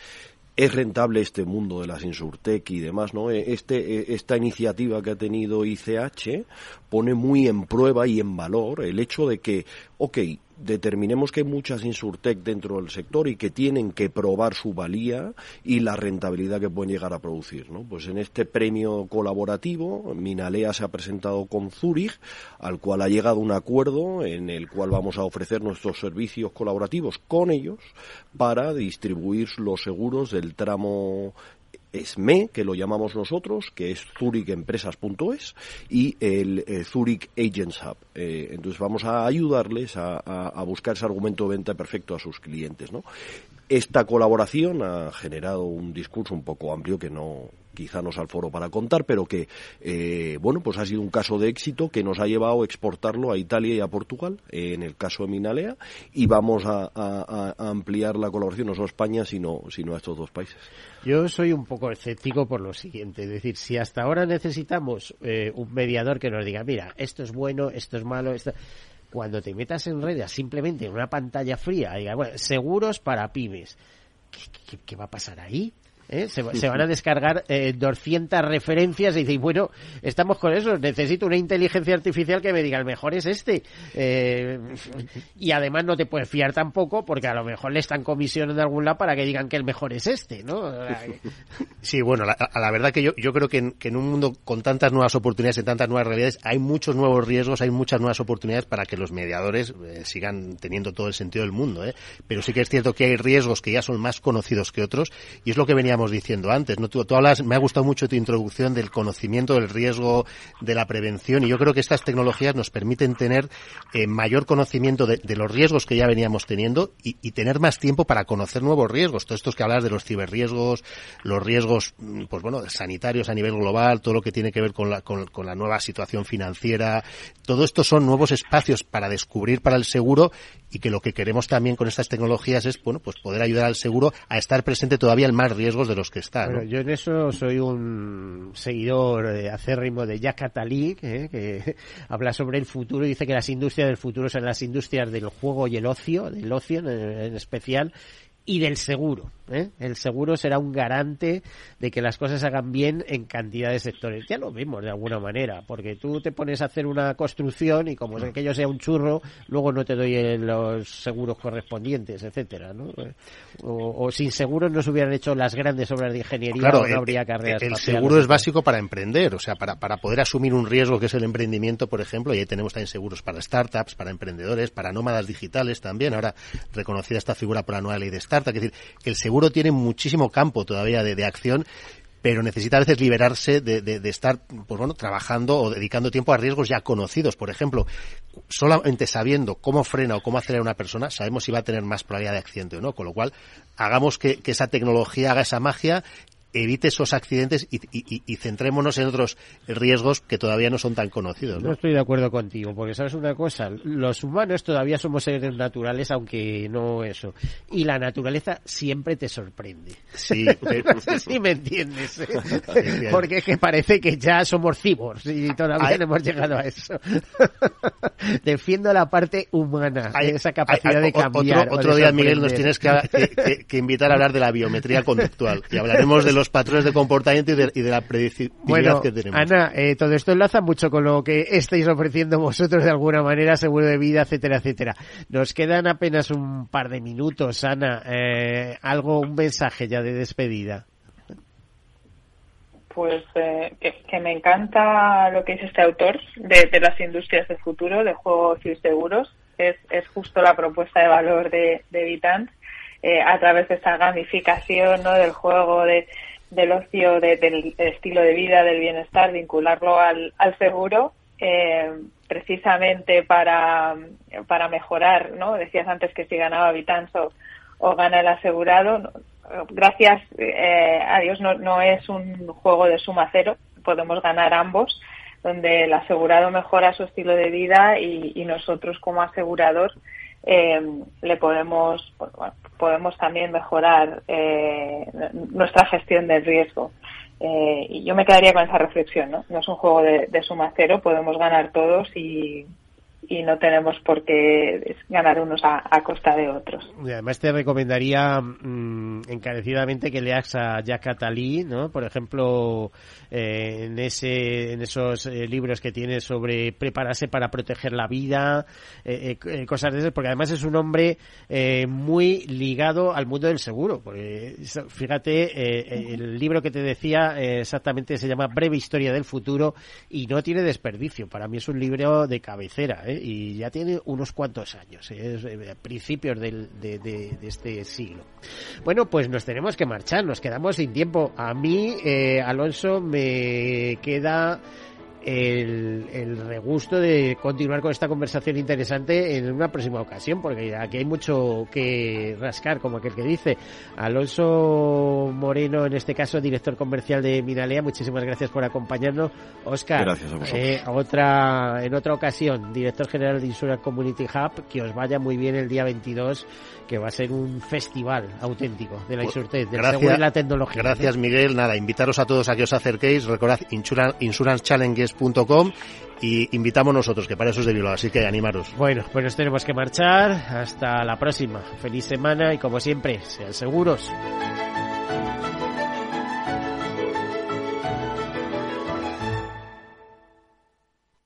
es 0.57 0.75
rentable 0.75 1.21
este 1.21 1.45
mundo 1.45 1.81
de 1.81 1.87
las 1.87 2.05
Insurtech 2.05 2.69
y 2.71 2.81
demás, 2.81 3.15
¿no? 3.15 3.31
E, 3.31 3.53
este, 3.53 3.77
e, 3.77 4.15
esta 4.15 4.37
iniciativa 4.37 5.03
que 5.03 5.11
ha 5.11 5.17
tenido 5.17 5.65
ICH 5.65 6.45
pone 6.91 7.15
muy 7.15 7.49
en 7.49 7.65
prueba 7.65 8.07
y 8.07 8.21
en 8.21 8.37
valor 8.37 8.85
el 8.85 8.99
hecho 8.99 9.27
de 9.27 9.39
que, 9.39 9.65
ok, 9.99 10.19
determinemos 10.65 11.33
que 11.33 11.45
muchas 11.45 11.85
insurtech 11.85 12.39
dentro 12.39 12.77
del 12.77 12.91
sector 12.91 13.29
y 13.29 13.37
que 13.37 13.51
tienen 13.51 13.93
que 13.93 14.11
probar 14.11 14.55
su 14.55 14.73
valía 14.73 15.33
y 15.65 15.81
la 15.81 15.97
rentabilidad 15.97 16.61
que 16.61 16.71
pueden 16.71 16.93
llegar 16.93 17.13
a 17.13 17.19
producir. 17.19 17.71
¿no? 17.71 17.83
Pues 17.83 18.07
en 18.07 18.19
este 18.19 18.45
premio 18.45 19.07
colaborativo, 19.09 20.15
Minalea 20.15 20.73
se 20.73 20.85
ha 20.85 20.89
presentado 20.89 21.47
con 21.47 21.71
Zurich, 21.71 22.19
al 22.59 22.79
cual 22.79 23.03
ha 23.03 23.09
llegado 23.09 23.39
un 23.39 23.53
acuerdo 23.53 24.25
en 24.25 24.51
el 24.51 24.69
cual 24.69 24.91
vamos 24.91 25.19
a 25.19 25.25
ofrecer 25.25 25.63
nuestros 25.63 25.99
servicios 25.99 26.53
colaborativos 26.53 27.19
con 27.29 27.51
ellos 27.51 27.79
para 28.37 28.73
distribuir 28.73 29.49
los 29.59 29.83
seguros 29.83 30.31
del 30.31 30.55
tramo 30.55 31.35
SME, 31.93 32.49
que 32.53 32.65
lo 32.65 32.75
llamamos 32.75 33.15
nosotros, 33.15 33.71
que 33.75 33.91
es 33.91 34.05
zurichempresas.es, 34.19 35.55
y 35.89 36.17
el 36.21 36.65
eh, 36.67 36.85
Zurich 36.85 37.31
Agents 37.37 37.83
Hub. 37.83 37.97
Eh, 38.15 38.49
entonces 38.53 38.79
vamos 38.79 39.05
a 39.05 39.27
ayudarles 39.27 39.97
a, 39.97 40.19
a, 40.19 40.63
buscar 40.65 40.97
ese 40.97 41.05
argumento 41.05 41.45
de 41.45 41.57
venta 41.57 41.75
perfecto 41.75 42.15
a 42.15 42.19
sus 42.19 42.41
clientes. 42.41 42.93
¿no? 42.93 43.05
Esta 43.69 44.05
colaboración 44.05 44.83
ha 44.83 45.13
generado 45.13 45.65
un 45.65 45.93
discurso 45.93 46.35
un 46.35 46.43
poco 46.43 46.73
amplio 46.73 46.99
que 46.99 47.11
no 47.11 47.51
quizá 47.75 48.03
no 48.03 48.11
es 48.11 48.19
al 48.19 48.29
foro 48.29 48.51
para 48.51 48.71
contar, 48.71 49.05
pero 49.05 49.25
que, 49.27 49.49
eh, 49.81 50.39
bueno, 50.41 50.61
pues 50.61 50.79
ha 50.79 50.87
sido 50.87 51.01
un 51.01 51.11
caso 51.11 51.39
de 51.39 51.49
éxito 51.49 51.89
que 51.89 52.03
nos 52.03 52.21
ha 52.21 52.27
llevado 52.27 52.63
a 52.63 52.65
exportarlo 52.65 53.33
a 53.33 53.39
Italia 53.39 53.75
y 53.75 53.81
a 53.81 53.89
Portugal, 53.89 54.41
en 54.49 54.83
el 54.83 54.97
caso 54.97 55.25
de 55.25 55.31
Minalea, 55.31 55.77
y 56.13 56.27
vamos 56.27 56.65
a, 56.67 56.91
ampliar 57.59 58.17
la 58.17 58.31
colaboración 58.31 58.69
no 58.69 58.75
solo 58.75 58.85
a 58.85 58.87
España, 58.87 59.25
sino, 59.25 59.63
sino 59.71 59.95
a 59.95 59.97
estos 59.97 60.17
dos 60.17 60.31
países. 60.31 60.57
Yo 61.05 61.29
soy 61.29 61.53
un 61.53 61.65
poco 61.65 61.91
escéptico 61.91 62.47
por 62.47 62.61
lo 62.61 62.73
siguiente, 62.73 63.25
es 63.25 63.31
decir, 63.31 63.57
si 63.57 63.77
hasta 63.77 64.03
ahora 64.03 64.27
necesitamos 64.27 65.15
eh, 65.21 65.53
un 65.55 65.73
mediador 65.73 66.19
que 66.19 66.31
nos 66.31 66.45
diga, 66.45 66.65
mira, 66.65 66.95
esto 66.97 67.23
es 67.23 67.33
bueno, 67.33 67.71
esto 67.71 67.97
es 67.97 68.05
malo, 68.05 68.33
esto 68.33 68.53
cuando 69.13 69.43
te 69.43 69.55
metas 69.55 69.87
en 69.87 70.01
redes 70.01 70.33
simplemente 70.33 70.87
en 70.87 70.93
una 70.93 71.09
pantalla 71.09 71.57
fría, 71.57 71.93
diga, 71.95 72.15
bueno, 72.15 72.39
seguros 72.39 72.99
para 72.99 73.33
pymes, 73.33 73.77
qué 74.87 74.97
va 74.97 75.05
a 75.05 75.11
pasar 75.11 75.39
ahí? 75.39 75.73
¿Eh? 76.13 76.29
Se, 76.29 76.43
van 76.43 76.81
a 76.81 76.87
descargar 76.87 77.45
eh, 77.49 77.73
200 77.73 78.43
referencias 78.43 79.17
y 79.17 79.21
dicen, 79.21 79.41
bueno, 79.41 79.71
estamos 80.03 80.39
con 80.39 80.53
eso, 80.53 80.77
necesito 80.79 81.27
una 81.27 81.37
inteligencia 81.37 81.95
artificial 81.95 82.41
que 82.41 82.53
me 82.53 82.63
diga, 82.63 82.79
el 82.79 82.85
mejor 82.85 83.15
es 83.15 83.27
este. 83.27 83.63
Eh, 83.95 84.59
y 85.37 85.53
además 85.53 85.85
no 85.85 85.97
te 85.97 86.07
puedes 86.07 86.29
fiar 86.29 86.53
tampoco 86.53 87.05
porque 87.05 87.27
a 87.29 87.35
lo 87.35 87.45
mejor 87.45 87.73
le 87.73 87.81
están 87.81 88.05
comisionando 88.05 88.55
de 88.55 88.63
algún 88.63 88.85
lado 88.85 88.99
para 88.99 89.17
que 89.17 89.25
digan 89.25 89.49
que 89.49 89.57
el 89.57 89.65
mejor 89.65 89.93
es 89.93 90.07
este, 90.07 90.43
¿no? 90.43 90.73
Sí, 91.81 92.01
bueno, 92.01 92.25
la, 92.25 92.37
la 92.55 92.71
verdad 92.71 92.93
que 92.93 93.03
yo, 93.03 93.13
yo 93.17 93.33
creo 93.33 93.49
que 93.49 93.59
en, 93.59 93.73
que 93.73 93.89
en, 93.89 93.97
un 93.97 94.09
mundo 94.09 94.35
con 94.45 94.63
tantas 94.63 94.93
nuevas 94.93 95.15
oportunidades, 95.15 95.59
y 95.59 95.63
tantas 95.65 95.89
nuevas 95.89 96.07
realidades, 96.07 96.39
hay 96.43 96.59
muchos 96.59 96.95
nuevos 96.95 97.27
riesgos, 97.27 97.61
hay 97.61 97.71
muchas 97.71 98.01
nuevas 98.01 98.21
oportunidades 98.21 98.67
para 98.67 98.85
que 98.85 98.97
los 98.97 99.11
mediadores 99.11 99.75
eh, 99.85 100.03
sigan 100.05 100.57
teniendo 100.57 100.93
todo 100.93 101.09
el 101.09 101.15
sentido 101.15 101.45
del 101.45 101.53
mundo, 101.53 101.85
¿eh? 101.85 101.95
Pero 102.29 102.43
sí 102.43 102.53
que 102.53 102.61
es 102.61 102.69
cierto 102.69 102.95
que 102.95 103.07
hay 103.07 103.17
riesgos 103.17 103.63
que 103.63 103.73
ya 103.73 103.83
son 103.83 104.01
más 104.01 104.21
conocidos 104.21 104.71
que 104.71 104.83
otros 104.83 105.13
y 105.45 105.51
es 105.51 105.57
lo 105.57 105.67
que 105.67 105.75
veníamos 105.75 106.02
diciendo 106.11 106.51
antes. 106.51 106.79
¿no? 106.79 106.89
Tú, 106.89 107.05
hablas, 107.15 107.43
me 107.43 107.55
ha 107.55 107.59
gustado 107.59 107.85
mucho 107.85 108.09
tu 108.09 108.17
introducción 108.17 108.75
del 108.75 108.91
conocimiento 108.91 109.55
del 109.55 109.69
riesgo, 109.69 110.27
de 110.61 110.75
la 110.75 110.87
prevención, 110.87 111.45
y 111.45 111.49
yo 111.49 111.59
creo 111.59 111.75
que 111.75 111.81
estas 111.81 112.05
tecnologías 112.05 112.55
nos 112.55 112.71
permiten 112.71 113.15
tener 113.15 113.49
eh, 113.93 114.07
mayor 114.07 114.47
conocimiento 114.47 115.07
de, 115.07 115.21
los 115.37 115.51
riesgos 115.51 115.87
que 115.87 115.97
ya 115.97 116.07
veníamos 116.07 116.47
teniendo 116.47 116.93
y, 117.03 117.15
tener 117.33 117.61
más 117.61 117.79
tiempo 117.79 118.05
para 118.05 118.25
conocer 118.25 118.63
nuevos 118.63 118.91
riesgos. 118.91 119.25
Todos 119.25 119.41
estos 119.41 119.57
que 119.57 119.63
hablas 119.63 119.83
de 119.83 119.91
los 119.91 120.05
ciberriesgos, 120.05 120.85
los 121.23 121.43
riesgos, 121.43 121.95
mm, 121.99 122.25
pues 122.25 122.43
bueno, 122.43 122.69
sanitarios 122.69 123.31
a 123.31 123.35
nivel 123.35 123.53
global, 123.53 124.03
todo 124.03 124.15
lo 124.15 124.21
que 124.21 124.33
tiene 124.33 124.53
que 124.53 124.61
ver 124.61 124.75
con 124.75 124.91
la, 124.91 125.01
con, 125.01 125.27
con 125.27 125.47
la 125.47 125.55
nueva 125.55 125.81
situación 125.81 126.27
financiera, 126.27 127.03
todo 127.47 127.65
esto 127.65 127.85
son 127.85 128.05
nuevos 128.05 128.33
espacios 128.33 128.85
para 128.85 129.09
descubrir 129.09 129.63
para 129.63 129.77
el 129.77 129.85
seguro 129.85 130.33
y 130.71 130.79
que 130.79 130.91
lo 130.91 131.01
que 131.01 131.13
queremos 131.13 131.47
también 131.47 131.77
con 131.77 131.89
estas 131.89 132.09
tecnologías 132.09 132.65
es 132.67 132.83
bueno 132.83 132.99
pues 133.01 133.17
poder 133.21 133.43
ayudar 133.43 133.67
al 133.67 133.77
seguro 133.77 134.13
a 134.29 134.39
estar 134.39 134.65
presente 134.65 134.99
todavía 134.99 135.27
en 135.27 135.35
más 135.35 135.55
riesgos 135.55 135.89
de 135.93 135.97
los 135.97 136.11
que 136.11 136.19
está. 136.19 136.65
yo 136.65 136.79
en 136.79 136.91
eso 136.91 137.31
soy 137.33 137.59
un 137.59 138.51
seguidor 138.55 139.27
eh, 139.27 139.51
acérrimo 139.51 140.07
de 140.07 140.19
Jack 140.19 140.43
Attali, 140.43 140.97
eh, 141.03 141.29
que 141.31 141.77
habla 142.09 142.33
sobre 142.33 142.59
el 142.59 142.67
futuro 142.67 143.05
y 143.05 143.11
dice 143.11 143.27
que 143.27 143.35
las 143.35 143.49
industrias 143.49 143.89
del 143.89 143.97
futuro 143.97 144.29
son 144.29 144.45
las 144.45 144.63
industrias 144.63 145.11
del 145.13 145.29
juego 145.29 145.69
y 145.69 145.77
el 145.77 145.87
ocio, 145.87 146.31
del 146.31 146.53
ocio 146.53 146.81
en 146.81 147.37
especial, 147.37 147.93
y 148.45 148.59
del 148.59 148.77
seguro. 148.77 149.31
¿eh? 149.51 149.71
El 149.79 149.97
seguro 149.97 150.37
será 150.37 150.59
un 150.59 150.73
garante 150.73 151.43
de 151.79 151.91
que 151.91 152.01
las 152.01 152.19
cosas 152.19 152.41
se 152.41 152.47
hagan 152.47 152.73
bien 152.73 153.05
en 153.07 153.25
cantidad 153.25 153.71
de 153.71 153.79
sectores. 153.79 154.25
Ya 154.29 154.39
lo 154.39 154.51
vimos 154.51 154.83
de 154.83 154.91
alguna 154.91 155.19
manera, 155.19 155.63
porque 155.67 155.97
tú 155.97 156.21
te 156.21 156.33
pones 156.33 156.63
a 156.63 156.67
hacer 156.67 156.87
una 156.87 157.15
construcción 157.15 157.89
y 157.89 157.97
como 157.97 158.19
yo 158.19 158.55
sea 158.55 158.67
un 158.67 158.79
churro, 158.79 159.23
luego 159.49 159.73
no 159.73 159.85
te 159.85 159.95
doy 159.95 160.39
los 160.39 160.89
seguros 160.89 161.39
correspondientes, 161.39 162.23
etcétera, 162.23 162.73
¿no? 162.73 162.93
O, 163.63 164.11
sin 164.11 164.33
seguros 164.33 164.71
no 164.73 164.83
se 164.83 164.91
hubieran 164.91 165.13
hecho 165.13 165.35
las 165.35 165.55
grandes 165.55 165.91
obras 165.91 166.13
de 166.13 166.19
ingeniería, 166.19 166.71
no 166.71 166.97
habría 166.97 167.25
carreras. 167.25 167.63
El, 167.63 167.77
seguro 167.77 168.19
es 168.19 168.27
básico 168.27 168.63
para 168.63 168.79
emprender, 168.79 169.35
o 169.35 169.39
sea, 169.39 169.55
para, 169.55 169.77
para 169.77 169.99
poder 169.99 170.21
asumir 170.21 170.55
un 170.55 170.67
riesgo 170.67 170.99
que 170.99 171.07
es 171.07 171.15
el 171.15 171.25
emprendimiento, 171.25 171.89
por 171.89 172.01
ejemplo, 172.01 172.35
y 172.35 172.39
ahí 172.39 172.47
tenemos 172.47 172.73
también 172.73 172.89
seguros 172.89 173.23
para 173.23 173.41
startups, 173.41 173.95
para 173.95 174.11
emprendedores, 174.11 174.71
para 174.71 174.93
nómadas 174.93 175.27
digitales 175.27 175.81
también. 175.81 176.15
Ahora 176.15 176.35
reconocida 176.73 177.19
esta 177.19 177.35
figura 177.35 177.63
por 177.63 177.75
la 177.75 177.81
nueva 177.81 177.99
ley 177.99 178.11
de 178.11 178.21
es 178.39 178.45
decir, 178.55 178.73
el 179.05 179.17
seguro 179.17 179.51
tiene 179.51 179.71
muchísimo 179.71 180.31
campo 180.31 180.65
todavía 180.65 181.03
de, 181.03 181.25
acción 181.25 181.65
pero 182.21 182.43
necesita 182.43 182.77
a 182.77 182.81
veces 182.81 183.01
liberarse 183.01 183.61
de, 183.61 184.01
estar 184.09 184.39
pues 184.47 184.79
bueno, 184.79 184.95
trabajando 184.95 185.59
o 185.59 185.71
dedicando 185.71 186.13
tiempo 186.13 186.33
a 186.33 186.37
riesgos 186.37 186.69
ya 186.69 186.81
conocidos. 186.81 187.35
Por 187.35 187.51
ejemplo, 187.51 187.85
solamente 188.49 189.09
sabiendo 189.09 189.57
cómo 189.57 189.83
frena 189.83 190.15
o 190.15 190.23
cómo 190.23 190.39
acelera 190.39 190.63
una 190.63 190.75
persona, 190.75 191.11
sabemos 191.11 191.43
si 191.43 191.51
va 191.51 191.59
a 191.59 191.65
tener 191.65 191.83
más 191.83 192.05
probabilidad 192.05 192.35
de 192.35 192.39
accidente 192.39 192.77
o 192.77 192.81
no. 192.81 192.93
Con 192.93 193.07
lo 193.07 193.13
cual, 193.13 193.33
hagamos 193.77 194.19
que 194.19 194.41
esa 194.45 194.69
tecnología 194.69 195.33
haga 195.33 195.41
esa 195.41 195.59
magia 195.59 196.05
evite 196.53 196.89
esos 196.89 197.13
accidentes 197.13 197.67
y, 197.71 198.37
centrémonos 198.37 198.99
en 198.99 199.07
otros 199.07 199.37
riesgos 199.67 200.21
que 200.21 200.39
todavía 200.39 200.71
no 200.71 200.79
son 200.79 200.95
tan 200.95 201.09
conocidos. 201.09 201.63
¿no? 201.63 201.73
estoy 201.73 201.93
de 201.93 202.01
acuerdo 202.01 202.31
contigo, 202.31 202.75
porque 202.75 202.95
sabes 202.95 203.15
una 203.15 203.35
cosa, 203.35 203.71
los 203.85 204.25
humanos 204.25 204.63
todavía 204.63 204.99
somos 204.99 205.25
seres 205.25 205.55
naturales, 205.55 206.11
aunque 206.11 206.69
no 206.69 207.05
eso. 207.05 207.35
Y 207.71 207.85
la 207.85 207.99
naturaleza 207.99 208.61
siempre 208.65 209.17
te 209.17 209.29
sorprende. 209.29 209.93
Sí, 210.15 210.45
no 210.85 211.01
sé 211.01 211.19
si 211.19 211.41
me 211.41 211.53
entiendes. 211.53 212.21
¿eh? 212.21 213.09
porque 213.11 213.39
es 213.39 213.45
que 213.45 213.59
parece 213.59 214.01
que 214.01 214.17
ya 214.17 214.45
somos 214.45 214.79
cibors 214.79 215.25
y 215.27 215.55
todavía 215.55 215.97
no 215.99 216.05
hemos 216.05 216.23
llegado 216.23 216.57
a 216.57 216.63
eso. 216.63 216.95
Defiendo 218.45 218.93
la 218.93 219.09
parte 219.09 219.49
humana, 219.53 220.13
esa 220.21 220.53
capacidad 220.53 221.01
de 221.01 221.13
cambiar. 221.13 221.69
Otro, 221.71 221.97
día, 221.97 222.13
Miguel, 222.13 222.41
nos 222.41 222.55
tienes 222.55 222.79
que, 222.79 223.65
que, 223.67 223.77
invitar 223.79 224.11
a 224.11 224.15
hablar 224.15 224.33
de 224.33 224.41
la 224.41 224.51
biometría 224.51 225.03
conductual 225.03 225.63
y 225.71 225.79
hablaremos 225.79 226.25
de 226.25 226.33
los 226.33 226.42
los 226.43 226.51
patrones 226.51 226.85
de 226.85 226.93
comportamiento 226.93 227.53
y 227.53 227.55
de, 227.55 227.89
la 227.89 228.01
predictibilidad 228.01 229.01
que 229.01 229.13
tenemos. 229.13 229.39
Ana, 229.39 229.71
eh, 229.77 229.95
todo 229.95 230.13
esto 230.13 230.33
enlaza 230.33 230.61
mucho 230.61 230.91
con 230.91 231.05
lo 231.05 231.23
que 231.23 231.43
estáis 231.51 231.87
ofreciendo 231.87 232.41
vosotros 232.41 232.83
de 232.83 232.91
alguna 232.91 233.23
manera, 233.23 233.55
seguro 233.55 233.87
de 233.87 233.97
vida, 233.97 234.23
etcétera, 234.23 234.57
etcétera. 234.57 234.95
Nos 235.29 235.55
quedan 235.55 235.87
apenas 235.87 236.33
un 236.33 236.67
par 236.67 236.89
de 236.89 237.01
minutos, 237.01 237.63
Ana. 237.63 238.03
Eh, 238.07 238.77
algo, 238.83 239.21
un 239.21 239.37
mensaje 239.37 239.87
ya 239.87 240.03
de 240.03 240.15
despedida. 240.15 240.87
Pues 242.89 243.23
eh, 243.37 243.77
que, 243.81 244.21
me 244.21 244.33
encanta 244.33 245.31
lo 245.31 245.45
que 245.45 245.53
dice 245.53 245.67
este 245.67 245.83
autor 245.83 246.19
de, 246.35 246.81
las 246.81 246.99
industrias 246.99 247.47
del 247.47 247.59
futuro, 247.59 248.03
de 248.03 248.15
juegos 248.15 248.59
y 248.67 248.75
seguros. 248.77 249.33
Es, 249.59 249.77
es 249.91 250.09
justo 250.09 250.43
la 250.43 250.57
propuesta 250.57 251.01
de 251.01 251.09
valor 251.09 251.51
de, 251.51 251.85
de 251.91 252.05
Vitant. 252.05 252.51
A 253.03 253.39
través 253.41 253.69
de 253.69 253.75
esa 253.75 253.97
gamificación 253.97 255.03
¿no? 255.03 255.13
del 255.15 255.33
juego, 255.33 255.85
de, 255.85 256.07
del 256.51 256.73
ocio, 256.73 257.21
del 257.21 257.75
estilo 257.79 258.21
de 258.21 258.35
vida, 258.35 258.63
del 258.63 258.79
bienestar, 258.79 259.33
vincularlo 259.33 259.99
al, 259.99 260.35
al 260.39 260.57
seguro, 260.59 261.13
eh, 261.39 261.91
precisamente 262.29 263.23
para, 263.25 263.97
para 264.47 264.69
mejorar, 264.69 265.33
¿no? 265.33 265.55
Decías 265.55 265.89
antes 265.89 266.15
que 266.15 266.27
si 266.27 266.37
ganaba 266.37 266.73
Vitanso 266.73 267.33
o 267.79 267.97
gana 267.97 268.21
el 268.21 268.29
asegurado, 268.29 269.11
gracias 269.71 270.23
eh, 270.39 271.01
a 271.05 271.21
Dios 271.21 271.41
no, 271.41 271.55
no 271.55 271.81
es 271.81 272.09
un 272.09 272.47
juego 272.47 272.87
de 272.87 272.99
suma 272.99 273.29
cero, 273.33 273.57
podemos 273.83 274.23
ganar 274.23 274.55
ambos, 274.55 275.01
donde 275.43 275.85
el 275.85 275.93
asegurado 275.93 276.51
mejora 276.51 276.93
su 276.93 277.03
estilo 277.03 277.35
de 277.35 277.51
vida 277.51 277.99
y, 277.99 278.45
nosotros 278.45 278.99
como 279.01 279.23
asegurador 279.23 279.93
eh, 280.45 280.81
le 281.23 281.37
podemos 281.37 282.13
podemos 282.79 283.17
también 283.17 283.53
mejorar 283.53 284.23
eh, 284.27 285.07
nuestra 285.51 285.87
gestión 285.87 286.27
del 286.27 286.45
riesgo. 286.45 286.91
Eh, 287.39 287.87
y 287.89 288.05
yo 288.05 288.15
me 288.15 288.25
quedaría 288.25 288.53
con 288.53 288.63
esa 288.63 288.79
reflexión 288.79 289.33
no 289.33 289.45
no 289.49 289.59
es 289.59 289.67
un 289.67 289.75
juego 289.75 290.03
de, 290.03 290.29
de 290.29 290.43
suma 290.45 290.73
cero 290.77 291.01
podemos 291.03 291.37
ganar 291.39 291.73
todos 291.73 292.09
y, 292.17 292.67
y 293.33 293.43
no 293.43 293.57
tenemos 293.59 293.99
por 294.01 294.25
qué 294.25 294.95
ganar 295.09 295.41
unos 295.41 295.63
a, 295.65 296.03
costa 296.03 296.37
de 296.37 296.51
otros. 296.51 296.93
además 297.01 297.39
te 297.39 297.51
recomendaría 297.51 298.41
mm, 298.41 299.23
encarecidamente 299.29 300.11
que 300.11 300.21
leas 300.21 300.55
a 300.55 300.83
Jack 300.83 301.07
Attali, 301.07 301.65
¿no? 301.65 301.91
Por 301.91 302.05
ejemplo, 302.05 302.91
eh, 303.31 303.87
en 303.87 303.99
ese 303.99 304.73
en 304.73 304.83
esos 304.83 305.25
eh, 305.25 305.47
libros 305.47 305.81
que 305.81 305.93
tiene 305.93 306.21
sobre 306.21 306.73
prepararse 306.73 307.29
para 307.29 307.49
proteger 307.49 307.93
la 307.93 308.07
vida, 308.07 308.67
eh, 309.03 309.39
cosas 309.67 309.95
de 309.95 310.01
esas, 310.01 310.13
porque 310.13 310.29
además 310.29 310.51
es 310.51 310.65
un 310.65 310.77
hombre 310.77 311.17
muy 311.89 312.45
ligado 312.47 313.15
al 313.15 313.27
mundo 313.27 313.49
del 313.49 313.59
seguro. 313.59 314.03
Porque, 314.03 314.57
fíjate, 314.89 316.13
el 316.15 316.39
libro 316.39 316.61
que 316.61 316.71
te 316.71 316.83
decía 316.83 317.41
exactamente 317.41 318.19
se 318.19 318.29
llama 318.29 318.49
Breve 318.49 318.77
Historia 318.77 319.13
del 319.13 319.25
Futuro 319.25 319.75
y 320.11 320.27
no 320.27 320.43
tiene 320.43 320.63
desperdicio. 320.63 321.29
Para 321.29 321.49
mí 321.49 321.57
es 321.57 321.69
un 321.69 321.79
libro 321.79 322.27
de 322.27 322.41
cabecera. 322.41 323.03
¿eh? 323.07 323.22
Y 323.23 323.57
ya 323.57 323.71
tiene 323.71 324.01
unos 324.05 324.33
cuantos 324.33 324.75
años, 324.75 325.11
¿eh? 325.11 325.35
es 325.35 325.45
eh, 325.45 325.75
principios 325.81 326.41
del, 326.41 326.69
de, 326.81 326.99
de, 326.99 327.39
este 327.43 327.85
siglo. 327.85 328.25
Bueno, 328.85 329.09
pues 329.09 329.29
nos 329.29 329.45
tenemos 329.45 329.77
que 329.77 329.87
marchar, 329.87 330.25
nos 330.25 330.41
quedamos 330.41 330.77
sin 330.77 330.93
tiempo. 330.93 331.33
A 331.37 331.55
mí, 331.55 331.95
Alonso, 332.45 333.01
me 333.01 333.99
queda 334.03 334.61
el, 335.25 336.07
el, 336.13 336.37
regusto 336.37 336.99
de 336.99 337.37
continuar 337.41 337.81
con 337.81 337.91
esta 337.91 338.09
conversación 338.09 338.57
interesante 338.57 339.37
en 339.37 339.53
una 339.53 339.71
próxima 339.71 340.01
ocasión, 340.01 340.41
porque 340.43 340.75
aquí 340.75 340.99
hay 340.99 341.05
mucho 341.05 341.67
que 341.71 342.37
rascar, 342.39 342.81
como 342.81 342.99
aquel 342.99 343.15
que 343.15 343.23
dice. 343.23 343.57
Alonso 343.97 345.31
Moreno, 345.33 345.87
en 345.87 345.95
este 345.95 346.15
caso, 346.15 346.41
director 346.41 346.77
comercial 346.77 347.23
de 347.23 347.43
Minalea, 347.43 347.83
muchísimas 347.83 348.25
gracias 348.25 348.51
por 348.51 348.65
acompañarnos. 348.65 349.31
Oscar, 349.65 350.05
gracias 350.05 350.33
a 350.33 350.57
eh, 350.57 350.83
otra, 350.87 351.85
en 351.85 351.95
otra 351.95 352.15
ocasión, 352.15 352.73
director 352.73 353.09
general 353.09 353.41
de 353.41 353.47
Insurance 353.47 353.83
Community 353.83 354.25
Hub, 354.25 354.67
que 354.69 354.83
os 354.83 354.95
vaya 354.95 355.19
muy 355.19 355.37
bien 355.37 355.55
el 355.55 355.69
día 355.69 355.85
22 355.85 356.47
que 356.93 356.99
va 356.99 357.09
a 357.09 357.11
ser 357.11 357.33
un 357.33 357.59
festival 357.61 358.29
auténtico 358.43 359.03
de 359.09 359.17
la 359.17 359.23
pues, 359.23 359.35
Insurtech, 359.35 359.71
del 359.71 359.83
seguro 359.83 360.15
y 360.15 360.19
la 360.19 360.31
tecnología. 360.31 360.83
Gracias, 360.83 361.17
Miguel. 361.17 361.57
Nada, 361.57 361.75
invitaros 361.75 362.19
a 362.19 362.27
todos 362.27 362.51
a 362.51 362.57
que 362.57 362.65
os 362.65 362.73
acerquéis. 362.75 363.25
Recordad 363.25 363.61
y 366.21 366.55
invitamos 366.55 366.95
nosotros, 366.95 367.27
que 367.27 367.37
para 367.37 367.51
eso 367.51 367.61
es 367.61 367.67
de 367.67 367.73
Bilbao, 367.73 367.95
así 367.95 368.11
que 368.11 368.27
animaros. 368.27 368.75
Bueno, 368.77 369.05
pues 369.13 369.25
nos 369.25 369.37
tenemos 369.37 369.65
que 369.65 369.75
marchar. 369.75 370.31
Hasta 370.31 371.05
la 371.05 371.19
próxima. 371.19 371.61
Feliz 371.81 372.05
semana 372.05 372.55
y 372.55 372.59
como 372.59 372.79
siempre, 372.79 373.21
sean 373.23 373.53
seguros. 373.53 374.11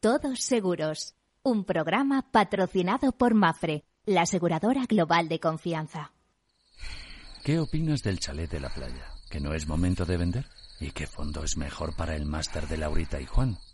Todos 0.01 0.41
seguros. 0.41 1.15
Un 1.43 1.65
programa 1.65 2.25
patrocinado 2.33 3.13
por 3.13 3.35
Mafre 3.35 3.85
la 4.07 4.23
aseguradora 4.23 4.85
global 4.87 5.29
de 5.29 5.41
confianza. 5.41 6.13
¿Qué 7.45 7.59
opinas 7.59 8.03
del 8.03 8.19
chalet 8.19 8.51
de 8.51 8.61
la 8.61 8.69
playa? 8.71 9.05
¿Que 9.29 9.41
no 9.41 9.53
es 9.53 9.67
momento 9.67 10.05
de 10.05 10.17
vender? 10.17 10.47
¿Y 10.81 10.93
qué 10.93 11.07
fondo 11.07 11.43
es 11.45 11.57
mejor 11.57 11.95
para 11.97 12.17
el 12.17 12.25
máster 12.25 12.69
de 12.69 12.77
Laurita 12.77 13.21
y 13.21 13.27
Juan? 13.27 13.59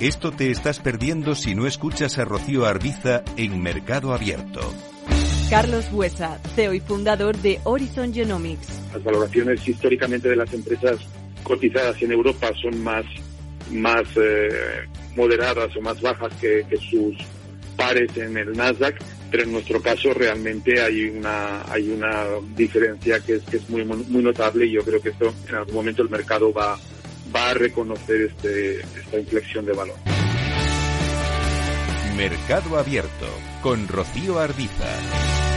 Esto 0.00 0.32
te 0.32 0.50
estás 0.50 0.80
perdiendo 0.80 1.36
si 1.36 1.54
no 1.54 1.68
escuchas 1.68 2.18
a 2.18 2.24
Rocío 2.24 2.66
Arbiza 2.66 3.22
en 3.36 3.62
Mercado 3.62 4.12
Abierto. 4.12 4.60
Carlos 5.48 5.88
Buesa, 5.92 6.40
CEO 6.56 6.74
y 6.74 6.80
fundador 6.80 7.36
de 7.36 7.60
Horizon 7.62 8.12
Genomics. 8.12 8.66
Las 8.92 9.04
valoraciones 9.04 9.66
históricamente 9.68 10.28
de 10.28 10.34
las 10.34 10.52
empresas 10.52 10.98
cotizadas 11.44 12.02
en 12.02 12.10
Europa 12.10 12.50
son 12.60 12.82
más, 12.82 13.04
más 13.70 14.02
eh, 14.16 14.48
moderadas 15.14 15.76
o 15.76 15.80
más 15.80 16.00
bajas 16.00 16.32
que, 16.40 16.66
que 16.68 16.76
sus 16.76 17.16
pares 17.76 18.16
en 18.16 18.36
el 18.36 18.52
Nasdaq, 18.52 18.96
pero 19.30 19.44
en 19.44 19.52
nuestro 19.52 19.80
caso 19.80 20.12
realmente 20.12 20.80
hay 20.80 21.04
una 21.04 21.62
hay 21.72 21.88
una 21.90 22.24
diferencia 22.56 23.20
que 23.20 23.34
es, 23.34 23.42
que 23.44 23.58
es 23.58 23.70
muy 23.70 23.84
muy 23.84 24.22
notable 24.22 24.66
y 24.66 24.72
yo 24.72 24.84
creo 24.84 25.00
que 25.00 25.10
esto 25.10 25.32
en 25.48 25.54
algún 25.54 25.74
momento 25.74 26.02
el 26.02 26.10
mercado 26.10 26.52
va 26.52 26.78
va 27.34 27.50
a 27.50 27.54
reconocer 27.54 28.22
este, 28.22 28.80
esta 28.80 29.18
inflexión 29.18 29.66
de 29.66 29.72
valor. 29.72 29.96
Mercado 32.16 32.78
Abierto 32.78 33.26
con 33.62 33.88
Rocío 33.88 34.38
Ardiza. 34.38 35.53